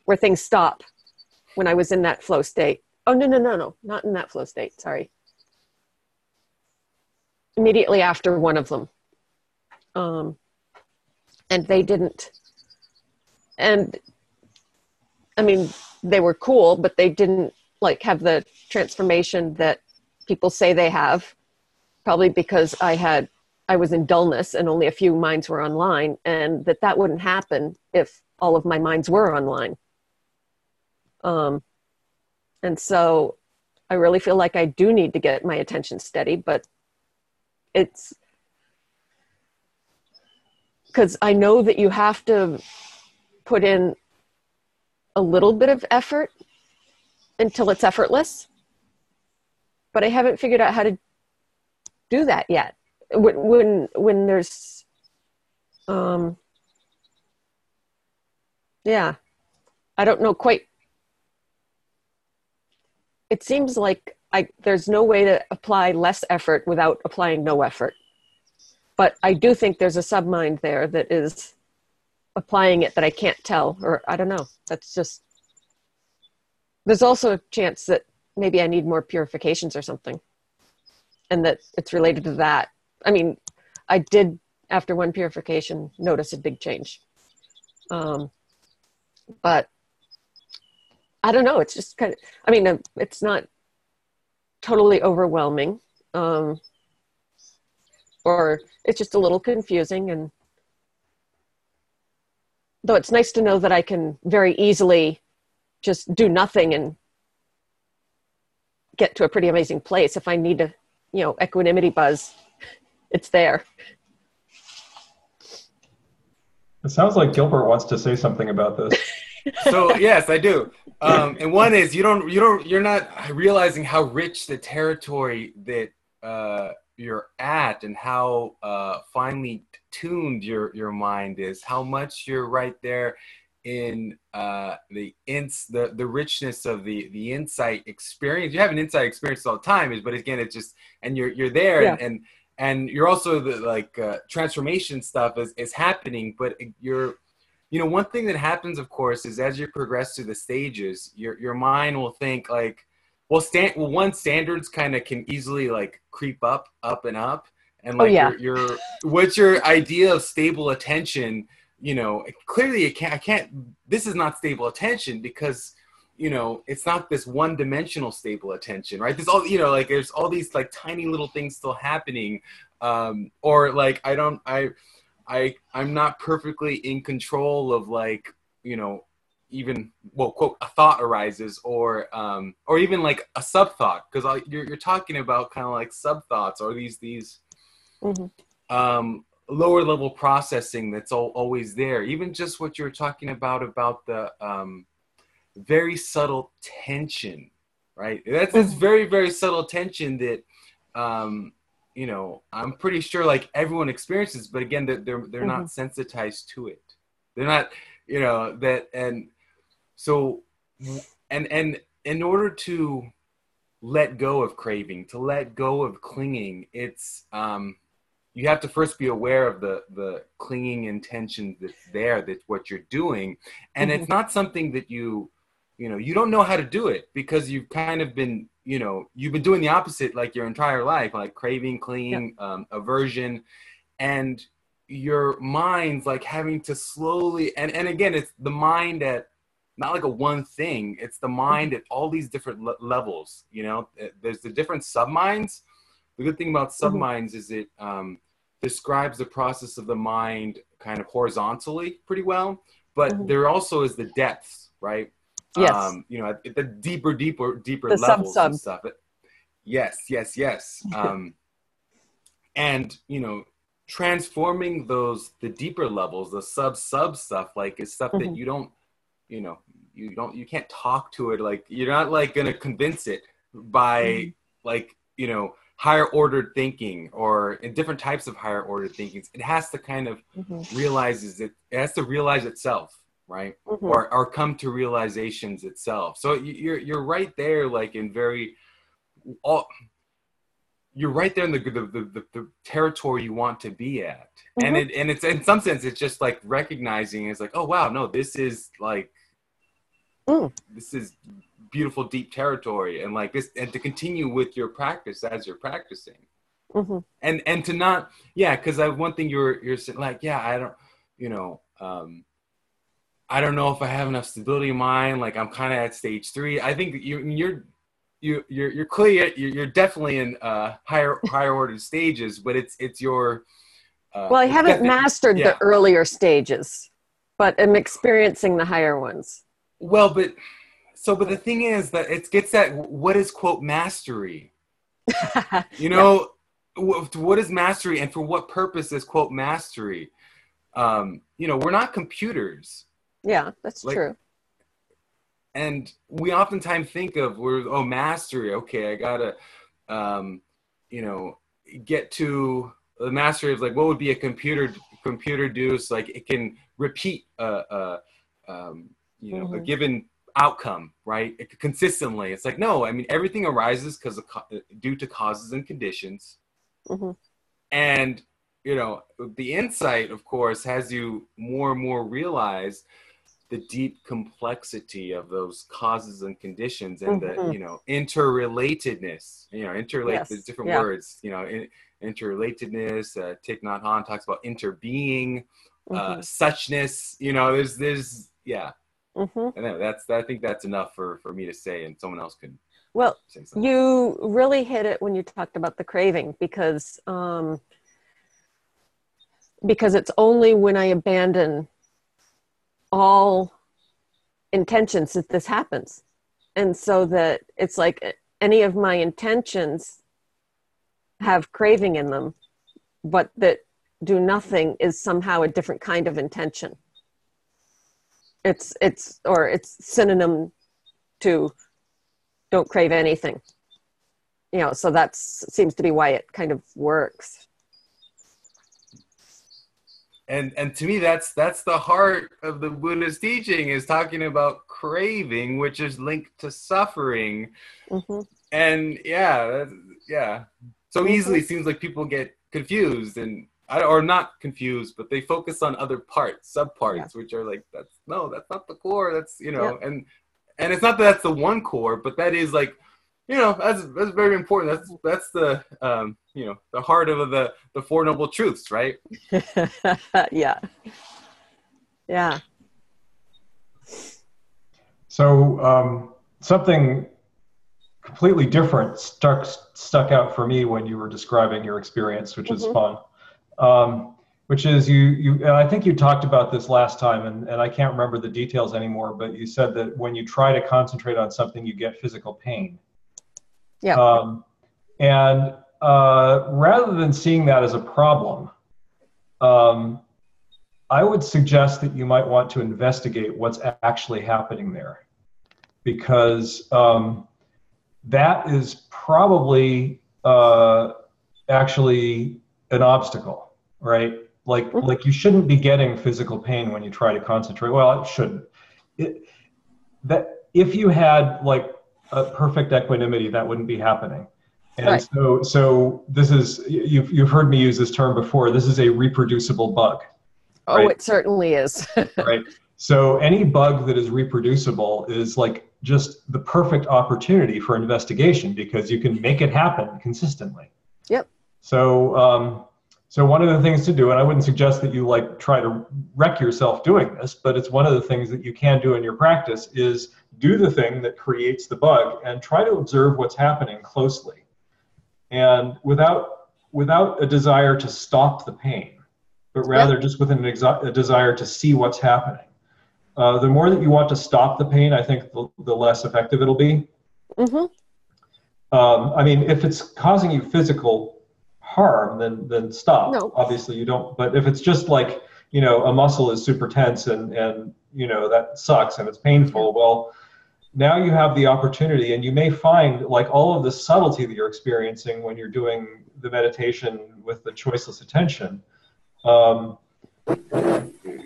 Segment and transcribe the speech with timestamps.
[0.05, 0.83] where things stop
[1.55, 2.81] when I was in that flow state.
[3.05, 4.79] Oh, no, no, no, no, not in that flow state.
[4.79, 5.09] Sorry.
[7.57, 8.89] Immediately after one of them.
[9.95, 10.37] Um,
[11.49, 12.31] and they didn't.
[13.57, 13.97] And
[15.39, 15.69] I mean,
[16.03, 19.79] they were cool, but they didn't like have the transformation that
[20.27, 21.33] people say they have.
[22.03, 23.29] Probably because I had
[23.69, 27.21] I was in dullness and only a few minds were online, and that that wouldn't
[27.21, 29.77] happen if all of my minds were online.
[31.23, 31.63] Um,
[32.61, 33.37] and so
[33.89, 36.67] I really feel like I do need to get my attention steady, but
[37.73, 38.13] it's
[40.87, 42.59] because I know that you have to
[43.45, 43.95] put in
[45.19, 46.31] a little bit of effort
[47.37, 48.47] until it's effortless.
[49.93, 50.97] But I haven't figured out how to
[52.09, 52.75] do that yet.
[53.11, 54.85] When when, when there's,
[55.87, 56.37] um,
[58.85, 59.15] yeah,
[59.97, 60.61] I don't know quite.
[63.29, 67.93] It seems like I there's no way to apply less effort without applying no effort.
[68.95, 71.55] But I do think there's a submind there that is
[72.35, 74.47] applying it that I can't tell, or I don't know.
[74.67, 75.21] That's just.
[76.85, 78.03] There's also a chance that
[78.35, 80.19] maybe I need more purifications or something,
[81.29, 82.69] and that it's related to that.
[83.05, 83.37] I mean,
[83.87, 87.01] I did after one purification notice a big change,
[87.91, 88.31] um,
[89.41, 89.69] but
[91.23, 91.59] I don't know.
[91.59, 92.19] It's just kind of.
[92.45, 93.45] I mean, uh, it's not
[94.61, 95.79] totally overwhelming,
[96.13, 96.59] um,
[98.25, 100.31] or it's just a little confusing and
[102.83, 105.21] though it's nice to know that I can very easily
[105.81, 106.95] just do nothing and
[108.97, 110.17] get to a pretty amazing place.
[110.17, 110.73] If I need a,
[111.13, 112.35] you know, equanimity buzz,
[113.11, 113.63] it's there.
[116.83, 118.99] It sounds like Gilbert wants to say something about this.
[119.63, 120.71] so yes, I do.
[121.01, 125.53] Um, and one is you don't you don't you're not realizing how rich the territory
[125.63, 131.63] that uh, you're at and how uh, finely tuned your your mind is.
[131.63, 133.15] How much you're right there
[133.63, 138.53] in uh, the ins the the richness of the the insight experience.
[138.53, 141.31] You have an insight experience all the time, is but again, it's just and you're
[141.31, 141.93] you're there yeah.
[141.93, 142.21] and, and
[142.59, 147.15] and you're also the like uh, transformation stuff is, is happening but you're
[147.71, 151.11] you know one thing that happens of course is as you progress through the stages
[151.15, 152.85] your your mind will think like
[153.29, 157.47] well stand well one standards kind of can easily like creep up up and up
[157.83, 158.31] and Oh, like yeah.
[158.31, 161.47] your, your what's your idea of stable attention
[161.79, 163.49] you know clearly it can't i can't
[163.87, 165.73] this is not stable attention because
[166.17, 169.87] you know it's not this one dimensional stable attention right there's all you know like
[169.87, 172.41] there's all these like tiny little things still happening
[172.81, 174.69] um or like i don't i
[175.29, 179.05] i i'm not perfectly in control of like you know
[179.49, 184.41] even well quote a thought arises or um or even like a sub thought because
[184.47, 187.39] you're, you're talking about kind of like sub thoughts or these these
[188.03, 188.31] Mhm.
[188.69, 192.03] um lower level processing that's all, always there.
[192.03, 194.85] Even just what you're talking about about the um
[195.57, 197.49] very subtle tension
[197.95, 198.23] right?
[198.25, 200.43] That's this very very subtle tension that
[200.95, 201.51] um
[201.95, 206.49] you know i'm pretty sure like everyone experiences but again they're they're, they're not sensitized
[206.53, 206.81] to it.
[207.35, 207.71] They're not
[208.07, 209.29] you know that and
[209.99, 210.43] so
[211.29, 213.03] and and in order to
[213.81, 217.75] let go of craving to let go of clinging it's um
[218.33, 222.69] you have to first be aware of the the clinging intention that's there that's what
[222.69, 223.37] you're doing.
[223.75, 225.29] And it's not something that you
[225.77, 228.79] you know you don't know how to do it because you've kind of been you
[228.79, 233.43] know you've been doing the opposite like your entire life like craving clinging um, aversion.
[233.99, 234.41] And
[234.87, 239.27] your mind's like having to slowly and and again it's the mind at
[239.79, 243.63] not like a one thing it's the mind at all these different le- levels you
[243.67, 245.63] know Uh, there's the different sub minds.
[246.17, 248.07] the good thing about subminds is it um,
[248.61, 250.53] describes the process of the mind
[250.87, 252.49] kind of horizontally pretty well
[252.99, 253.27] but Mhm.
[253.29, 255.07] there also is the depths right
[255.57, 255.73] Yes.
[255.75, 258.51] um, you know, at the deeper, deeper, deeper The levels sub-sub.
[258.51, 258.81] and stuff.
[259.77, 260.63] Yes, yes, yes.
[261.01, 261.33] Um,
[262.55, 263.37] and you know,
[263.87, 268.35] transforming those the deeper levels, the sub sub stuff, like is stuff that Mhm.
[268.39, 268.71] you don't,
[269.29, 269.59] you know,
[269.93, 271.39] you don't, you can't talk to it.
[271.39, 273.21] Like you're not like gonna convince it
[273.53, 274.33] by Mhm.
[274.63, 279.29] like you know higher ordered thinking or in different types of higher ordered thinkings.
[279.33, 280.75] It has to kind of Mhm.
[280.75, 281.51] realizes it.
[281.71, 283.55] It has to realize itself, right?
[283.65, 283.83] Mhm.
[283.83, 286.17] or or come to realizations itself.
[286.17, 288.55] So you- you're you're right there, like in very
[289.43, 289.67] all.
[290.95, 294.31] You're right there in the the, the, the, the territory you want to be at,
[294.63, 294.81] and Mhm.
[294.89, 298.07] it and it's in some sense it's just like recognizing it's like oh wow no
[298.07, 299.11] this is like
[300.29, 300.51] Mm.
[300.77, 301.05] this is
[301.71, 306.21] beautiful deep territory and like this and to continue with your practice as you're practicing
[306.73, 307.03] Mhm.
[307.27, 310.53] and and to not yeah because I one thing you're you're saying like yeah I
[310.61, 310.73] don't
[311.17, 312.25] you know um
[313.31, 315.21] I don't know if I have enough stability in mind.
[315.21, 316.59] Like I'm kind of at stage three.
[316.59, 317.57] I think you, you're
[318.21, 319.31] you you're you're clear.
[319.39, 323.43] You're, you're definitely in uh, higher higher order stages, but it's it's your.
[324.15, 325.51] Uh, Well, I haven't mastered yeah.
[325.51, 326.89] the earlier stages,
[327.37, 329.43] but I'm experiencing the higher ones.
[329.79, 330.35] Well, but
[330.95, 334.53] so but the thing is that it gets at what is quote mastery.
[335.77, 336.31] You know,
[336.77, 340.11] wh- what is mastery, and for what purpose is quote mastery?
[340.75, 342.85] Um, you know, we're not computers.
[343.23, 344.15] yeah, that's Like- true.
[345.55, 349.35] and we oftentimes think of we're oh mastery okay i gotta
[349.89, 350.41] um
[350.91, 351.39] you know
[351.85, 354.71] get to the mastery of like what would be a computer
[355.03, 357.45] computer do so like it can repeat a,
[357.79, 357.99] a
[358.47, 358.89] um
[359.21, 359.65] you know a Mhm.
[359.65, 360.05] given
[360.35, 364.25] outcome right It- consistently it's like no i mean everything arises because of
[364.79, 366.37] due to causes and conditions
[366.87, 367.15] Mhm.
[367.71, 368.21] and
[368.63, 369.03] you know
[369.35, 372.83] the insight of course has you more and more realize
[373.49, 377.53] the deep complexity of those causes and conditions and the Mhm.
[377.53, 380.79] you know interrelatedness you know interrelate Yes, there's different yeah.
[380.79, 381.67] words you know in,
[382.03, 385.43] interrelatedness uh, Thich Nhat Hanh talks about interbeing
[385.91, 386.19] uh, Mhm.
[386.19, 388.71] suchness you know there's there's yeah
[389.19, 389.53] Mhm.
[389.57, 392.57] and that's i think that's enough for for me to say and someone else can
[392.93, 397.59] Well, say something you really hit it when you talked about the craving because um,
[399.65, 401.67] because it's only when I abandon
[402.91, 403.51] all
[404.51, 406.03] intentions that this happens,
[406.55, 407.97] and so that it's like
[408.41, 410.01] any of my intentions
[411.19, 412.35] have craving in them,
[413.03, 413.59] but that
[414.03, 416.77] do nothing is somehow a different kind of intention.
[418.43, 420.51] It's it's or it's synonym
[421.21, 421.51] to
[422.51, 423.41] don't crave anything.
[424.51, 427.47] You know so that seems to be why it kind of works.
[430.27, 434.67] And and to me that's that's the heart of the buddhist teaching is talking about
[434.67, 437.51] craving which is linked to suffering.
[437.89, 438.21] Hmm
[438.51, 439.65] and yeah
[440.07, 440.45] yeah.
[440.89, 441.09] So Mhm.
[441.09, 445.61] easily it seems like people get confused and I- or not confused but they focus
[445.61, 447.19] on other parts subparts Yeah.
[447.19, 450.05] which are like that's no that's not the core that's you know and
[450.57, 452.73] and it's not that that's the one core but that is like
[453.27, 457.29] you know that's that's very important that's that's the um you know the heart of
[457.29, 458.95] the the four noble truths right
[460.31, 460.59] yeah
[462.07, 462.39] yeah
[465.11, 467.07] So um, something
[468.03, 472.65] completely different stuck stuck out for me when you were describing your experience, which is
[472.67, 472.73] Mhm.
[472.73, 472.97] fun.
[473.59, 474.15] Um,
[474.47, 477.69] which is you you I think you talked about this last time, and, and I
[477.69, 479.13] can't remember the details anymore.
[479.13, 482.79] But you said that when you try to concentrate on something, you get physical pain.
[483.81, 483.95] Yeah.
[483.95, 484.43] Um,
[484.99, 488.49] and uh, rather than seeing that as a problem,
[489.39, 490.01] um,
[490.89, 495.05] I would suggest that you might want to investigate what's actually happening there,
[495.83, 497.27] because um,
[498.05, 500.93] that is probably uh,
[501.47, 502.41] actually
[502.71, 503.48] an obstacle,
[503.81, 504.13] right?
[504.45, 504.87] Like, Mhm.
[504.87, 507.69] like you shouldn't be getting physical pain when you try to concentrate.
[507.69, 508.43] Well, it shouldn't.
[508.97, 509.23] It,
[510.03, 511.71] that if you had like
[512.11, 514.27] a perfect equanimity, that wouldn't be happening.
[514.77, 515.07] And Right.
[515.13, 518.49] so, so this is you've you've heard me use this term before.
[518.49, 519.99] This is a reproducible bug
[520.69, 520.91] oh Right.
[520.91, 522.41] it certainly is right?
[522.77, 528.89] So any bug that is reproducible is like just the perfect opportunity for investigation because
[528.89, 530.69] you can make it happen consistently.
[531.09, 531.27] Yep.
[531.61, 532.65] So um,
[533.09, 535.59] so one of the things to do, and I wouldn't suggest that you like try
[535.59, 535.85] to
[536.15, 539.03] wreck yourself doing this, but it's one of the things that you can do in
[539.03, 543.35] your practice is do the thing that creates the bug and try to observe what's
[543.35, 544.45] happening closely,
[545.31, 548.99] and without without a desire to stop the pain
[549.53, 552.45] but rather just with an exo- a desire to see what's happening.
[553.17, 556.05] Uh, the more that you want to stop the pain, I think the, the less
[556.05, 556.87] effective it'll be.
[557.37, 557.65] hmm
[558.71, 561.18] Um, I mean, if it's causing you physical
[561.79, 563.11] harm, then then stop.
[563.13, 563.31] No.
[563.35, 564.17] Obviously, you don't.
[564.17, 565.11] But if it's just like
[565.51, 569.17] you know a muscle is super tense and and you know that sucks and it's
[569.31, 569.97] painful, well,
[570.73, 574.33] now you have the opportunity, and you may find like all of the subtlety that
[574.37, 575.79] you're experiencing when you're doing
[576.23, 578.61] the meditation with the choiceless attention.
[579.23, 579.77] Um,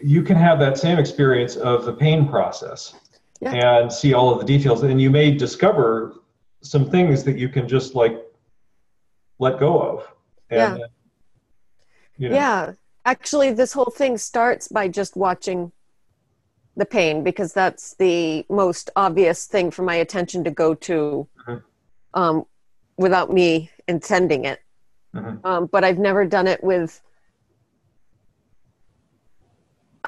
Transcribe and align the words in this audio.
you 0.04 0.22
can 0.24 0.38
have 0.38 0.60
that 0.60 0.78
same 0.78 0.98
experience 1.00 1.56
of 1.56 1.86
the 1.86 1.94
pain 1.94 2.28
process 2.28 2.96
Yeah. 3.42 3.54
and 3.54 3.92
see 3.92 4.14
all 4.14 4.32
of 4.34 4.40
the 4.40 4.46
details 4.46 4.84
and 4.84 5.02
you 5.02 5.10
may 5.10 5.32
discover 5.46 6.16
some 6.62 6.90
things 6.90 7.24
that 7.26 7.38
you 7.38 7.50
can 7.50 7.68
just 7.68 7.96
like 7.96 8.16
let 9.40 9.60
go 9.60 9.80
of 9.82 10.13
and 10.54 10.78
Yeah. 10.80 10.86
you 12.18 12.30
know, 12.30 12.36
yeah 12.36 12.74
actually 13.06 13.52
this 13.52 13.74
whole 13.74 13.94
thing 13.96 14.18
starts 14.18 14.68
by 14.68 14.88
just 14.88 15.16
watching 15.16 15.72
the 16.76 16.86
pain 16.86 17.24
because 17.24 17.54
that's 17.54 17.96
the 17.96 18.46
most 18.50 18.90
obvious 18.96 19.46
thing 19.46 19.72
for 19.72 19.84
my 19.84 19.96
attention 19.96 20.44
to 20.44 20.52
go 20.52 20.74
to 20.74 21.28
Mhm. 21.48 21.64
um, 22.14 22.46
without 22.98 23.32
me 23.32 23.70
intending 23.88 24.46
it 24.46 24.60
Mhm. 25.14 25.46
um, 25.46 25.66
but 25.68 25.84
i've 25.84 26.00
never 26.00 26.26
done 26.26 26.48
it 26.48 26.64
with 26.64 27.02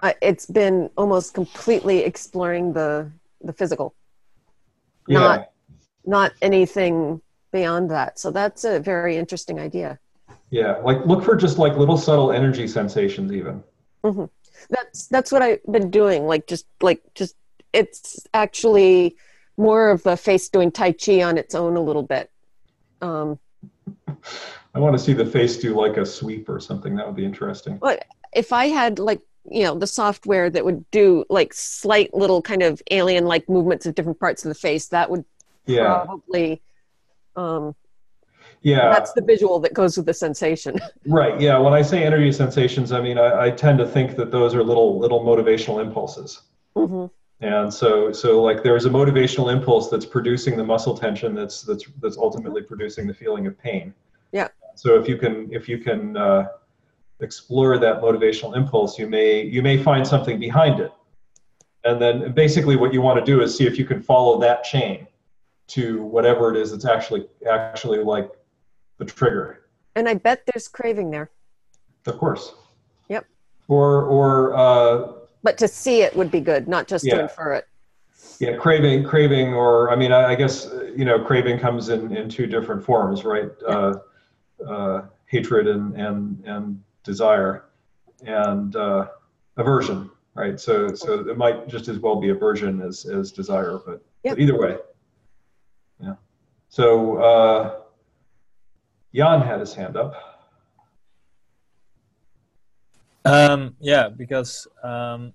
uh, 0.01 0.13
it's 0.21 0.45
been 0.45 0.89
almost 0.97 1.33
completely 1.33 1.99
exploring 1.99 2.73
the 2.73 3.11
the 3.41 3.53
physical, 3.53 3.95
Yeah. 5.07 5.19
not 5.19 5.51
not 6.05 6.31
anything 6.41 7.21
beyond 7.51 7.89
that. 7.91 8.19
So 8.19 8.31
that's 8.31 8.63
a 8.63 8.79
very 8.79 9.17
interesting 9.17 9.59
idea. 9.59 9.99
Yeah. 10.55 10.77
Like 10.77 11.05
look 11.05 11.21
for 11.21 11.35
just 11.35 11.57
like 11.57 11.75
little 11.75 11.97
subtle 11.97 12.31
energy 12.31 12.65
sensations 12.67 13.33
even. 13.33 13.61
hmm 14.05 14.25
That's 14.69 15.07
that's 15.07 15.29
what 15.33 15.41
I've 15.41 15.59
been 15.69 15.91
doing. 15.91 16.27
Like 16.27 16.47
just 16.47 16.65
like 16.81 17.01
just 17.13 17.35
it's 17.73 18.25
actually 18.33 19.17
more 19.57 19.89
of 19.89 20.01
the 20.03 20.15
face 20.15 20.47
doing 20.47 20.71
tai 20.71 20.93
chi 20.93 21.21
on 21.23 21.37
its 21.37 21.55
own 21.55 21.75
a 21.75 21.81
little 21.81 22.03
bit. 22.03 22.31
Um, 23.01 23.37
I 24.73 24.79
want 24.79 24.97
to 24.97 25.03
see 25.03 25.11
the 25.11 25.25
face 25.25 25.57
do 25.57 25.75
like 25.75 25.97
a 25.97 26.05
sweep 26.05 26.47
or 26.47 26.61
something. 26.61 26.95
That 26.95 27.05
would 27.05 27.17
be 27.17 27.25
interesting. 27.25 27.77
but 27.77 28.05
if 28.33 28.53
I 28.53 28.67
had 28.67 28.97
like 28.97 29.19
you 29.51 29.63
know 29.65 29.75
the 29.77 29.87
software 29.87 30.49
that 30.49 30.63
would 30.63 30.89
do 30.91 31.25
like 31.29 31.53
slight 31.53 32.13
little 32.13 32.41
kind 32.41 32.63
of 32.63 32.81
alien 32.91 33.25
like 33.25 33.49
movements 33.49 33.85
of 33.85 33.93
different 33.93 34.21
parts 34.21 34.45
of 34.45 34.49
the 34.49 34.55
face, 34.55 34.87
that 34.87 35.09
would 35.09 35.25
Yeah. 35.65 36.05
probably 36.05 36.61
um, 37.35 37.75
Yeah. 38.65 38.89
that's 38.91 39.13
the 39.13 39.21
visual 39.21 39.59
that 39.59 39.75
goes 39.75 39.95
with 39.95 40.07
the 40.07 40.13
sensation. 40.13 40.79
Right. 41.05 41.39
Yeah. 41.39 41.59
When 41.59 41.73
I 41.73 41.83
say 41.83 42.03
energy 42.03 42.31
sensations, 42.31 42.91
I 42.91 42.99
mean 42.99 43.19
I, 43.19 43.45
I 43.45 43.51
tend 43.51 43.77
to 43.77 43.87
think 43.87 44.15
that 44.15 44.31
those 44.31 44.55
are 44.55 44.63
little 44.63 44.99
little 44.99 45.21
motivational 45.23 45.79
impulses. 45.85 46.41
hmm 46.75 47.05
And 47.41 47.71
so 47.71 48.11
so 48.11 48.41
like 48.41 48.63
there's 48.63 48.85
a 48.85 48.89
motivational 48.89 49.53
impulse 49.53 49.89
that's 49.91 50.05
producing 50.05 50.57
the 50.57 50.63
muscle 50.63 50.97
tension 50.97 51.35
that's 51.35 51.61
that's 51.61 51.85
that's 52.01 52.17
ultimately 52.17 52.63
producing 52.63 53.05
the 53.05 53.13
feeling 53.13 53.45
of 53.45 53.53
pain. 53.59 53.93
Yeah. 54.31 54.47
So 54.73 54.99
if 54.99 55.07
you 55.07 55.17
can 55.17 55.47
if 55.51 55.69
you 55.69 55.77
can 55.77 56.17
uh, 56.17 56.47
explore 57.19 57.77
that 57.77 58.01
motivational 58.01 58.57
impulse, 58.57 58.97
you 58.97 59.07
may 59.07 59.43
you 59.43 59.61
may 59.61 59.77
find 59.77 60.05
something 60.07 60.39
behind 60.39 60.79
it. 60.79 60.91
And 61.83 62.01
then 62.01 62.31
basically 62.33 62.77
what 62.77 62.91
you 62.95 63.01
want 63.03 63.23
to 63.23 63.25
do 63.31 63.43
is 63.43 63.55
see 63.55 63.67
if 63.67 63.77
you 63.77 63.85
can 63.85 64.01
follow 64.01 64.39
that 64.39 64.63
chain 64.63 65.05
to 65.67 66.01
whatever 66.01 66.43
it 66.51 66.57
is 66.57 66.71
that's 66.71 66.85
actually 66.85 67.27
actually 67.47 67.99
like 68.03 68.31
the 68.97 69.05
trigger. 69.05 69.61
And 69.95 70.07
I 70.09 70.15
bet 70.15 70.43
there's 70.51 70.67
craving 70.67 71.11
there, 71.11 71.29
Of 72.05 72.17
course. 72.17 72.53
Yep. 73.09 73.25
Or 73.67 74.03
or 74.03 74.55
uh, 74.55 75.11
but 75.43 75.57
to 75.59 75.67
see 75.67 76.01
it 76.01 76.15
would 76.15 76.31
be 76.31 76.39
good, 76.41 76.67
not 76.67 76.87
just 76.87 77.05
to 77.05 77.21
infer 77.21 77.53
it. 77.53 77.67
yeah, 78.39 78.55
craving, 78.57 79.03
craving, 79.03 79.53
or 79.53 79.89
I 79.91 79.95
mean, 79.95 80.11
I, 80.11 80.31
I 80.31 80.35
guess 80.35 80.67
you 80.95 81.05
know, 81.05 81.19
craving 81.23 81.59
comes 81.59 81.89
in 81.89 82.15
in 82.15 82.29
two 82.29 82.47
different 82.47 82.83
forms, 82.83 83.23
right? 83.23 83.49
Uh, 83.67 83.93
uh, 84.67 85.01
hatred 85.27 85.67
and 85.67 85.95
and 85.95 86.43
and 86.45 86.81
desire, 87.03 87.65
and 88.25 88.75
uh, 88.75 89.07
aversion, 89.57 90.09
right? 90.33 90.59
So 90.59 90.93
so 90.93 91.19
it 91.29 91.37
might 91.37 91.67
just 91.67 91.87
as 91.87 91.99
well 91.99 92.17
be 92.19 92.29
aversion 92.29 92.81
as 92.81 93.05
as 93.05 93.31
desire, 93.31 93.79
but, 93.85 94.03
Yeah. 94.23 94.31
but 94.31 94.39
either 94.39 94.59
way, 94.59 94.77
yeah. 96.01 96.15
So 96.69 97.17
uh, 97.17 97.75
Jan 99.15 99.41
had 99.41 99.61
his 99.61 99.73
hand 99.73 99.95
up. 99.95 100.13
Um, 103.23 103.75
yeah, 103.79 104.09
because 104.09 104.67
um, 104.83 105.33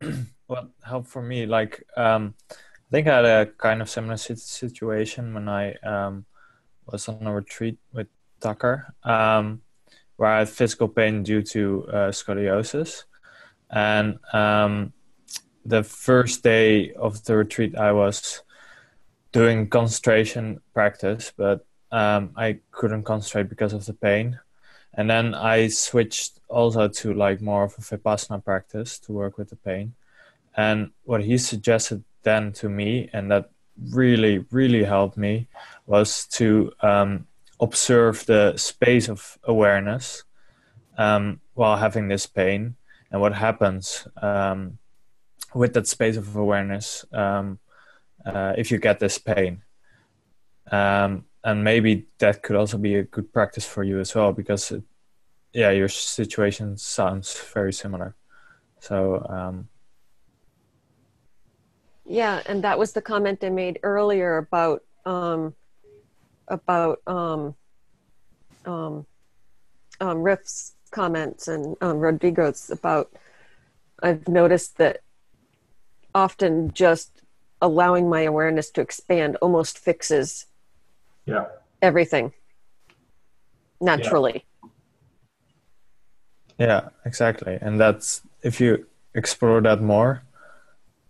what 0.46 0.68
helped 0.84 1.08
for 1.08 1.22
me, 1.22 1.46
like, 1.46 1.82
um, 1.96 2.34
I 2.50 2.90
think 2.90 3.08
I 3.08 3.16
had 3.16 3.24
a 3.24 3.46
kind 3.46 3.80
of 3.80 3.88
similar 3.88 4.18
situation 4.18 5.32
when 5.32 5.48
I 5.48 5.72
um, 5.76 6.26
was 6.84 7.08
on 7.08 7.26
a 7.26 7.34
retreat 7.34 7.78
with 7.94 8.06
Tucker, 8.40 8.92
um, 9.02 9.62
where 10.16 10.28
I 10.28 10.38
had 10.40 10.50
physical 10.50 10.88
pain 10.88 11.22
due 11.22 11.42
to 11.42 11.86
uh, 11.88 12.10
scoliosis. 12.10 13.04
And 13.70 14.18
um, 14.34 14.92
the 15.64 15.82
first 15.82 16.42
day 16.42 16.92
of 16.92 17.24
the 17.24 17.38
retreat, 17.38 17.76
I 17.76 17.92
was 17.92 18.42
doing 19.32 19.70
concentration 19.70 20.60
practice, 20.74 21.32
but 21.34 21.64
um, 21.92 22.30
I 22.36 22.58
couldn't 22.70 23.04
concentrate 23.04 23.48
because 23.48 23.72
of 23.72 23.86
the 23.86 23.92
pain. 23.92 24.40
And 24.94 25.08
then 25.08 25.34
I 25.34 25.68
switched 25.68 26.40
also 26.48 26.88
to 26.88 27.14
like 27.14 27.40
more 27.40 27.64
of 27.64 27.74
a 27.78 27.80
vipassana 27.80 28.44
practice 28.44 28.98
to 29.00 29.12
work 29.12 29.38
with 29.38 29.50
the 29.50 29.56
pain. 29.56 29.94
And 30.56 30.90
what 31.04 31.22
he 31.22 31.38
suggested 31.38 32.02
then 32.22 32.52
to 32.54 32.68
me, 32.68 33.08
and 33.12 33.30
that 33.30 33.50
really, 33.90 34.44
really 34.50 34.84
helped 34.84 35.16
me, 35.16 35.48
was 35.86 36.26
to 36.28 36.72
um, 36.80 37.26
observe 37.60 38.26
the 38.26 38.56
space 38.56 39.08
of 39.08 39.38
awareness 39.44 40.24
um, 40.98 41.40
while 41.54 41.76
having 41.76 42.08
this 42.08 42.26
pain 42.26 42.76
and 43.10 43.20
what 43.20 43.34
happens 43.34 44.06
um, 44.20 44.78
with 45.54 45.74
that 45.74 45.86
space 45.86 46.16
of 46.16 46.36
awareness 46.36 47.04
um, 47.12 47.58
uh, 48.26 48.54
if 48.56 48.70
you 48.70 48.78
get 48.78 49.00
this 49.00 49.18
pain. 49.18 49.62
Um, 50.70 51.24
and 51.44 51.64
maybe 51.64 52.06
that 52.18 52.42
could 52.42 52.56
also 52.56 52.78
be 52.78 52.96
a 52.96 53.02
good 53.02 53.32
practice 53.32 53.66
for 53.66 53.82
you 53.82 53.98
as 54.00 54.14
well 54.14 54.32
because 54.32 54.70
it, 54.70 54.82
yeah 55.52 55.70
your 55.70 55.88
situation 55.88 56.76
sounds 56.76 57.38
very 57.52 57.72
similar 57.72 58.14
so 58.82 59.24
um, 59.28 59.68
Yeah, 62.04 62.42
and 62.46 62.64
that 62.64 62.78
was 62.78 62.92
the 62.92 63.00
comment 63.00 63.44
I 63.44 63.48
made 63.50 63.78
earlier 63.84 64.38
about 64.38 64.82
um, 65.06 65.54
about 66.48 67.00
um, 67.06 67.54
um, 68.66 69.06
um, 70.00 70.22
Riff's 70.22 70.74
comments 70.90 71.46
and 71.46 71.76
um, 71.80 71.98
Rodrigo's 71.98 72.70
about. 72.70 73.12
I've 74.02 74.26
noticed 74.26 74.78
that 74.78 75.02
often 76.12 76.72
just 76.72 77.22
allowing 77.60 78.10
my 78.10 78.22
awareness 78.22 78.68
to 78.72 78.80
expand 78.80 79.36
almost 79.36 79.78
fixes 79.78 80.46
Yeah. 81.26 81.46
everything 81.80 82.32
naturally. 83.80 84.44
yeah 86.58 86.88
exactly 87.04 87.58
and 87.60 87.80
that's 87.80 88.22
if 88.42 88.60
you 88.60 88.86
explore 89.14 89.60
that 89.60 89.80
more 89.80 90.22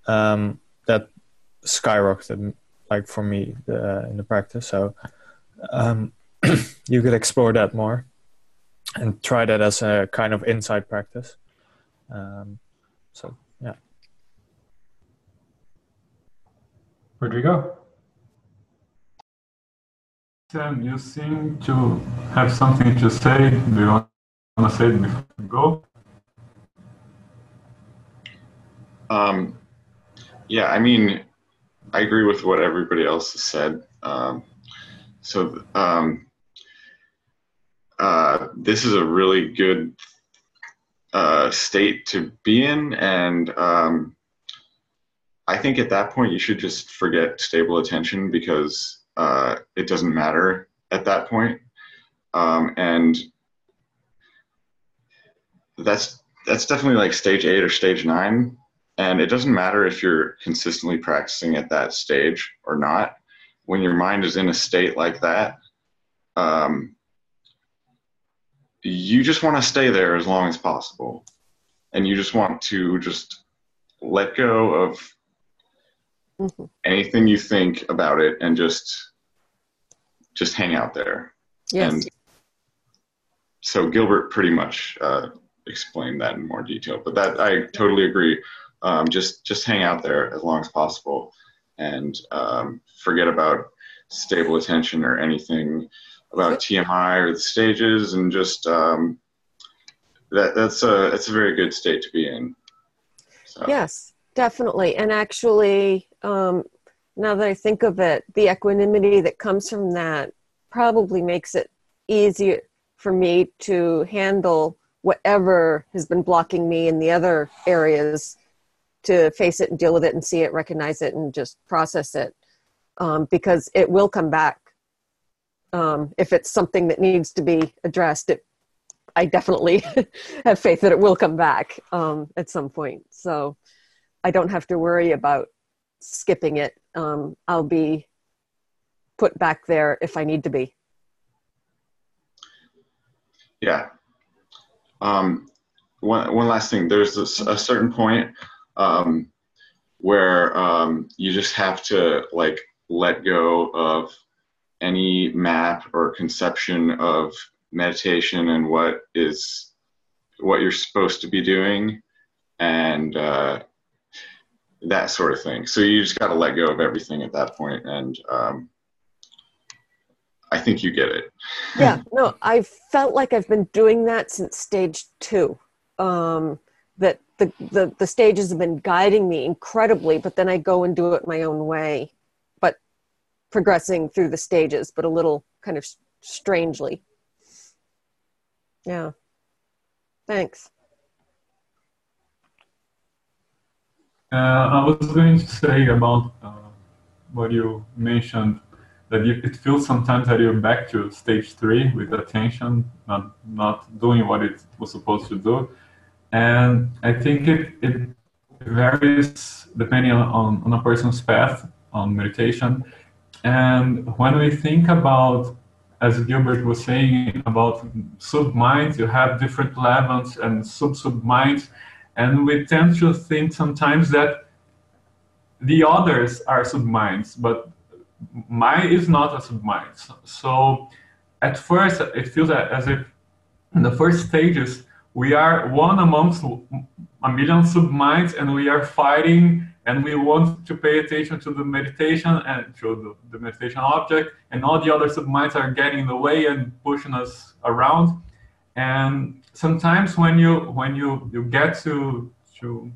um, 0.06 0.60
that 0.86 1.08
skyrocketed 1.64 2.54
like 2.90 3.06
for 3.06 3.22
me 3.22 3.56
uh, 3.68 4.04
in 4.10 4.16
the 4.16 4.24
practice 4.24 4.66
so 4.66 4.94
um, 5.70 6.12
you 6.88 7.00
could 7.02 7.14
explore 7.14 7.52
that 7.52 7.74
more 7.74 8.06
and 8.96 9.22
try 9.22 9.44
that 9.44 9.60
as 9.60 9.80
a 9.82 10.08
kind 10.12 10.34
of 10.34 10.42
inside 10.44 10.88
practice 10.88 11.36
um, 12.10 12.58
so 13.12 13.36
yeah 13.62 13.74
Rodrigo. 17.22 17.81
Sam, 20.52 20.82
you 20.82 20.98
seem 20.98 21.56
to 21.60 21.98
have 22.34 22.52
something 22.52 22.94
to 22.96 23.08
say. 23.08 23.48
Do 23.48 23.80
you 23.80 23.86
want 23.86 24.08
to 24.58 24.68
say 24.68 24.88
it 24.88 25.00
before 25.00 25.24
we 25.38 25.48
go? 25.48 25.82
Um, 29.08 29.58
yeah, 30.48 30.66
I 30.66 30.78
mean, 30.78 31.24
I 31.94 32.00
agree 32.00 32.24
with 32.24 32.44
what 32.44 32.60
everybody 32.60 33.06
else 33.06 33.32
has 33.32 33.42
said. 33.42 33.84
Um, 34.02 34.42
so 35.22 35.64
um, 35.74 36.26
uh, 37.98 38.48
this 38.54 38.84
is 38.84 38.92
a 38.92 39.02
really 39.02 39.54
good 39.54 39.96
uh, 41.14 41.50
state 41.50 42.04
to 42.08 42.30
be 42.44 42.66
in, 42.66 42.92
and 42.92 43.48
um, 43.56 44.14
I 45.48 45.56
think 45.56 45.78
at 45.78 45.88
that 45.88 46.10
point 46.10 46.30
you 46.30 46.38
should 46.38 46.58
just 46.58 46.90
forget 46.90 47.40
stable 47.40 47.78
attention 47.78 48.30
because 48.30 49.01
uh, 49.16 49.56
it 49.76 49.86
doesn't 49.86 50.14
matter 50.14 50.68
at 50.90 51.04
that 51.04 51.28
point. 51.28 51.60
Um, 52.34 52.74
and 52.76 53.16
that's 55.78 56.22
that's 56.46 56.66
definitely 56.66 56.98
like 56.98 57.12
stage 57.12 57.44
eight 57.44 57.62
or 57.62 57.68
stage 57.68 58.04
nine. 58.04 58.56
And 58.98 59.20
it 59.20 59.26
doesn't 59.26 59.52
matter 59.52 59.86
if 59.86 60.02
you're 60.02 60.36
consistently 60.42 60.98
practicing 60.98 61.56
at 61.56 61.70
that 61.70 61.92
stage 61.92 62.52
or 62.64 62.76
not. 62.76 63.16
When 63.64 63.80
your 63.80 63.94
mind 63.94 64.24
is 64.24 64.36
in 64.36 64.48
a 64.48 64.54
state 64.54 64.96
like 64.96 65.20
that 65.20 65.58
um, 66.36 66.94
you 68.82 69.22
just 69.22 69.42
want 69.42 69.56
to 69.56 69.62
stay 69.62 69.90
there 69.90 70.16
as 70.16 70.26
long 70.26 70.48
as 70.48 70.56
possible. 70.56 71.24
And 71.92 72.06
you 72.06 72.16
just 72.16 72.34
want 72.34 72.62
to 72.62 72.98
just 72.98 73.44
let 74.00 74.36
go 74.36 74.74
of 74.74 75.11
Mhm. 76.42 76.68
anything 76.84 77.26
you 77.26 77.38
think 77.38 77.84
about 77.88 78.20
it 78.20 78.36
and 78.40 78.56
just 78.56 79.12
just 80.34 80.54
hang 80.54 80.74
out 80.74 80.94
there 80.94 81.34
Yes. 81.70 81.92
and 81.92 82.08
so 83.62 83.88
Gilbert 83.88 84.30
pretty 84.30 84.50
much 84.50 84.98
uh, 85.00 85.28
explained 85.66 86.20
that 86.20 86.34
in 86.34 86.46
more 86.46 86.62
detail, 86.62 87.00
but 87.02 87.14
that 87.14 87.40
I 87.40 87.66
totally 87.66 88.04
agree. 88.04 88.42
Um, 88.82 89.06
just 89.08 89.46
just 89.46 89.64
hang 89.64 89.82
out 89.82 90.02
there 90.02 90.34
as 90.34 90.42
long 90.42 90.60
as 90.60 90.68
possible, 90.68 91.32
and 91.78 92.18
um, 92.32 92.80
forget 93.02 93.28
about 93.28 93.66
stable 94.08 94.56
attention 94.56 95.04
or 95.04 95.18
anything 95.18 95.88
about 96.32 96.58
TMI 96.58 97.18
or 97.18 97.32
the 97.32 97.38
stages, 97.38 98.14
and 98.14 98.32
just 98.32 98.66
um, 98.66 99.18
that 100.32 100.54
that's 100.56 100.82
a 100.82 101.10
that's 101.10 101.28
a 101.28 101.32
very 101.32 101.54
good 101.54 101.72
state 101.72 102.02
to 102.02 102.10
be 102.12 102.26
in. 102.28 102.56
So, 103.44 103.64
Yes, 103.68 104.12
definitely. 104.34 104.96
And 104.96 105.12
actually, 105.12 106.08
um, 106.22 106.64
now 107.16 107.34
that 107.34 107.46
I 107.46 107.54
think 107.54 107.82
of 107.82 107.98
it, 108.00 108.24
the 108.34 108.50
equanimity 108.50 109.20
that 109.20 109.38
comes 109.38 109.68
from 109.68 109.92
that 109.92 110.32
probably 110.70 111.22
makes 111.22 111.54
it 111.54 111.70
easier 112.08 112.60
for 112.96 113.12
me 113.12 113.50
to 113.60 114.04
handle 114.04 114.78
whatever 115.02 115.84
has 115.92 116.06
been 116.06 116.22
blocking 116.22 116.68
me 116.68 116.88
in 116.88 116.98
the 116.98 117.10
other 117.10 117.50
areas 117.66 118.36
to 119.02 119.30
face 119.32 119.60
it 119.60 119.70
and 119.70 119.78
deal 119.78 119.92
with 119.92 120.04
it 120.04 120.14
and 120.14 120.24
see 120.24 120.42
it, 120.42 120.52
recognize 120.52 121.02
it, 121.02 121.14
and 121.14 121.34
just 121.34 121.58
process 121.68 122.14
it 122.14 122.34
um, 122.98 123.26
because 123.30 123.68
it 123.74 123.90
will 123.90 124.08
come 124.08 124.30
back. 124.30 124.60
Um, 125.72 126.12
if 126.18 126.32
it's 126.32 126.50
something 126.50 126.88
that 126.88 127.00
needs 127.00 127.32
to 127.32 127.42
be 127.42 127.74
addressed, 127.82 128.30
it, 128.30 128.44
I 129.16 129.26
definitely 129.26 129.82
have 130.44 130.58
faith 130.58 130.82
that 130.82 130.92
it 130.92 130.98
will 130.98 131.16
come 131.16 131.36
back 131.36 131.80
um, 131.90 132.28
at 132.36 132.48
some 132.48 132.70
point. 132.70 133.02
So 133.10 133.56
I 134.22 134.30
don't 134.30 134.50
have 134.50 134.66
to 134.68 134.78
worry 134.78 135.12
about 135.12 135.48
skipping 136.02 136.58
it. 136.58 136.74
Um, 136.94 137.36
I'll 137.48 137.62
be 137.62 138.06
put 139.18 139.38
back 139.38 139.66
there 139.66 139.98
if 140.02 140.16
I 140.16 140.24
need 140.24 140.44
to 140.44 140.50
be. 140.50 140.74
Yeah. 143.60 143.88
Um, 145.00 145.48
one, 146.00 146.34
one 146.34 146.48
last 146.48 146.70
thing. 146.70 146.88
There's 146.88 147.14
this, 147.14 147.40
a 147.40 147.56
certain 147.56 147.92
point 147.92 148.32
um, 148.76 149.30
where 149.98 150.56
um, 150.56 151.08
you 151.16 151.32
just 151.32 151.54
have 151.54 151.82
to 151.84 152.24
like 152.32 152.60
let 152.88 153.24
go 153.24 153.70
of 153.70 154.12
any 154.80 155.32
map 155.32 155.86
or 155.94 156.14
conception 156.14 156.90
of 156.92 157.32
meditation 157.70 158.48
and 158.48 158.68
what 158.68 159.02
is 159.14 159.72
what 160.40 160.60
you're 160.60 160.72
supposed 160.72 161.20
to 161.20 161.28
be 161.28 161.40
doing 161.40 162.02
and 162.58 163.16
uh, 163.16 163.62
that 164.88 165.10
sort 165.10 165.32
of 165.32 165.42
thing. 165.42 165.66
So 165.66 165.80
you 165.80 166.02
just 166.02 166.18
got 166.18 166.28
to 166.28 166.34
let 166.34 166.56
go 166.56 166.66
of 166.66 166.80
everything 166.80 167.22
at 167.22 167.32
that 167.32 167.56
point 167.56 167.84
and 167.86 168.18
um, 168.30 168.68
I 170.52 170.58
think 170.58 170.82
you 170.82 170.90
get 170.90 171.08
it. 171.08 171.32
yeah, 171.78 172.02
no, 172.12 172.34
I 172.42 172.62
felt 172.90 173.14
like 173.14 173.32
I've 173.32 173.48
been 173.48 173.64
doing 173.72 174.04
that 174.04 174.30
since 174.30 174.58
stage 174.58 175.06
two. 175.18 175.58
Um, 175.98 176.58
that 176.98 177.20
the, 177.38 177.50
the 177.70 177.94
the 177.98 178.06
stages 178.06 178.50
have 178.50 178.58
been 178.58 178.76
guiding 178.76 179.28
me 179.28 179.46
incredibly, 179.46 180.18
but 180.18 180.36
then 180.36 180.50
I 180.50 180.58
go 180.58 180.84
and 180.84 180.94
do 180.94 181.14
it 181.14 181.26
my 181.26 181.42
own 181.42 181.66
way, 181.66 182.12
but 182.60 182.76
progressing 183.50 184.10
through 184.10 184.28
the 184.28 184.36
stages, 184.36 184.92
but 184.94 185.06
a 185.06 185.08
little 185.08 185.42
kind 185.62 185.78
of 185.78 185.86
strangely. 186.20 187.02
Yeah. 188.84 189.12
Thanks. 190.26 190.70
I 194.36 194.84
was 194.84 195.12
going 195.12 195.38
to 195.38 195.46
say 195.46 195.88
about 195.88 196.32
uh, 196.42 196.52
what 197.32 197.52
you 197.52 197.84
mentioned 197.96 198.60
that 199.10 199.26
you, 199.26 199.40
it 199.44 199.56
feels 199.56 199.86
sometimes 199.86 200.26
that 200.28 200.40
you're 200.40 200.54
back 200.54 200.88
to 200.90 201.10
stage 201.10 201.54
three 201.54 201.92
with 201.92 202.14
attention, 202.14 202.90
not 203.06 203.36
not 203.46 203.98
doing 204.00 204.26
what 204.26 204.42
it 204.42 204.62
was 204.78 204.90
supposed 204.90 205.28
to 205.28 205.36
do, 205.38 205.68
and 206.32 206.90
I 207.02 207.12
think 207.12 207.46
it 207.46 207.74
it 207.82 208.08
varies 208.62 209.66
depending 209.76 210.12
on, 210.12 210.62
on 210.64 210.72
a 210.72 210.82
person's 210.82 211.20
path 211.20 211.68
on 211.92 212.16
meditation, 212.16 212.84
and 213.44 214.16
when 214.18 214.38
we 214.38 214.50
think 214.50 214.88
about 214.88 215.56
as 216.00 216.18
Gilbert 216.24 216.64
was 216.64 216.82
saying 216.82 217.42
about 217.46 217.86
sub 218.18 218.54
minds, 218.54 218.98
you 218.98 219.06
have 219.06 219.38
different 219.38 219.76
levels 219.76 220.38
and 220.38 220.66
sub 220.66 220.96
sub 220.96 221.22
minds 221.22 221.68
and 222.16 222.46
we 222.46 222.64
tend 222.66 222.98
to 222.98 223.12
think 223.12 223.52
sometimes 223.52 224.10
that 224.10 224.48
the 225.60 225.84
others 225.84 226.40
are 226.42 226.64
subminds, 226.64 227.34
but 227.36 227.70
my 228.48 228.84
is 228.84 229.08
not 229.08 229.34
a 229.34 229.38
submind. 229.38 230.12
So 230.24 230.88
at 231.40 231.56
first, 231.56 232.00
it 232.00 232.28
feels 232.28 232.50
as 232.50 232.88
if 232.88 233.00
in 233.74 233.82
the 233.82 233.90
first 233.90 234.26
stages, 234.28 234.84
we 235.14 235.32
are 235.34 235.68
one 235.68 235.98
amongst 235.98 236.42
a 236.42 237.28
million 237.28 237.64
subminds 237.64 238.34
and 238.34 238.52
we 238.52 238.68
are 238.68 238.84
fighting 238.84 239.66
and 239.86 240.04
we 240.04 240.14
want 240.14 240.66
to 240.66 240.76
pay 240.76 241.00
attention 241.00 241.40
to 241.40 241.52
the 241.52 241.64
meditation 241.64 242.40
and 242.46 242.74
to 242.76 243.16
the, 243.30 243.36
the 243.36 243.42
meditation 243.42 243.80
object 243.80 244.30
and 244.50 244.64
all 244.64 244.82
the 244.82 244.94
other 244.94 245.08
subminds 245.08 245.56
are 245.56 245.70
getting 245.70 246.00
in 246.00 246.06
the 246.06 246.16
way 246.16 246.46
and 246.46 246.72
pushing 246.82 247.14
us 247.14 247.54
around. 247.64 248.22
And 248.76 249.41
sometimes 249.52 250.16
when 250.16 250.38
you 250.38 250.60
when 250.72 250.94
you 250.94 251.30
you 251.32 251.44
get 251.44 251.78
to 251.82 252.30
to 252.60 252.90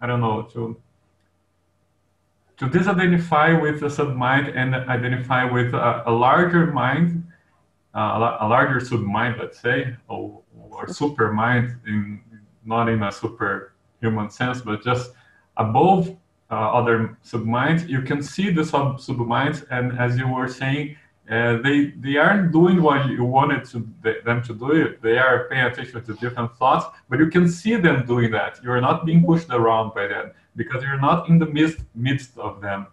I 0.00 0.06
don't 0.06 0.20
know 0.20 0.42
to 0.52 0.76
to 2.58 2.66
disidentify 2.66 3.60
with 3.60 3.80
the 3.80 3.86
submind 3.86 4.56
and 4.56 4.74
identify 4.74 5.44
with 5.44 5.74
a, 5.74 6.02
a 6.06 6.12
larger 6.12 6.66
mind, 6.66 7.24
uh, 7.94 8.36
a 8.40 8.46
larger 8.46 8.78
submind, 8.78 9.38
let's 9.38 9.60
say, 9.60 9.96
or, 10.06 10.40
or 10.70 10.86
super 10.88 11.32
mind, 11.32 11.76
in 11.86 12.20
not 12.64 12.88
in 12.88 13.02
a 13.02 13.10
super 13.10 13.72
human 14.00 14.30
sense, 14.30 14.60
but 14.60 14.84
just 14.84 15.10
above 15.56 16.16
uh, 16.50 16.54
other 16.54 17.18
subminds, 17.22 17.84
you 17.86 18.02
can 18.02 18.22
see 18.22 18.50
the 18.50 18.64
sub 18.64 19.00
subminds, 19.00 19.64
and 19.70 19.98
as 19.98 20.16
you 20.16 20.28
were 20.28 20.46
saying, 20.46 20.96
uh, 21.30 21.58
they 21.62 21.92
they 22.00 22.16
aren't 22.16 22.52
doing 22.52 22.82
what 22.82 23.08
you 23.08 23.24
wanted 23.24 23.64
to, 23.64 23.88
them 24.24 24.42
to 24.42 24.54
do. 24.54 24.72
It. 24.72 25.02
They 25.02 25.18
are 25.18 25.46
paying 25.48 25.64
attention 25.64 26.04
to 26.04 26.14
different 26.14 26.56
thoughts, 26.56 26.86
but 27.08 27.18
you 27.20 27.28
can 27.28 27.48
see 27.48 27.76
them 27.76 28.04
doing 28.06 28.30
that. 28.32 28.58
You're 28.62 28.80
not 28.80 29.06
being 29.06 29.24
pushed 29.24 29.50
around 29.50 29.94
by 29.94 30.08
them 30.08 30.32
because 30.56 30.82
you're 30.82 31.00
not 31.00 31.28
in 31.28 31.38
the 31.38 31.46
midst 31.46 31.78
midst 31.94 32.36
of 32.38 32.60
them. 32.60 32.88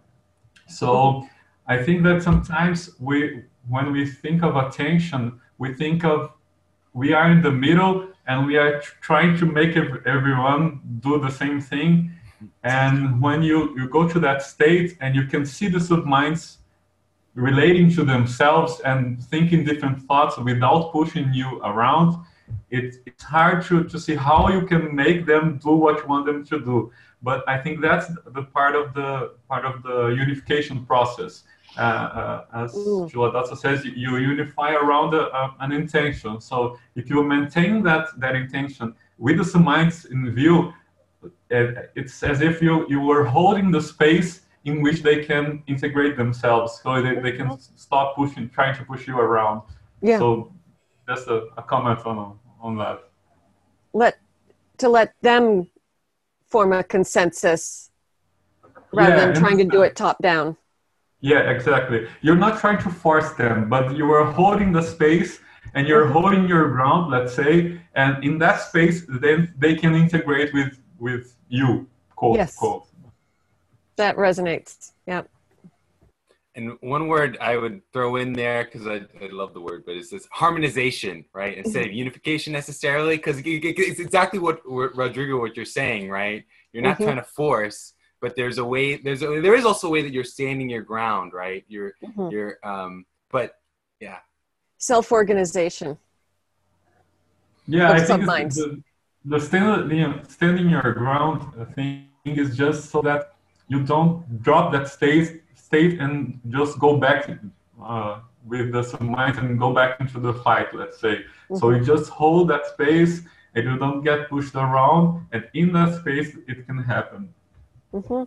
So 0.68 1.28
I 1.66 1.82
think 1.82 2.02
that 2.04 2.22
sometimes 2.22 2.90
we, 2.98 3.42
when 3.68 3.92
we 3.92 4.06
think 4.06 4.42
of 4.42 4.56
attention, 4.56 5.40
we 5.58 5.74
think 5.74 6.04
of 6.04 6.32
we 6.92 7.12
are 7.12 7.30
in 7.30 7.42
the 7.42 7.50
middle 7.50 8.08
and 8.26 8.46
we 8.46 8.56
are 8.56 8.80
trying 9.00 9.36
to 9.38 9.46
make 9.46 9.76
everyone 9.76 10.80
do 11.00 11.20
the 11.20 11.30
same 11.30 11.60
thing. 11.60 12.12
And 12.62 13.20
when 13.20 13.42
you, 13.42 13.76
you 13.76 13.88
go 13.88 14.08
to 14.08 14.18
that 14.20 14.42
state 14.42 14.96
and 15.00 15.14
you 15.14 15.26
can 15.26 15.44
see 15.44 15.68
the 15.68 15.78
subminds 15.78 16.58
relating 17.34 17.90
to 17.94 18.04
themselves 18.04 18.80
and 18.80 19.22
thinking 19.24 19.64
different 19.64 20.02
thoughts 20.02 20.36
without 20.38 20.92
pushing 20.92 21.32
you 21.32 21.60
around, 21.62 22.16
it, 22.70 22.96
it's 23.06 23.22
hard 23.22 23.64
to, 23.66 23.84
to 23.84 23.98
see 23.98 24.14
how 24.14 24.48
you 24.48 24.66
can 24.66 24.94
make 24.94 25.26
them 25.26 25.58
do 25.62 25.70
what 25.70 25.98
you 25.98 26.06
want 26.06 26.26
them 26.26 26.44
to 26.46 26.60
do. 26.60 26.92
But 27.22 27.48
I 27.48 27.58
think 27.58 27.80
that's 27.80 28.06
the 28.26 28.44
part 28.44 28.74
of 28.74 28.94
the 28.94 29.34
part 29.48 29.64
of 29.64 29.82
the 29.82 30.08
unification 30.08 30.86
process. 30.86 31.44
Uh, 31.76 31.80
uh, 31.80 32.44
as 32.52 32.72
Culadasa 32.72 33.56
says, 33.56 33.84
you 33.84 34.16
unify 34.16 34.72
around 34.72 35.14
a, 35.14 35.32
a, 35.36 35.54
an 35.60 35.70
intention. 35.70 36.40
So 36.40 36.78
if 36.96 37.08
you 37.10 37.22
maintain 37.22 37.82
that 37.84 38.08
that 38.18 38.34
intention 38.34 38.94
with 39.18 39.52
the 39.52 39.58
minds 39.58 40.06
in 40.06 40.34
view, 40.34 40.72
it, 41.50 41.92
it's 41.94 42.22
as 42.22 42.40
if 42.40 42.62
you 42.62 42.86
you 42.88 43.00
were 43.00 43.24
holding 43.24 43.70
the 43.70 43.82
space 43.82 44.40
in 44.64 44.82
which 44.82 45.02
they 45.02 45.24
can 45.24 45.62
integrate 45.66 46.16
themselves. 46.16 46.80
So 46.82 47.00
they, 47.00 47.16
they 47.16 47.32
can 47.32 47.58
stop 47.58 48.16
pushing 48.16 48.48
trying 48.48 48.76
to 48.76 48.84
push 48.84 49.06
you 49.06 49.18
around. 49.18 49.62
Yeah. 50.02 50.18
So 50.18 50.52
that's 51.06 51.26
a, 51.26 51.46
a 51.56 51.62
comment 51.62 52.00
on 52.06 52.38
on 52.60 52.76
that. 52.78 53.04
Let 53.92 54.18
to 54.78 54.88
let 54.88 55.14
them 55.22 55.68
form 56.46 56.72
a 56.72 56.82
consensus 56.82 57.90
rather 58.92 59.16
Yeah, 59.16 59.26
than 59.26 59.34
trying 59.34 59.58
to 59.58 59.64
do 59.64 59.82
it 59.82 59.96
top 59.96 60.18
down. 60.22 60.56
Yeah 61.20 61.50
exactly. 61.50 62.08
You're 62.22 62.42
not 62.46 62.60
trying 62.60 62.78
to 62.78 62.90
force 62.90 63.32
them 63.32 63.68
but 63.68 63.96
you 63.96 64.10
are 64.12 64.24
holding 64.24 64.72
the 64.72 64.82
space 64.82 65.40
and 65.74 65.86
you're 65.86 66.04
mm-hmm. 66.04 66.12
holding 66.12 66.48
your 66.48 66.68
ground 66.70 67.10
let's 67.10 67.34
say 67.34 67.80
and 67.94 68.22
in 68.24 68.38
that 68.38 68.60
space 68.60 69.06
then 69.08 69.52
they 69.58 69.74
can 69.74 69.94
integrate 69.94 70.52
with 70.52 70.80
with 70.98 71.36
you 71.48 71.86
quote 72.16 72.36
Yes. 72.36 72.56
quote 72.56 72.86
that 74.00 74.16
resonates 74.16 74.92
yeah 75.06 75.22
And 76.56 76.66
one 76.96 77.04
word 77.14 77.32
I 77.50 77.54
would 77.62 77.76
throw 77.92 78.10
in 78.22 78.30
there 78.42 78.64
because 78.64 78.84
I, 78.94 78.96
I 79.24 79.26
love 79.40 79.50
the 79.56 79.60
word, 79.68 79.80
but 79.86 79.94
it's 80.00 80.10
this 80.14 80.26
harmonization, 80.40 81.16
right? 81.40 81.54
Instead 81.62 81.84
of 81.88 81.92
unification 82.04 82.50
necessarily, 82.60 83.16
because 83.20 83.38
it's 83.44 84.00
exactly 84.06 84.40
what 84.46 84.56
what 84.76 84.90
Rodrigo, 85.02 85.34
what 85.44 85.52
you're 85.56 85.74
saying, 85.80 86.02
right? 86.20 86.40
You're 86.72 86.86
not 86.90 86.96
Mhm. 86.98 87.04
trying 87.06 87.20
to 87.24 87.28
force, 87.40 87.78
but 88.22 88.30
there's 88.38 88.58
a 88.64 88.66
way. 88.74 88.86
There's 89.06 89.22
a, 89.26 89.28
there 89.46 89.56
is 89.60 89.64
also 89.70 89.84
a 89.90 89.92
way 89.94 90.02
that 90.06 90.12
you're 90.16 90.32
standing 90.38 90.68
your 90.74 90.86
ground, 90.92 91.28
right? 91.44 91.62
You're 91.74 91.92
Mhm. 92.02 92.26
you're 92.32 92.54
um, 92.72 92.92
but 93.36 93.48
yeah, 94.06 94.20
self-organization 94.90 95.90
Yeah, 97.76 97.88
of 97.90 97.96
I 97.96 98.00
think 98.08 98.22
subminds. 98.22 98.56
the, 98.60 98.68
the 99.32 99.40
stand, 99.48 99.90
you 99.98 100.04
know, 100.08 100.14
standing 100.36 100.68
your 100.76 100.88
ground 101.02 101.38
thing 101.76 102.08
is 102.42 102.48
just 102.62 102.80
so 102.92 102.98
that 103.08 103.20
you 103.70 103.80
don't 103.84 104.42
drop 104.42 104.72
that 104.72 104.88
state 104.88 105.42
state 105.54 106.00
and 106.00 106.40
just 106.48 106.78
go 106.78 106.96
back 106.96 107.30
uh, 107.82 108.18
with 108.44 108.72
the 108.72 108.82
submind 108.82 109.38
and 109.38 109.58
go 109.58 109.72
back 109.72 110.00
into 110.00 110.18
the 110.18 110.34
fight. 110.34 110.74
Let's 110.74 110.98
say. 111.00 111.24
So 111.54 111.70
you 111.70 111.84
just 111.84 112.10
hold 112.10 112.50
that 112.50 112.66
space 112.66 113.22
and 113.54 113.64
you 113.64 113.78
don't 113.78 114.02
get 114.02 114.28
pushed 114.28 114.54
around, 114.54 115.26
and 115.32 115.48
in 115.54 115.72
that 115.72 116.00
space, 116.00 116.36
it 116.46 116.66
can 116.66 116.78
happen. 116.94 117.32
hmm 117.92 118.24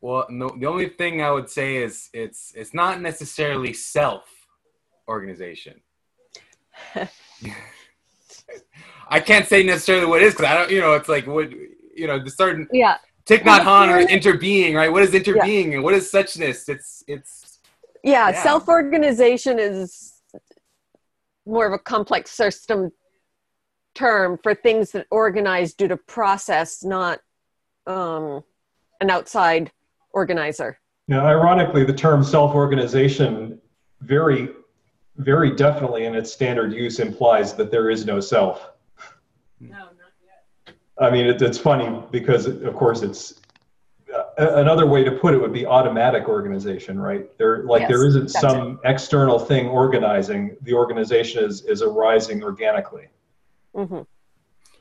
Well, 0.00 0.26
no, 0.28 0.46
the 0.60 0.66
only 0.66 0.88
thing 0.88 1.22
I 1.22 1.30
would 1.36 1.50
say 1.50 1.76
is 1.86 2.08
it's 2.12 2.52
it's 2.54 2.74
not 2.82 3.00
necessarily 3.00 3.72
self 3.72 4.24
organization. 5.08 5.76
I 9.16 9.18
can't 9.20 9.46
say 9.46 9.62
necessarily 9.64 10.06
what 10.06 10.22
it 10.22 10.26
is 10.26 10.34
because 10.34 10.50
I 10.52 10.54
don't, 10.54 10.70
you 10.70 10.80
know, 10.80 10.94
it's 10.94 11.08
like 11.08 11.26
what 11.26 11.50
you 12.00 12.06
know, 12.06 12.18
the 12.22 12.30
certain 12.30 12.68
Yeah. 12.72 12.98
Thich 13.26 13.42
Nhat 13.42 13.60
Hanh 13.60 13.88
or 13.90 14.06
interbeing, 14.06 14.74
right? 14.74 14.90
What 14.90 15.02
is 15.02 15.10
interbeing 15.10 15.74
and 15.74 15.82
what 15.82 15.94
is 15.94 16.10
suchness? 16.10 16.68
It's 16.68 17.04
it's 17.06 17.60
Yeah, 18.02 18.30
Yeah. 18.30 18.42
self 18.42 18.68
organization 18.68 19.58
is 19.58 20.22
more 21.46 21.66
of 21.66 21.72
a 21.72 21.78
complex 21.78 22.30
system 22.30 22.90
term 23.94 24.38
for 24.42 24.54
things 24.54 24.92
that 24.92 25.06
organize 25.10 25.74
due 25.74 25.88
to 25.88 25.96
process, 25.96 26.84
not 26.84 27.20
um, 27.86 28.42
an 29.00 29.10
outside 29.10 29.72
organizer. 30.12 30.78
Now, 31.08 31.26
ironically, 31.26 31.84
the 31.84 31.92
term 31.92 32.22
self-organization 32.22 33.60
very, 34.00 34.48
very 35.16 35.54
definitely 35.56 36.04
in 36.04 36.14
its 36.14 36.32
standard 36.32 36.72
use 36.72 37.00
implies 37.00 37.54
that 37.54 37.70
there 37.70 37.90
is 37.90 38.06
no 38.06 38.20
self. 38.20 38.70
No, 39.58 39.68
not 39.68 39.78
yet. 39.78 39.89
I 41.00 41.10
mean, 41.10 41.26
it, 41.26 41.40
it's 41.40 41.58
funny 41.58 42.02
because, 42.10 42.46
of 42.46 42.74
course, 42.74 43.02
it's 43.02 43.40
uh, 44.14 44.24
another 44.38 44.86
way 44.86 45.02
to 45.04 45.12
put 45.12 45.34
it 45.34 45.38
would 45.40 45.52
be 45.52 45.64
automatic 45.66 46.28
organization, 46.28 47.00
right? 47.00 47.36
There, 47.38 47.64
like, 47.64 47.88
there 47.88 48.00
Yes, 48.00 48.06
isn't 48.08 48.28
that's 48.32 48.40
some 48.40 48.80
external 48.84 49.38
thing 49.38 49.68
organizing. 49.68 50.56
The 50.62 50.74
organization 50.74 51.44
is 51.44 51.64
is 51.64 51.82
arising 51.82 52.42
organically. 52.42 53.08
hmm 53.74 54.02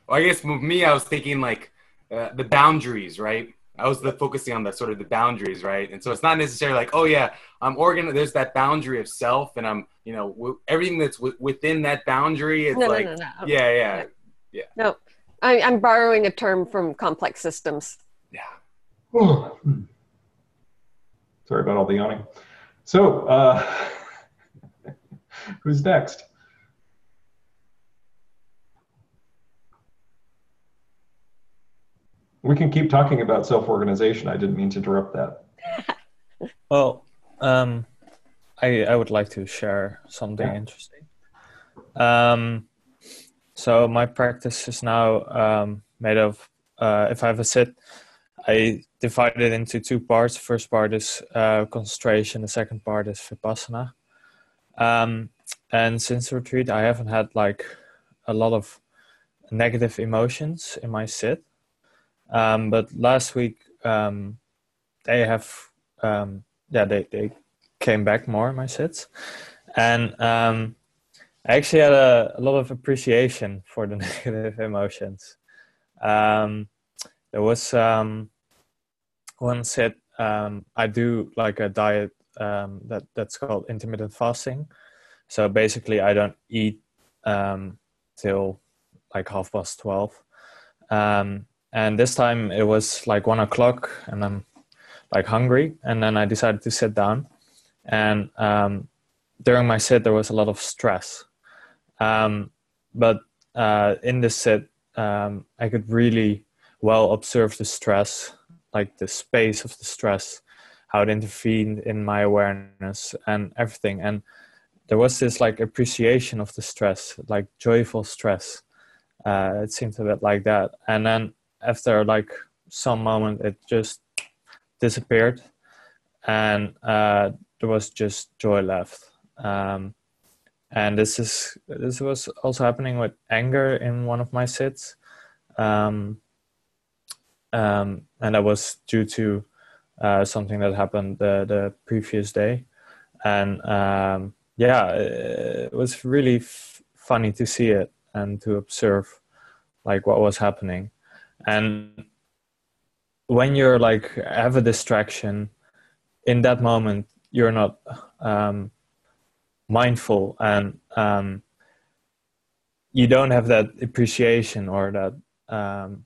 well, 0.07 0.20
I 0.20 0.24
guess 0.24 0.43
with 0.43 0.61
me, 0.61 0.84
I 0.84 0.93
was 0.93 1.03
thinking 1.03 1.39
like 1.39 1.72
uh, 2.11 2.30
the 2.34 2.43
boundaries, 2.43 3.20
right? 3.20 3.53
I 3.78 3.88
was 3.88 4.01
the, 4.01 4.11
focusing 4.11 4.53
on 4.55 4.63
the 4.63 4.72
sort 4.72 4.91
of 4.91 4.97
the 4.97 5.05
boundaries, 5.05 5.63
right? 5.63 5.89
And 5.89 6.03
so 6.03 6.11
it's 6.11 6.24
not 6.24 6.38
necessarily 6.38 6.76
like, 6.78 6.89
oh 6.93 7.05
yeah, 7.05 7.30
I'm 7.61 7.78
organ. 7.78 8.13
There's 8.13 8.34
that 8.34 8.53
boundary 8.53 8.99
of 8.99 9.07
self, 9.07 9.55
and 9.55 9.65
I'm, 9.65 9.88
you 10.03 10.13
know, 10.13 10.30
w- 10.30 10.59
everything 10.67 10.97
that's 10.97 11.17
w- 11.17 11.36
within 11.39 11.84
that 11.84 12.03
boundary. 12.05 12.67
It's 12.67 12.78
No, 12.80 12.88
no, 12.88 12.93
like, 12.93 13.05
no, 13.05 13.15
no. 13.15 13.47
yeah, 13.47 14.03
yeah, 14.51 14.65
No, 14.76 14.97
I, 15.42 15.62
I'm 15.62 15.80
borrowing 15.80 16.26
a 16.26 16.32
term 16.32 16.66
from 16.66 16.94
complex 16.94 17.40
systems. 17.42 17.98
yeah. 18.32 18.42
Sorry 21.46 21.62
about 21.62 21.78
all 21.78 21.86
the 21.86 21.96
yawning. 21.96 22.24
So, 22.86 23.26
uh, 23.28 23.66
who's 25.64 25.84
next? 25.84 26.24
We 32.44 32.56
can 32.56 32.72
keep 32.72 32.90
talking 32.90 33.22
about 33.22 33.46
self-organization. 33.46 34.28
I 34.28 34.38
didn't 34.38 34.56
mean 34.56 34.70
to 34.72 34.78
interrupt 34.80 35.14
that. 35.16 35.46
Well, 36.72 37.04
um, 37.42 37.86
I 38.62 38.84
I 38.86 38.96
would 38.96 39.10
like 39.10 39.30
to 39.30 39.46
share 39.48 40.02
something 40.08 40.46
Yeah. 40.48 40.56
interesting. 40.56 41.02
Um, 41.96 42.68
so 43.60 43.89
my 43.89 44.05
practice 44.05 44.70
is 44.70 44.82
now 44.82 45.26
um, 45.26 45.84
made 45.99 46.18
of. 46.18 46.49
Uh, 46.78 47.10
if 47.12 47.26
I 47.26 47.28
have 47.28 47.41
a 47.41 47.43
sit, 47.43 47.76
I 48.47 48.84
divide 49.01 49.36
it 49.36 49.51
into 49.51 49.82
two 49.82 49.99
parts. 49.99 50.38
First 50.38 50.72
part 50.72 50.93
is 50.93 51.22
uh, 51.36 51.66
concentration. 51.66 52.41
The 52.41 52.47
second 52.47 52.86
part 52.86 53.10
is 53.10 53.20
vipassana. 53.20 53.91
Um, 54.78 55.32
and 55.74 56.01
since 56.01 56.32
retreat, 56.32 56.70
I 56.70 56.84
haven't 56.84 57.07
had 57.07 57.36
like 57.36 57.66
a 58.28 58.34
lot 58.34 58.53
of 58.53 58.80
negative 59.51 59.99
emotions 59.99 60.78
in 60.82 60.89
my 60.89 61.05
sit. 61.05 61.43
Um, 62.32 62.70
but 62.70 62.93
last 62.95 63.36
week, 63.36 63.57
um, 63.84 64.38
they 65.03 65.26
have 65.26 65.51
um, 66.01 66.45
yeah 66.70 66.86
they, 66.86 67.07
they 67.12 67.32
came 67.82 68.05
back 68.05 68.26
more 68.26 68.49
in 68.51 68.55
my 68.55 68.68
sits 68.68 69.07
and 69.76 70.20
um, 70.22 70.76
i 71.48 71.56
actually 71.56 71.82
had 71.82 71.94
a, 71.94 72.34
a 72.38 72.42
lot 72.42 72.58
of 72.58 72.72
appreciation 72.72 73.64
for 73.66 73.88
the 73.88 73.96
negative 74.26 74.60
emotions. 74.60 75.38
Um, 76.02 76.68
there 77.32 77.42
was 77.42 77.74
um, 77.74 78.30
one 79.38 79.64
sit 79.64 79.96
um, 80.18 80.66
i 80.76 80.88
do 80.88 81.32
like 81.38 81.60
a 81.60 81.70
diet 81.70 82.12
um, 82.40 82.82
that 82.86 83.04
that's 83.16 83.38
called 83.38 83.66
intermittent 83.70 84.14
fasting. 84.14 84.68
So 85.28 85.48
basically 85.48 86.00
i 86.02 86.14
don't 86.14 86.36
eat 86.50 86.80
um, 87.24 87.78
till 88.18 88.60
like 89.14 89.30
half 89.30 89.52
past 89.52 89.80
12 89.80 90.24
um, 90.90 91.46
and 91.72 92.00
this 92.00 92.16
time 92.16 92.52
it 92.52 92.64
was 92.64 93.06
like 93.08 93.28
one 93.28 93.40
o'clock 93.40 93.90
and 94.08 94.24
i'm 94.24 94.46
like 95.14 95.26
hungry. 95.26 95.76
And 95.84 96.04
then 96.04 96.18
i 96.18 96.26
decided 96.26 96.62
to 96.62 96.72
sit 96.72 96.94
down. 96.94 97.28
And 97.86 98.30
um, 98.38 98.88
during 99.42 99.66
my 99.66 99.78
sit 99.78 100.04
there 100.04 100.14
was 100.14 100.30
a 100.30 100.34
lot 100.34 100.48
of 100.48 100.60
stress 100.60 101.26
um, 102.00 102.52
but 102.93 103.20
uh, 103.56 103.95
in 104.04 104.22
this 104.22 104.36
set, 104.36 104.64
um, 104.95 105.45
i 105.60 105.70
could 105.70 105.89
really 105.89 106.43
well 106.82 107.12
observe 107.14 107.58
the 107.58 107.66
stress 107.66 108.34
like 108.74 108.97
the 108.97 109.08
space 109.08 109.64
of 109.64 109.78
the 109.78 109.86
stress 109.86 110.41
how 110.89 111.02
it 111.04 111.10
intervened 111.10 111.80
in 111.80 112.04
my 112.04 112.22
awareness 112.22 113.16
and 113.28 113.54
everything. 113.58 114.02
And 114.02 114.24
there 114.88 114.97
was 114.97 115.20
this 115.20 115.39
like 115.39 115.60
appreciation 115.60 116.39
of 116.41 116.54
the 116.56 116.62
stress 116.62 117.20
like 117.28 117.45
joyful 117.60 118.04
stress 118.04 118.64
uh, 119.26 119.62
it 119.64 119.72
seemed 119.72 120.00
a 120.00 120.04
bit 120.04 120.24
like 120.24 120.43
that. 120.45 120.72
And 120.88 121.06
then 121.06 121.34
after 121.62 122.04
like 122.06 122.32
some 122.70 123.04
moment 123.04 123.41
it 123.41 123.58
just 123.70 124.02
disappeared. 124.80 125.41
And 126.26 126.74
uh, 126.82 127.32
there 127.60 127.70
was 127.70 127.89
just 127.89 128.38
joy 128.39 128.62
left. 128.62 129.04
Um, 129.38 129.93
and 130.72 130.97
this 130.97 131.20
is 131.20 131.57
this 131.67 131.99
was 131.99 132.28
also 132.43 132.63
happening 132.63 132.99
with 132.99 133.13
anger 133.30 133.76
in 133.78 134.05
one 134.05 134.22
of 134.22 134.32
my 134.32 134.45
sits 134.45 134.95
um, 135.57 136.17
um, 137.53 138.03
and 138.22 138.36
that 138.36 138.43
was 138.43 138.78
due 138.88 139.05
to 139.05 139.43
uh, 140.01 140.24
something 140.24 140.59
that 140.59 140.76
happened 140.76 141.17
the, 141.17 141.45
the 141.47 141.74
previous 141.86 142.32
day. 142.32 142.65
And 143.26 143.61
um, 143.65 144.34
yeah 144.55 144.91
it 144.91 145.74
was 145.74 146.05
really 146.05 146.38
f- 146.38 146.82
funny 146.95 147.32
to 147.34 147.45
see 147.45 147.70
it 147.70 147.91
and 148.13 148.41
to 148.41 148.55
observe 148.55 149.20
like 149.86 150.05
what 150.05 150.20
was 150.20 150.38
happening. 150.38 150.91
And 151.47 152.05
when 153.27 153.56
you're 153.56 153.80
like 153.80 154.11
have 154.26 154.56
a 154.56 154.61
distraction 154.61 155.49
in 156.26 156.41
that 156.41 156.61
moment 156.61 157.07
you're 157.31 157.52
not 157.52 157.80
um, 158.19 158.72
mindful 159.70 160.36
and 160.40 160.80
um, 160.96 161.41
you 162.91 163.08
don't 163.08 163.32
have 163.32 163.48
that 163.48 163.70
appreciation 163.82 164.68
or 164.68 164.91
that 164.91 165.14
um, 165.56 166.06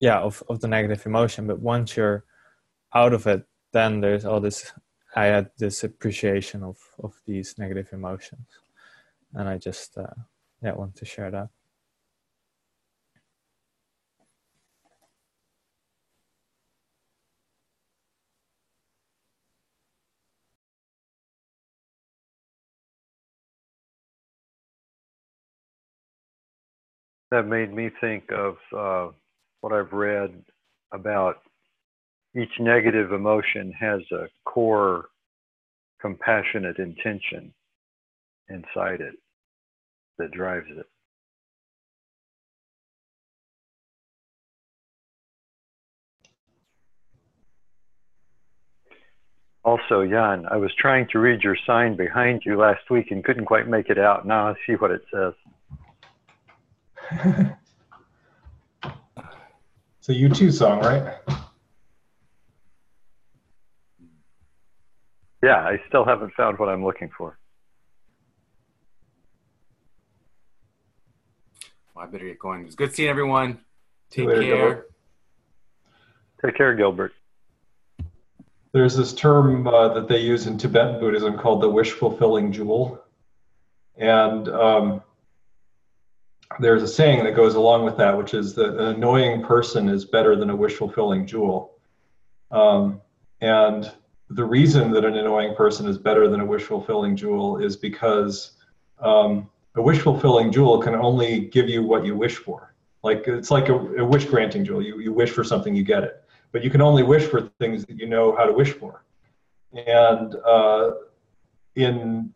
yeah 0.00 0.18
of, 0.18 0.42
of 0.48 0.60
the 0.60 0.68
negative 0.68 1.04
emotion 1.06 1.46
but 1.46 1.60
once 1.60 1.96
you're 1.96 2.24
out 2.94 3.12
of 3.12 3.26
it 3.26 3.44
then 3.72 4.00
there's 4.00 4.24
all 4.24 4.40
this 4.40 4.72
i 5.16 5.24
had 5.24 5.50
this 5.58 5.82
appreciation 5.82 6.62
of 6.62 6.78
of 7.02 7.14
these 7.26 7.56
negative 7.58 7.88
emotions. 7.92 8.46
And 9.34 9.48
i 9.48 9.56
just 9.56 9.96
uh, 9.96 10.14
yeah 10.62 10.74
want 10.74 10.94
to 10.96 11.04
share 11.06 11.30
that 11.30 11.48
That 27.32 27.44
made 27.44 27.72
me 27.72 27.88
think 27.98 28.24
of 28.30 28.56
uh, 28.76 29.10
what 29.62 29.72
I've 29.72 29.94
read 29.94 30.34
about 30.92 31.36
each 32.36 32.60
negative 32.60 33.10
emotion 33.12 33.72
has 33.80 34.00
a 34.12 34.26
core 34.44 35.06
compassionate 35.98 36.76
intention 36.76 37.54
inside 38.50 39.00
it 39.00 39.14
that 40.18 40.30
drives 40.32 40.66
it. 40.76 40.84
Also, 49.64 50.06
Jan, 50.06 50.44
I 50.50 50.58
was 50.58 50.70
trying 50.76 51.08
to 51.12 51.18
read 51.18 51.40
your 51.40 51.56
sign 51.66 51.96
behind 51.96 52.42
you 52.44 52.58
last 52.58 52.90
week 52.90 53.06
and 53.10 53.24
couldn't 53.24 53.46
quite 53.46 53.68
make 53.68 53.88
it 53.88 53.98
out. 53.98 54.26
Now 54.26 54.48
I 54.48 54.54
see 54.66 54.74
what 54.74 54.90
it 54.90 55.00
says. 55.10 55.32
It's 59.98 60.08
a 60.08 60.12
U2 60.12 60.52
song, 60.52 60.80
right? 60.80 61.14
Yeah, 65.42 65.58
I 65.58 65.80
still 65.88 66.04
haven't 66.04 66.32
found 66.34 66.58
what 66.58 66.68
I'm 66.68 66.84
looking 66.84 67.10
for. 67.16 67.38
Well, 71.94 72.04
I 72.04 72.08
better 72.08 72.26
get 72.26 72.38
going. 72.38 72.64
It's 72.64 72.74
good 72.74 72.94
seeing 72.94 73.08
everyone. 73.08 73.60
Take 74.10 74.26
later, 74.26 74.42
care. 74.42 74.56
Gilbert. 74.56 74.90
Take 76.44 76.56
care, 76.56 76.74
Gilbert. 76.74 77.12
There's 78.72 78.96
this 78.96 79.12
term 79.12 79.66
uh, 79.66 79.94
that 79.94 80.08
they 80.08 80.18
use 80.18 80.46
in 80.46 80.58
Tibetan 80.58 80.98
Buddhism 80.98 81.38
called 81.38 81.60
the 81.60 81.68
wish 81.68 81.92
fulfilling 81.92 82.50
jewel. 82.50 83.02
And 83.96 84.48
um, 84.48 85.02
there's 86.60 86.82
a 86.82 86.88
saying 86.88 87.24
that 87.24 87.34
goes 87.34 87.54
along 87.54 87.84
with 87.84 87.96
that, 87.98 88.16
which 88.16 88.34
is 88.34 88.54
that 88.54 88.76
an 88.76 88.96
annoying 88.96 89.42
person 89.42 89.88
is 89.88 90.04
better 90.04 90.36
than 90.36 90.50
a 90.50 90.56
wish 90.56 90.74
fulfilling 90.74 91.26
jewel. 91.26 91.74
Um, 92.50 93.00
and 93.40 93.90
the 94.30 94.44
reason 94.44 94.90
that 94.92 95.04
an 95.04 95.16
annoying 95.16 95.54
person 95.54 95.86
is 95.86 95.98
better 95.98 96.28
than 96.28 96.40
a 96.40 96.46
wish 96.46 96.62
fulfilling 96.62 97.16
jewel 97.16 97.58
is 97.58 97.76
because 97.76 98.52
um, 99.00 99.50
a 99.74 99.82
wish 99.82 99.98
fulfilling 99.98 100.52
jewel 100.52 100.78
can 100.78 100.94
only 100.94 101.46
give 101.46 101.68
you 101.68 101.82
what 101.82 102.04
you 102.04 102.16
wish 102.16 102.36
for. 102.36 102.74
Like 103.02 103.26
it's 103.26 103.50
like 103.50 103.68
a, 103.68 103.74
a 103.74 104.04
wish 104.04 104.24
granting 104.26 104.64
jewel. 104.64 104.82
You, 104.82 105.00
you 105.00 105.12
wish 105.12 105.30
for 105.30 105.44
something, 105.44 105.74
you 105.74 105.82
get 105.82 106.04
it. 106.04 106.22
But 106.52 106.62
you 106.62 106.70
can 106.70 106.80
only 106.80 107.02
wish 107.02 107.24
for 107.24 107.50
things 107.58 107.84
that 107.86 107.98
you 107.98 108.08
know 108.08 108.36
how 108.36 108.44
to 108.44 108.52
wish 108.52 108.72
for. 108.72 109.04
And 109.72 110.34
uh, 110.46 110.90
in 111.74 112.32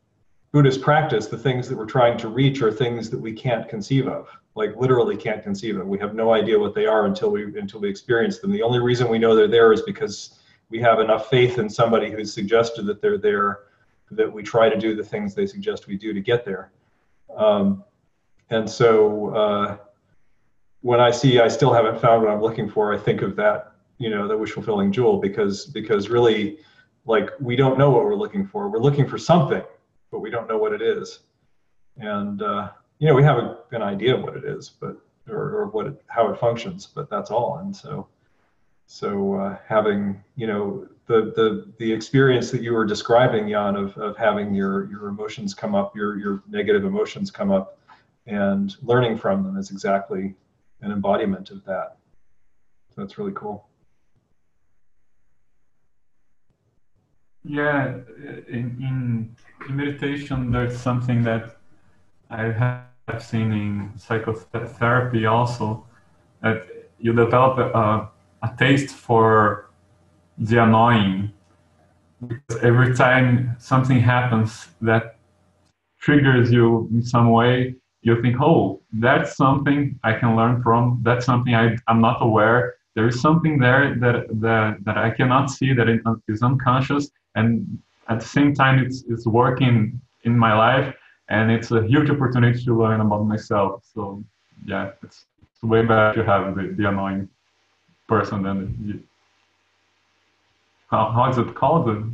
Buddhist 0.53 0.81
practice, 0.81 1.27
the 1.27 1.39
things 1.39 1.69
that 1.69 1.77
we're 1.77 1.87
trying 1.87 2.17
to 2.19 2.29
reach 2.29 2.63
are 2.63 2.73
things 2.73 3.11
that 3.11 3.19
we 3.19 3.33
can't 3.33 3.69
conceive 3.69 4.07
of, 4.07 4.29
like 4.55 4.75
literally 4.77 5.17
can't 5.17 5.43
conceive 5.43 5.77
of. 5.77 5.87
We 5.87 5.99
have 5.99 6.15
no 6.15 6.33
idea 6.33 6.59
what 6.59 6.75
they 6.75 6.87
are 6.87 7.07
until 7.07 7.31
we 7.31 7.59
until 7.59 7.81
we 7.81 7.89
experience 7.89 8.39
them. 8.39 8.53
The 8.53 8.63
only 8.63 8.81
reason 8.81 9.09
we 9.09 9.19
know 9.19 9.35
they're 9.35 9.49
there 9.49 9.73
is 9.73 9.83
because 9.83 10.39
we 10.71 10.81
have 10.81 11.01
enough 11.01 11.29
faith 11.29 11.59
in 11.59 11.69
somebody 11.69 12.11
who's 12.11 12.33
suggested 12.33 12.87
that 12.87 13.01
they're 13.01 13.19
there 13.19 13.61
that 14.11 14.33
we 14.33 14.43
try 14.43 14.69
to 14.69 14.79
do 14.79 14.95
the 14.95 15.03
things 15.03 15.35
they 15.35 15.47
suggest 15.47 15.87
we 15.87 15.97
do 15.97 16.13
to 16.13 16.21
get 16.21 16.45
there. 16.45 16.71
Um, 17.37 17.85
and 18.51 18.69
so 18.69 19.35
uh, 19.35 19.77
when 20.83 21.01
I 21.01 21.11
see 21.11 21.41
I 21.41 21.49
still 21.49 21.73
haven't 21.73 22.01
found 22.01 22.23
what 22.23 22.33
I'm 22.33 22.41
looking 22.41 22.69
for, 22.69 22.95
I 22.95 22.99
think 22.99 23.23
of 23.23 23.35
that, 23.37 23.73
you 23.99 24.11
know, 24.11 24.29
that 24.29 24.39
wish 24.39 24.53
fulfilling 24.53 24.93
jewel 24.93 25.19
because 25.19 25.67
because 25.67 26.09
really, 26.09 26.59
like 27.05 27.31
we 27.41 27.57
don't 27.57 27.79
know 27.79 27.91
what 27.91 28.05
we're 28.05 28.15
looking 28.15 28.47
for. 28.47 28.69
We're 28.69 28.79
looking 28.79 29.09
for 29.09 29.19
something, 29.19 29.63
but 30.11 30.21
we 30.21 30.31
don't 30.31 30.49
know 30.49 30.59
what 30.59 30.73
it 30.73 30.83
is. 30.83 31.21
And 31.97 32.43
uh, 32.43 32.71
you 32.99 33.09
know, 33.09 33.15
we 33.15 33.23
have 33.23 33.39
a, 33.39 33.59
an 33.73 33.83
idea 33.83 34.17
of 34.17 34.23
what 34.23 34.37
it 34.37 34.45
is, 34.45 34.69
but 34.69 34.97
or, 35.29 35.57
or 35.57 35.67
what 35.69 35.87
it, 35.87 36.03
how 36.07 36.29
it 36.31 36.39
functions, 36.39 36.87
but 36.87 37.11
that's 37.11 37.31
all. 37.31 37.59
And 37.59 37.75
so 37.75 38.09
so 38.87 39.35
uh, 39.35 39.59
having 39.67 40.23
you 40.37 40.47
know 40.47 40.87
the 41.07 41.33
the 41.35 41.73
the 41.79 41.93
experience 41.93 42.51
that 42.51 42.63
you 42.63 42.73
were 42.73 42.85
describing, 42.85 43.49
Jan, 43.49 43.77
of 43.77 43.97
of 43.99 44.17
having 44.17 44.55
your 44.55 44.89
your 44.91 45.09
emotions 45.09 45.55
come 45.55 45.75
up, 45.75 45.95
your 45.97 46.19
your 46.19 46.43
negative 46.49 46.85
emotions 46.85 47.31
come 47.31 47.51
up, 47.51 47.79
and 48.27 48.77
learning 48.83 49.19
from 49.19 49.43
them 49.43 49.57
is 49.57 49.71
exactly 49.71 50.35
an 50.83 50.93
embodiment 50.93 51.51
of 51.51 51.65
that. 51.65 51.97
So 52.95 53.01
that's 53.01 53.19
really 53.19 53.33
cool. 53.33 53.69
Yeah, 57.49 57.99
in, 58.49 58.77
in, 58.81 59.37
meditation, 59.69 60.51
there's 60.51 60.77
something 60.77 61.23
that 61.23 61.57
I 62.29 62.47
have 62.53 63.23
seen 63.23 63.53
in 63.53 63.93
psychotherapy 63.97 65.27
also 65.27 65.87
that 66.43 66.67
you 66.99 67.13
develop 67.13 67.59
a, 67.59 68.11
a 68.43 68.57
taste 68.59 68.95
for 68.95 69.71
the 70.39 70.63
annoying 70.63 71.33
because 72.27 72.63
every 72.63 72.95
time 72.95 73.57
something 73.59 74.01
happens 74.01 74.69
that 74.81 75.19
triggers 76.01 76.51
you 76.51 76.89
in 76.93 77.03
some 77.03 77.31
way, 77.31 77.77
you 78.03 78.21
think, 78.23 78.41
oh, 78.41 78.83
that's 78.93 79.37
something 79.37 79.99
I 80.03 80.15
can 80.15 80.37
learn 80.37 80.63
from. 80.63 81.01
That's 81.03 81.27
something 81.27 81.55
I, 81.55 81.77
I'm 81.87 82.01
not 82.01 82.19
aware. 82.21 82.76
There 82.97 83.07
is 83.07 83.21
something 83.21 83.59
there 83.59 83.95
that, 84.01 84.27
that, 84.41 84.79
that 84.87 84.97
I 84.97 85.11
cannot 85.11 85.51
see 85.51 85.75
that 85.75 85.87
is 86.29 86.43
unconscious. 86.43 87.11
And 87.35 87.79
at 88.09 88.21
the 88.21 88.27
same 88.27 88.55
time, 88.55 88.79
it's, 88.79 89.05
it's 89.09 89.27
working 89.27 90.01
in 90.25 90.37
my 90.37 90.55
life. 90.55 90.95
And 91.29 91.53
it's 91.53 91.71
a 91.73 91.83
huge 91.83 92.09
opportunity 92.09 92.65
to 92.65 92.73
learn 92.75 93.03
about 93.03 93.25
myself. 93.27 93.85
So, 93.95 94.25
yeah, 94.65 94.93
it's, 95.03 95.27
it's 95.43 95.63
way 95.63 95.83
better 95.83 96.15
to 96.15 96.25
have 96.25 96.57
the, 96.57 96.75
the 96.79 96.89
annoying 96.89 97.29
person 98.09 98.43
than 98.43 98.57
the, 98.87 98.99
how, 100.91 101.11
how 101.11 101.29
is 101.31 101.37
it 101.37 101.55
called? 101.55 101.87
The 101.89 102.09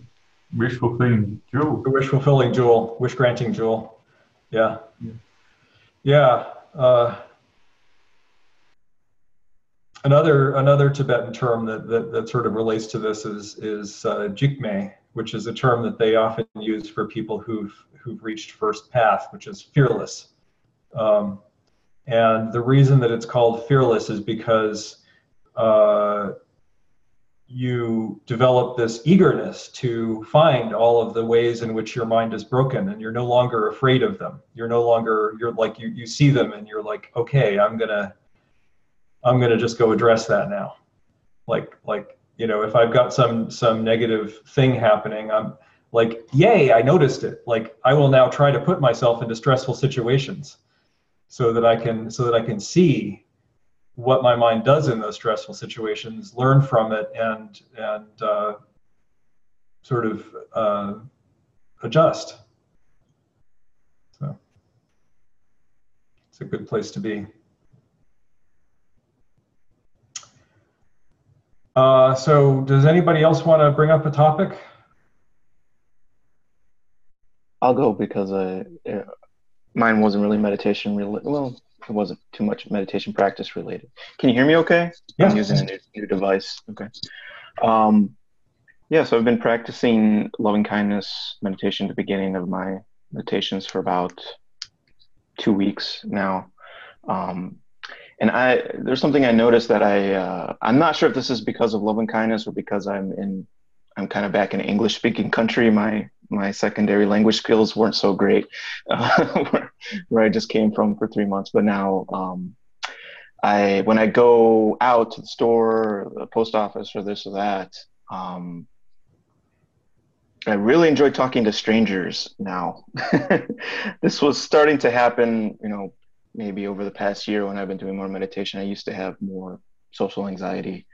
wish 0.56 0.78
fulfilling 0.78 1.40
jewel. 1.52 1.82
The 1.82 1.90
wish 1.90 2.08
fulfilling 2.08 2.52
jewel, 2.52 2.96
wish 2.98 3.14
granting 3.14 3.52
jewel. 3.52 4.00
Yeah. 4.50 4.78
Yeah. 5.00 5.12
yeah. 6.02 6.44
Uh, 6.74 7.20
another 10.04 10.54
another 10.54 10.90
Tibetan 10.90 11.32
term 11.32 11.64
that, 11.66 11.86
that, 11.88 12.12
that 12.12 12.28
sort 12.28 12.46
of 12.46 12.54
relates 12.54 12.86
to 12.88 12.98
this 12.98 13.24
is 13.24 13.58
is 13.58 14.04
uh, 14.04 14.28
jigme, 14.28 14.92
which 15.12 15.34
is 15.34 15.46
a 15.46 15.52
term 15.52 15.82
that 15.82 15.98
they 15.98 16.16
often 16.16 16.46
use 16.54 16.88
for 16.88 17.06
people 17.06 17.38
who've 17.38 17.74
who've 17.96 18.22
reached 18.22 18.52
first 18.52 18.90
path, 18.90 19.28
which 19.30 19.46
is 19.46 19.62
fearless. 19.62 20.28
Um, 20.94 21.40
and 22.06 22.52
the 22.52 22.60
reason 22.60 22.98
that 23.00 23.10
it's 23.10 23.26
called 23.26 23.66
fearless 23.68 24.10
is 24.10 24.20
because 24.20 24.98
uh, 25.56 26.32
you 27.46 28.20
develop 28.26 28.76
this 28.76 29.02
eagerness 29.04 29.68
to 29.68 30.24
find 30.24 30.74
all 30.74 31.00
of 31.00 31.12
the 31.12 31.24
ways 31.24 31.62
in 31.62 31.74
which 31.74 31.94
your 31.94 32.06
mind 32.06 32.32
is 32.32 32.42
broken 32.42 32.88
and 32.88 33.00
you're 33.00 33.12
no 33.12 33.26
longer 33.26 33.68
afraid 33.68 34.02
of 34.02 34.18
them 34.18 34.40
you're 34.54 34.68
no 34.68 34.82
longer 34.82 35.34
you're 35.38 35.52
like 35.52 35.78
you, 35.78 35.88
you 35.88 36.06
see 36.06 36.30
them 36.30 36.54
and 36.54 36.66
you're 36.66 36.82
like 36.82 37.12
okay 37.14 37.58
i'm 37.58 37.76
gonna 37.76 38.14
i'm 39.24 39.40
gonna 39.40 39.56
just 39.56 39.78
go 39.78 39.92
address 39.92 40.26
that 40.26 40.50
now 40.50 40.76
like 41.46 41.76
like 41.84 42.18
you 42.36 42.46
know 42.46 42.62
if 42.62 42.74
i've 42.74 42.92
got 42.92 43.12
some 43.12 43.50
some 43.50 43.84
negative 43.84 44.40
thing 44.48 44.74
happening 44.74 45.30
i'm 45.30 45.54
like 45.92 46.26
yay 46.32 46.72
i 46.72 46.80
noticed 46.82 47.24
it 47.24 47.42
like 47.46 47.76
i 47.84 47.92
will 47.92 48.08
now 48.08 48.28
try 48.28 48.50
to 48.50 48.60
put 48.60 48.80
myself 48.80 49.22
into 49.22 49.34
stressful 49.34 49.74
situations 49.74 50.58
so 51.28 51.52
that 51.52 51.64
i 51.64 51.76
can 51.76 52.10
so 52.10 52.24
that 52.24 52.34
i 52.34 52.40
can 52.40 52.58
see 52.58 53.24
what 53.94 54.22
my 54.22 54.34
mind 54.34 54.64
does 54.64 54.88
in 54.88 55.00
those 55.00 55.16
stressful 55.16 55.54
situations, 55.54 56.34
learn 56.34 56.62
from 56.62 56.92
it, 56.92 57.10
and 57.14 57.60
and 57.76 58.22
uh, 58.22 58.54
sort 59.82 60.06
of 60.06 60.36
uh, 60.54 60.94
adjust. 61.82 62.38
So 64.18 64.38
it's 66.30 66.40
a 66.40 66.44
good 66.44 66.66
place 66.66 66.90
to 66.92 67.00
be. 67.00 67.26
Uh, 71.74 72.14
so, 72.14 72.60
does 72.62 72.84
anybody 72.84 73.22
else 73.22 73.44
want 73.44 73.60
to 73.60 73.70
bring 73.70 73.90
up 73.90 74.04
a 74.04 74.10
topic? 74.10 74.58
I'll 77.62 77.74
go 77.74 77.92
because 77.92 78.32
I, 78.32 78.64
uh, 78.90 79.04
mine 79.74 80.00
wasn't 80.00 80.22
really 80.22 80.38
meditation 80.38 80.96
related. 80.96 81.26
Well, 81.28 81.56
it 81.88 81.92
wasn't 81.92 82.18
too 82.32 82.44
much 82.44 82.70
meditation 82.70 83.12
practice 83.12 83.56
related. 83.56 83.90
Can 84.18 84.28
you 84.28 84.34
hear 84.34 84.46
me 84.46 84.56
okay? 84.56 84.92
Yeah. 85.16 85.28
I'm 85.28 85.36
using 85.36 85.58
a 85.58 85.64
new, 85.64 85.78
new 85.96 86.06
device. 86.06 86.60
Okay. 86.70 86.88
Um, 87.62 88.16
yeah, 88.90 89.04
so 89.04 89.16
I've 89.16 89.24
been 89.24 89.38
practicing 89.38 90.30
loving 90.38 90.64
kindness 90.64 91.36
meditation 91.40 91.86
at 91.86 91.88
the 91.88 91.94
beginning 91.94 92.36
of 92.36 92.48
my 92.48 92.78
meditations 93.10 93.64
for 93.64 93.78
about 93.78 94.20
two 95.38 95.52
weeks 95.52 96.00
now. 96.04 96.50
Um, 97.08 97.56
and 98.22 98.30
I 98.30 98.62
there's 98.78 99.00
something 99.00 99.24
I 99.24 99.32
noticed 99.32 99.66
that 99.68 99.82
I 99.82 100.14
uh, 100.14 100.54
I'm 100.62 100.78
not 100.78 100.94
sure 100.94 101.08
if 101.08 101.14
this 101.14 101.28
is 101.28 101.40
because 101.40 101.74
of 101.74 101.82
love 101.82 101.98
and 101.98 102.08
kindness 102.08 102.46
or 102.46 102.52
because 102.52 102.86
I'm 102.86 103.12
in 103.12 103.48
I'm 103.96 104.06
kind 104.06 104.24
of 104.24 104.30
back 104.30 104.54
in 104.54 104.60
English 104.60 104.94
speaking 104.94 105.28
country. 105.28 105.70
My 105.72 106.08
my 106.30 106.52
secondary 106.52 107.04
language 107.04 107.36
skills 107.36 107.74
weren't 107.74 107.96
so 107.96 108.14
great 108.14 108.46
uh, 108.88 109.26
where, 109.50 109.72
where, 110.08 110.24
I 110.24 110.28
just 110.28 110.48
came 110.48 110.72
from 110.72 110.96
for 110.96 111.08
three 111.08 111.24
months. 111.26 111.50
But 111.52 111.64
now, 111.64 112.06
um, 112.12 112.54
I 113.42 113.82
when 113.86 113.98
I 113.98 114.06
go 114.06 114.76
out 114.80 115.10
to 115.12 115.20
the 115.20 115.26
store, 115.26 116.12
the 116.14 116.26
post 116.26 116.54
office, 116.54 116.92
or 116.94 117.02
this 117.02 117.26
or 117.26 117.34
that, 117.34 117.76
um, 118.08 118.68
I 120.46 120.54
really 120.54 120.86
enjoy 120.86 121.10
talking 121.10 121.42
to 121.42 121.52
strangers 121.52 122.32
now. 122.38 122.84
this 124.00 124.22
was 124.22 124.40
starting 124.40 124.78
to 124.78 124.92
happen, 124.92 125.58
you 125.60 125.68
know, 125.68 125.92
maybe 126.34 126.66
over 126.66 126.84
the 126.84 126.90
past 126.90 127.28
year 127.28 127.46
when 127.46 127.58
I've 127.58 127.68
been 127.68 127.76
doing 127.76 127.96
more 127.96 128.08
meditation. 128.08 128.60
I 128.60 128.64
used 128.64 128.86
to 128.86 128.94
have 128.94 129.20
more 129.20 129.60
social 129.90 130.28
anxiety 130.28 130.86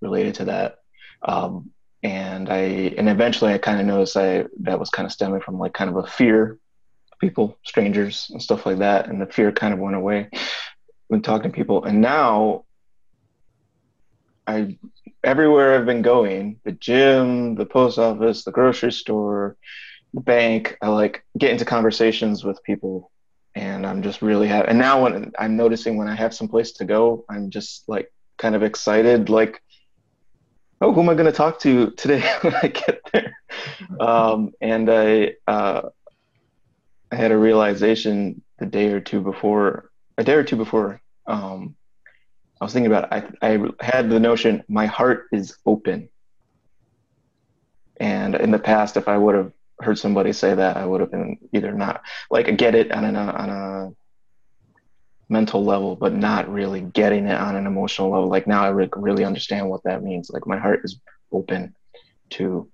related 0.00 0.34
to 0.36 0.44
that. 0.46 0.76
Um, 1.22 1.70
and 2.02 2.50
I 2.50 2.58
and 2.98 3.08
eventually 3.08 3.52
I 3.52 3.58
kind 3.58 3.80
of 3.80 3.86
noticed 3.86 4.16
I 4.16 4.44
that 4.60 4.78
was 4.78 4.90
kind 4.90 5.06
of 5.06 5.12
stemming 5.12 5.40
from 5.40 5.58
like 5.58 5.72
kind 5.72 5.88
of 5.88 5.96
a 5.96 6.06
fear, 6.06 6.58
people, 7.18 7.58
strangers, 7.64 8.28
and 8.30 8.42
stuff 8.42 8.66
like 8.66 8.78
that, 8.78 9.08
and 9.08 9.20
the 9.20 9.26
fear 9.26 9.50
kind 9.50 9.72
of 9.72 9.80
went 9.80 9.96
away 9.96 10.28
when 11.08 11.22
talking 11.22 11.50
to 11.50 11.56
people. 11.56 11.84
And 11.84 12.02
now, 12.02 12.66
I 14.46 14.78
everywhere 15.24 15.74
I've 15.74 15.86
been 15.86 16.02
going, 16.02 16.60
the 16.64 16.72
gym, 16.72 17.54
the 17.54 17.64
post 17.64 17.98
office, 17.98 18.44
the 18.44 18.52
grocery 18.52 18.92
store, 18.92 19.56
the 20.12 20.20
bank, 20.20 20.76
I 20.82 20.88
like 20.88 21.24
get 21.38 21.52
into 21.52 21.64
conversations 21.64 22.44
with 22.44 22.62
people 22.64 23.10
and 23.54 23.86
I'm 23.86 24.02
just 24.02 24.22
really 24.22 24.48
happy. 24.48 24.68
And 24.68 24.78
now 24.78 25.02
when 25.02 25.32
I'm 25.38 25.56
noticing 25.56 25.96
when 25.96 26.08
I 26.08 26.14
have 26.14 26.34
some 26.34 26.48
place 26.48 26.72
to 26.72 26.84
go, 26.84 27.24
I'm 27.28 27.50
just 27.50 27.88
like 27.88 28.12
kind 28.38 28.54
of 28.54 28.62
excited, 28.62 29.28
like, 29.28 29.62
oh, 30.80 30.92
who 30.92 31.00
am 31.00 31.08
I 31.08 31.14
going 31.14 31.26
to 31.26 31.32
talk 31.32 31.60
to 31.60 31.90
today 31.92 32.20
when 32.42 32.54
I 32.54 32.68
get 32.68 33.00
there? 33.12 33.36
Um, 34.00 34.52
and 34.60 34.90
I, 34.90 35.34
uh, 35.46 35.82
I 37.12 37.16
had 37.16 37.30
a 37.30 37.38
realization 37.38 38.42
the 38.58 38.66
day 38.66 38.88
or 38.88 39.00
two 39.00 39.20
before, 39.20 39.90
a 40.18 40.24
day 40.24 40.34
or 40.34 40.44
two 40.44 40.56
before, 40.56 41.00
um, 41.26 41.76
I 42.60 42.64
was 42.64 42.72
thinking 42.72 42.92
about 42.92 43.12
it. 43.12 43.36
I, 43.42 43.54
I 43.54 43.84
had 43.84 44.08
the 44.08 44.20
notion 44.20 44.62
my 44.68 44.86
heart 44.86 45.26
is 45.32 45.56
open. 45.66 46.08
And 47.98 48.34
in 48.34 48.50
the 48.50 48.58
past, 48.58 48.96
if 48.96 49.08
I 49.08 49.16
would 49.16 49.34
have 49.34 49.52
heard 49.80 49.98
somebody 49.98 50.32
say 50.32 50.54
that, 50.54 50.76
I 50.76 50.86
would 50.86 51.00
have 51.00 51.10
been 51.10 51.38
either 51.52 51.72
not 51.72 52.02
like 52.30 52.56
get 52.56 52.74
it 52.74 52.92
on 52.92 53.04
an 53.04 53.16
on 53.16 53.50
a 53.50 53.90
mental 55.28 55.64
level, 55.64 55.96
but 55.96 56.14
not 56.14 56.52
really 56.52 56.80
getting 56.80 57.26
it 57.26 57.40
on 57.40 57.56
an 57.56 57.66
emotional 57.66 58.10
level. 58.10 58.28
Like 58.28 58.46
now, 58.46 58.64
I 58.64 58.68
re- 58.68 58.88
really 58.94 59.24
understand 59.24 59.68
what 59.68 59.82
that 59.84 60.02
means. 60.02 60.30
Like 60.30 60.46
my 60.46 60.58
heart 60.58 60.80
is 60.84 61.00
open 61.32 61.74
to, 62.30 62.70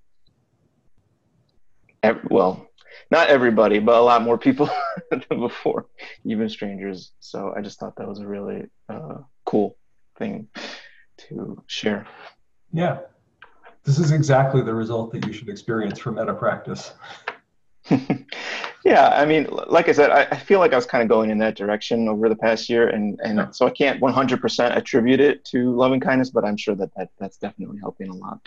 ev- 2.03 2.27
well, 2.29 2.67
not 3.09 3.29
everybody, 3.29 3.79
but 3.79 3.95
a 3.95 4.01
lot 4.01 4.21
more 4.21 4.37
people 4.37 4.69
than 5.11 5.23
before, 5.39 5.87
even 6.25 6.49
strangers. 6.49 7.11
So 7.19 7.53
I 7.55 7.61
just 7.61 7.79
thought 7.79 7.95
that 7.97 8.07
was 8.07 8.19
a 8.19 8.27
really 8.27 8.65
uh, 8.89 9.19
cool 9.45 9.77
thing 10.17 10.47
to 11.17 11.63
share. 11.67 12.07
Yeah. 12.71 12.99
This 13.83 13.97
is 13.97 14.11
exactly 14.11 14.61
the 14.61 14.73
result 14.73 15.11
that 15.13 15.25
you 15.25 15.33
should 15.33 15.49
experience 15.49 15.99
from 15.99 16.15
metta 16.15 16.33
practice. 16.33 16.93
yeah, 18.85 19.09
I 19.09 19.25
mean, 19.25 19.47
like 19.67 19.89
I 19.89 19.91
said, 19.91 20.11
I, 20.11 20.27
I, 20.31 20.37
feel 20.37 20.59
like 20.59 20.71
I 20.71 20.75
was 20.75 20.85
kind 20.85 21.01
of 21.01 21.09
going 21.09 21.29
in 21.29 21.37
that 21.39 21.55
direction 21.55 22.07
over 22.07 22.29
the 22.29 22.35
past 22.35 22.69
year, 22.69 22.89
and 22.89 23.19
and 23.23 23.37
yeah. 23.37 23.51
so 23.51 23.65
I 23.65 23.71
can't 23.71 23.99
100% 23.99 24.77
attribute 24.77 25.19
it 25.19 25.43
to 25.45 25.75
loving 25.75 25.99
kindness, 25.99 26.29
but 26.29 26.45
I'm 26.45 26.57
sure 26.57 26.75
that, 26.75 26.91
that 26.95 27.09
that's 27.19 27.37
definitely 27.37 27.79
helping 27.79 28.09
a 28.09 28.15
lot. 28.15 28.39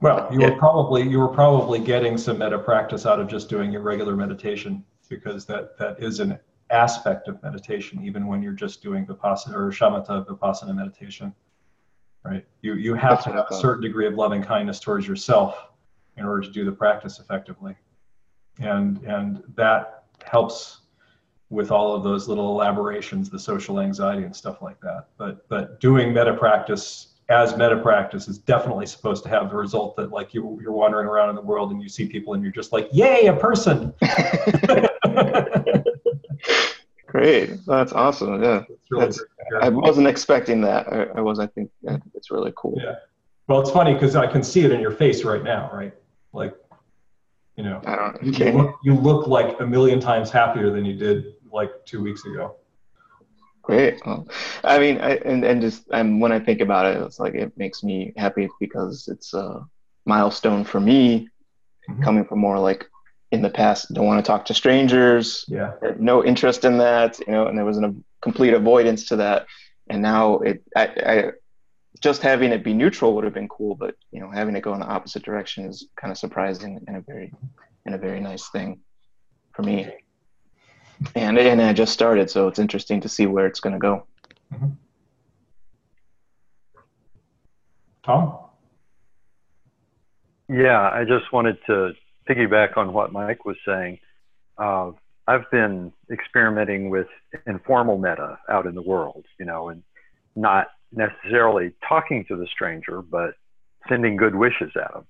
Well, 0.00 0.28
you 0.32 0.40
yeah. 0.40 0.50
were 0.50 0.56
probably 0.56 1.08
you 1.08 1.18
were 1.18 1.28
probably 1.28 1.78
getting 1.78 2.16
some 2.16 2.38
metta 2.38 2.58
practice 2.58 3.04
out 3.04 3.20
of 3.20 3.28
just 3.28 3.48
doing 3.48 3.70
your 3.70 3.82
regular 3.82 4.16
meditation 4.16 4.84
because 5.08 5.44
that 5.46 5.76
that 5.78 6.02
is 6.02 6.20
an 6.20 6.38
aspect 6.70 7.28
of 7.28 7.42
meditation, 7.42 8.04
even 8.04 8.26
when 8.26 8.42
you're 8.42 8.52
just 8.52 8.82
doing 8.82 9.06
vipassana 9.06 9.54
or 9.54 9.70
shamatha 9.70 10.26
vipassana 10.26 10.74
meditation 10.74 11.34
right? 12.28 12.46
You, 12.62 12.74
you 12.74 12.94
have 12.94 13.10
That's 13.10 13.24
to 13.24 13.32
have 13.32 13.46
a 13.50 13.56
certain 13.56 13.82
degree 13.82 14.06
of 14.06 14.14
loving 14.14 14.42
kindness 14.42 14.80
towards 14.80 15.06
yourself 15.06 15.68
in 16.16 16.24
order 16.24 16.42
to 16.42 16.50
do 16.50 16.64
the 16.64 16.72
practice 16.72 17.18
effectively. 17.18 17.76
And, 18.60 18.98
and 19.04 19.42
that 19.54 20.04
helps 20.24 20.80
with 21.50 21.70
all 21.70 21.94
of 21.94 22.02
those 22.02 22.28
little 22.28 22.50
elaborations, 22.50 23.30
the 23.30 23.38
social 23.38 23.80
anxiety 23.80 24.24
and 24.24 24.34
stuff 24.34 24.60
like 24.60 24.80
that. 24.80 25.06
But, 25.16 25.48
but 25.48 25.80
doing 25.80 26.12
metta 26.12 26.34
practice 26.34 27.14
as 27.30 27.56
metta 27.56 27.76
practice 27.76 28.26
is 28.26 28.38
definitely 28.38 28.86
supposed 28.86 29.22
to 29.22 29.28
have 29.28 29.50
the 29.50 29.56
result 29.56 29.96
that 29.96 30.10
like 30.10 30.32
you, 30.32 30.58
you're 30.62 30.72
wandering 30.72 31.06
around 31.06 31.28
in 31.28 31.34
the 31.34 31.42
world 31.42 31.70
and 31.70 31.82
you 31.82 31.88
see 31.88 32.06
people 32.06 32.34
and 32.34 32.42
you're 32.42 32.52
just 32.52 32.72
like, 32.72 32.88
yay, 32.90 33.26
a 33.26 33.34
person. 33.34 33.94
Great. 37.18 37.66
That's 37.66 37.92
awesome. 37.92 38.40
Yeah. 38.42 38.62
Really 38.90 39.06
That's, 39.06 39.20
I 39.60 39.68
wasn't 39.70 40.06
expecting 40.06 40.60
that. 40.60 40.86
I, 40.92 41.02
I, 41.16 41.20
was, 41.20 41.40
I 41.40 41.48
think, 41.48 41.68
I 41.88 41.92
think 41.92 42.12
it's 42.14 42.30
really 42.30 42.52
cool. 42.56 42.78
Yeah. 42.80 42.94
Well, 43.48 43.60
it's 43.60 43.70
funny 43.70 43.92
because 43.92 44.14
I 44.14 44.26
can 44.26 44.42
see 44.44 44.64
it 44.64 44.70
in 44.70 44.80
your 44.80 44.92
face 44.92 45.24
right 45.24 45.42
now, 45.42 45.68
right? 45.72 45.92
Like, 46.32 46.54
you 47.56 47.64
know, 47.64 47.80
I 47.86 47.96
don't, 47.96 48.28
okay. 48.28 48.52
you, 48.52 48.58
look, 48.58 48.78
you 48.84 48.94
look 48.94 49.26
like 49.26 49.60
a 49.60 49.66
million 49.66 49.98
times 49.98 50.30
happier 50.30 50.70
than 50.70 50.84
you 50.84 50.94
did 50.94 51.34
like 51.50 51.70
two 51.84 52.00
weeks 52.00 52.24
ago. 52.24 52.54
Great. 53.62 54.00
Well, 54.06 54.28
I 54.62 54.78
mean, 54.78 55.00
I, 55.00 55.16
and, 55.16 55.44
and 55.44 55.60
just 55.60 55.88
and 55.90 56.20
when 56.20 56.30
I 56.30 56.38
think 56.38 56.60
about 56.60 56.86
it, 56.86 57.02
it's 57.02 57.18
like 57.18 57.34
it 57.34 57.52
makes 57.58 57.82
me 57.82 58.12
happy 58.16 58.48
because 58.60 59.08
it's 59.08 59.34
a 59.34 59.66
milestone 60.06 60.62
for 60.62 60.78
me 60.78 61.28
mm-hmm. 61.90 62.02
coming 62.02 62.24
from 62.24 62.38
more 62.38 62.60
like 62.60 62.88
in 63.30 63.42
the 63.42 63.50
past 63.50 63.92
don't 63.92 64.06
want 64.06 64.24
to 64.24 64.26
talk 64.26 64.44
to 64.46 64.54
strangers 64.54 65.44
yeah. 65.48 65.72
no 65.98 66.24
interest 66.24 66.64
in 66.64 66.78
that 66.78 67.18
you 67.20 67.32
know 67.32 67.46
and 67.46 67.58
there 67.58 67.64
was 67.64 67.78
a 67.78 67.94
complete 68.20 68.54
avoidance 68.54 69.06
to 69.06 69.16
that. 69.16 69.46
And 69.90 70.02
now 70.02 70.38
it 70.38 70.62
I, 70.76 70.86
I 70.86 71.30
just 72.00 72.22
having 72.22 72.52
it 72.52 72.62
be 72.62 72.74
neutral 72.74 73.14
would 73.14 73.24
have 73.24 73.34
been 73.34 73.48
cool 73.48 73.74
but 73.74 73.94
you 74.10 74.20
know 74.20 74.30
having 74.30 74.54
it 74.54 74.62
go 74.62 74.74
in 74.74 74.80
the 74.80 74.86
opposite 74.86 75.22
direction 75.22 75.64
is 75.64 75.88
kind 75.96 76.10
of 76.10 76.18
surprising 76.18 76.84
and 76.86 76.96
a 76.96 77.00
very 77.00 77.32
and 77.86 77.94
a 77.94 77.98
very 77.98 78.20
nice 78.20 78.48
thing 78.50 78.80
for 79.52 79.62
me. 79.62 79.90
And 81.14 81.38
and 81.38 81.62
i 81.62 81.72
just 81.72 81.92
started 81.92 82.30
so 82.30 82.48
it's 82.48 82.58
interesting 82.58 83.00
to 83.00 83.08
see 83.08 83.26
where 83.26 83.46
it's 83.46 83.60
going 83.60 83.72
to 83.72 83.78
go. 83.78 84.06
Mm-hmm. 84.52 84.68
tom? 88.04 88.38
Yeah 90.48 90.90
i 90.90 91.04
just 91.04 91.32
wanted 91.32 91.58
to 91.66 91.92
piggyback 92.28 92.76
on 92.76 92.92
what 92.92 93.12
Mike 93.12 93.44
was 93.44 93.56
saying, 93.66 93.98
uh, 94.58 94.92
I've 95.26 95.50
been 95.50 95.92
experimenting 96.10 96.90
with 96.90 97.06
informal 97.46 97.98
metta 97.98 98.38
out 98.48 98.66
in 98.66 98.74
the 98.74 98.82
world, 98.82 99.24
you 99.38 99.44
know, 99.44 99.68
and 99.68 99.82
not 100.36 100.68
necessarily 100.92 101.72
talking 101.86 102.24
to 102.28 102.36
the 102.36 102.46
stranger, 102.46 103.02
but 103.02 103.34
sending 103.88 104.16
good 104.16 104.34
wishes 104.34 104.72
at 104.76 104.92
them. 104.92 105.06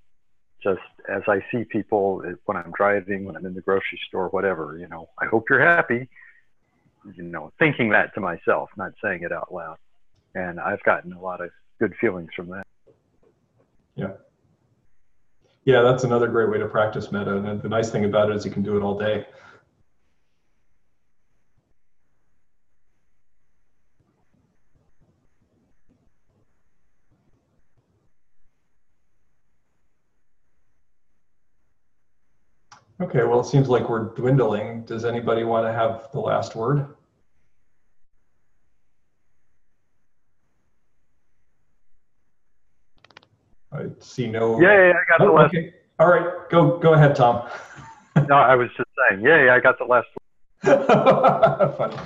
Just 0.62 0.80
as 1.08 1.22
I 1.28 1.44
see 1.52 1.64
people 1.64 2.22
when 2.46 2.56
I'm 2.56 2.72
driving, 2.76 3.24
when 3.24 3.36
I'm 3.36 3.46
in 3.46 3.54
the 3.54 3.60
grocery 3.60 4.00
store, 4.08 4.28
whatever, 4.28 4.76
you 4.76 4.88
know, 4.88 5.08
I 5.20 5.26
hope 5.26 5.44
you're 5.48 5.64
happy, 5.64 6.08
you 7.14 7.22
know, 7.22 7.52
thinking 7.60 7.90
that 7.90 8.12
to 8.14 8.20
myself, 8.20 8.70
not 8.76 8.92
saying 9.02 9.22
it 9.22 9.30
out 9.30 9.54
loud. 9.54 9.76
And 10.34 10.58
I've 10.58 10.82
gotten 10.82 11.12
a 11.12 11.20
lot 11.20 11.40
of 11.40 11.50
good 11.78 11.94
feelings 12.00 12.30
from 12.34 12.48
that. 12.48 12.66
Yeah. 13.94 14.14
Yeah, 15.68 15.82
that's 15.82 16.02
another 16.02 16.28
great 16.28 16.48
way 16.48 16.56
to 16.56 16.66
practice 16.66 17.12
metta. 17.12 17.36
And 17.36 17.60
the 17.60 17.68
nice 17.68 17.90
thing 17.90 18.06
about 18.06 18.30
it 18.30 18.36
is 18.36 18.46
you 18.46 18.50
can 18.50 18.62
do 18.62 18.78
it 18.78 18.82
all 18.82 18.98
day. 18.98 19.26
Okay, 33.02 33.24
well, 33.24 33.40
it 33.40 33.44
seems 33.46 33.68
like 33.68 33.90
we're 33.90 34.14
dwindling. 34.14 34.84
Does 34.86 35.04
anybody 35.04 35.44
want 35.44 35.66
to 35.66 35.72
have 35.72 36.08
the 36.12 36.20
last 36.20 36.56
word? 36.56 36.86
I 43.72 43.86
see 44.00 44.28
no. 44.28 44.60
Yeah, 44.60 44.92
I 44.92 45.02
got 45.08 45.20
oh, 45.20 45.26
the 45.26 45.32
last. 45.32 45.54
Okay. 45.54 45.74
All 45.98 46.08
right, 46.08 46.48
go 46.50 46.78
go 46.78 46.94
ahead, 46.94 47.16
Tom. 47.16 47.48
no, 48.28 48.36
I 48.36 48.54
was 48.54 48.68
just 48.76 48.88
saying, 49.10 49.22
yeah, 49.22 49.54
I 49.54 49.60
got 49.60 49.78
the 49.78 49.84
last. 49.84 50.08
Funny. 51.76 51.96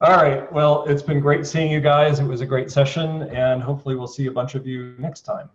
All 0.00 0.16
right. 0.16 0.52
Well, 0.52 0.84
it's 0.84 1.02
been 1.02 1.20
great 1.20 1.46
seeing 1.46 1.70
you 1.70 1.80
guys. 1.80 2.20
It 2.20 2.24
was 2.24 2.40
a 2.40 2.46
great 2.46 2.70
session, 2.70 3.22
and 3.30 3.62
hopefully, 3.62 3.94
we'll 3.94 4.06
see 4.06 4.26
a 4.26 4.30
bunch 4.30 4.54
of 4.54 4.66
you 4.66 4.94
next 4.98 5.22
time. 5.22 5.48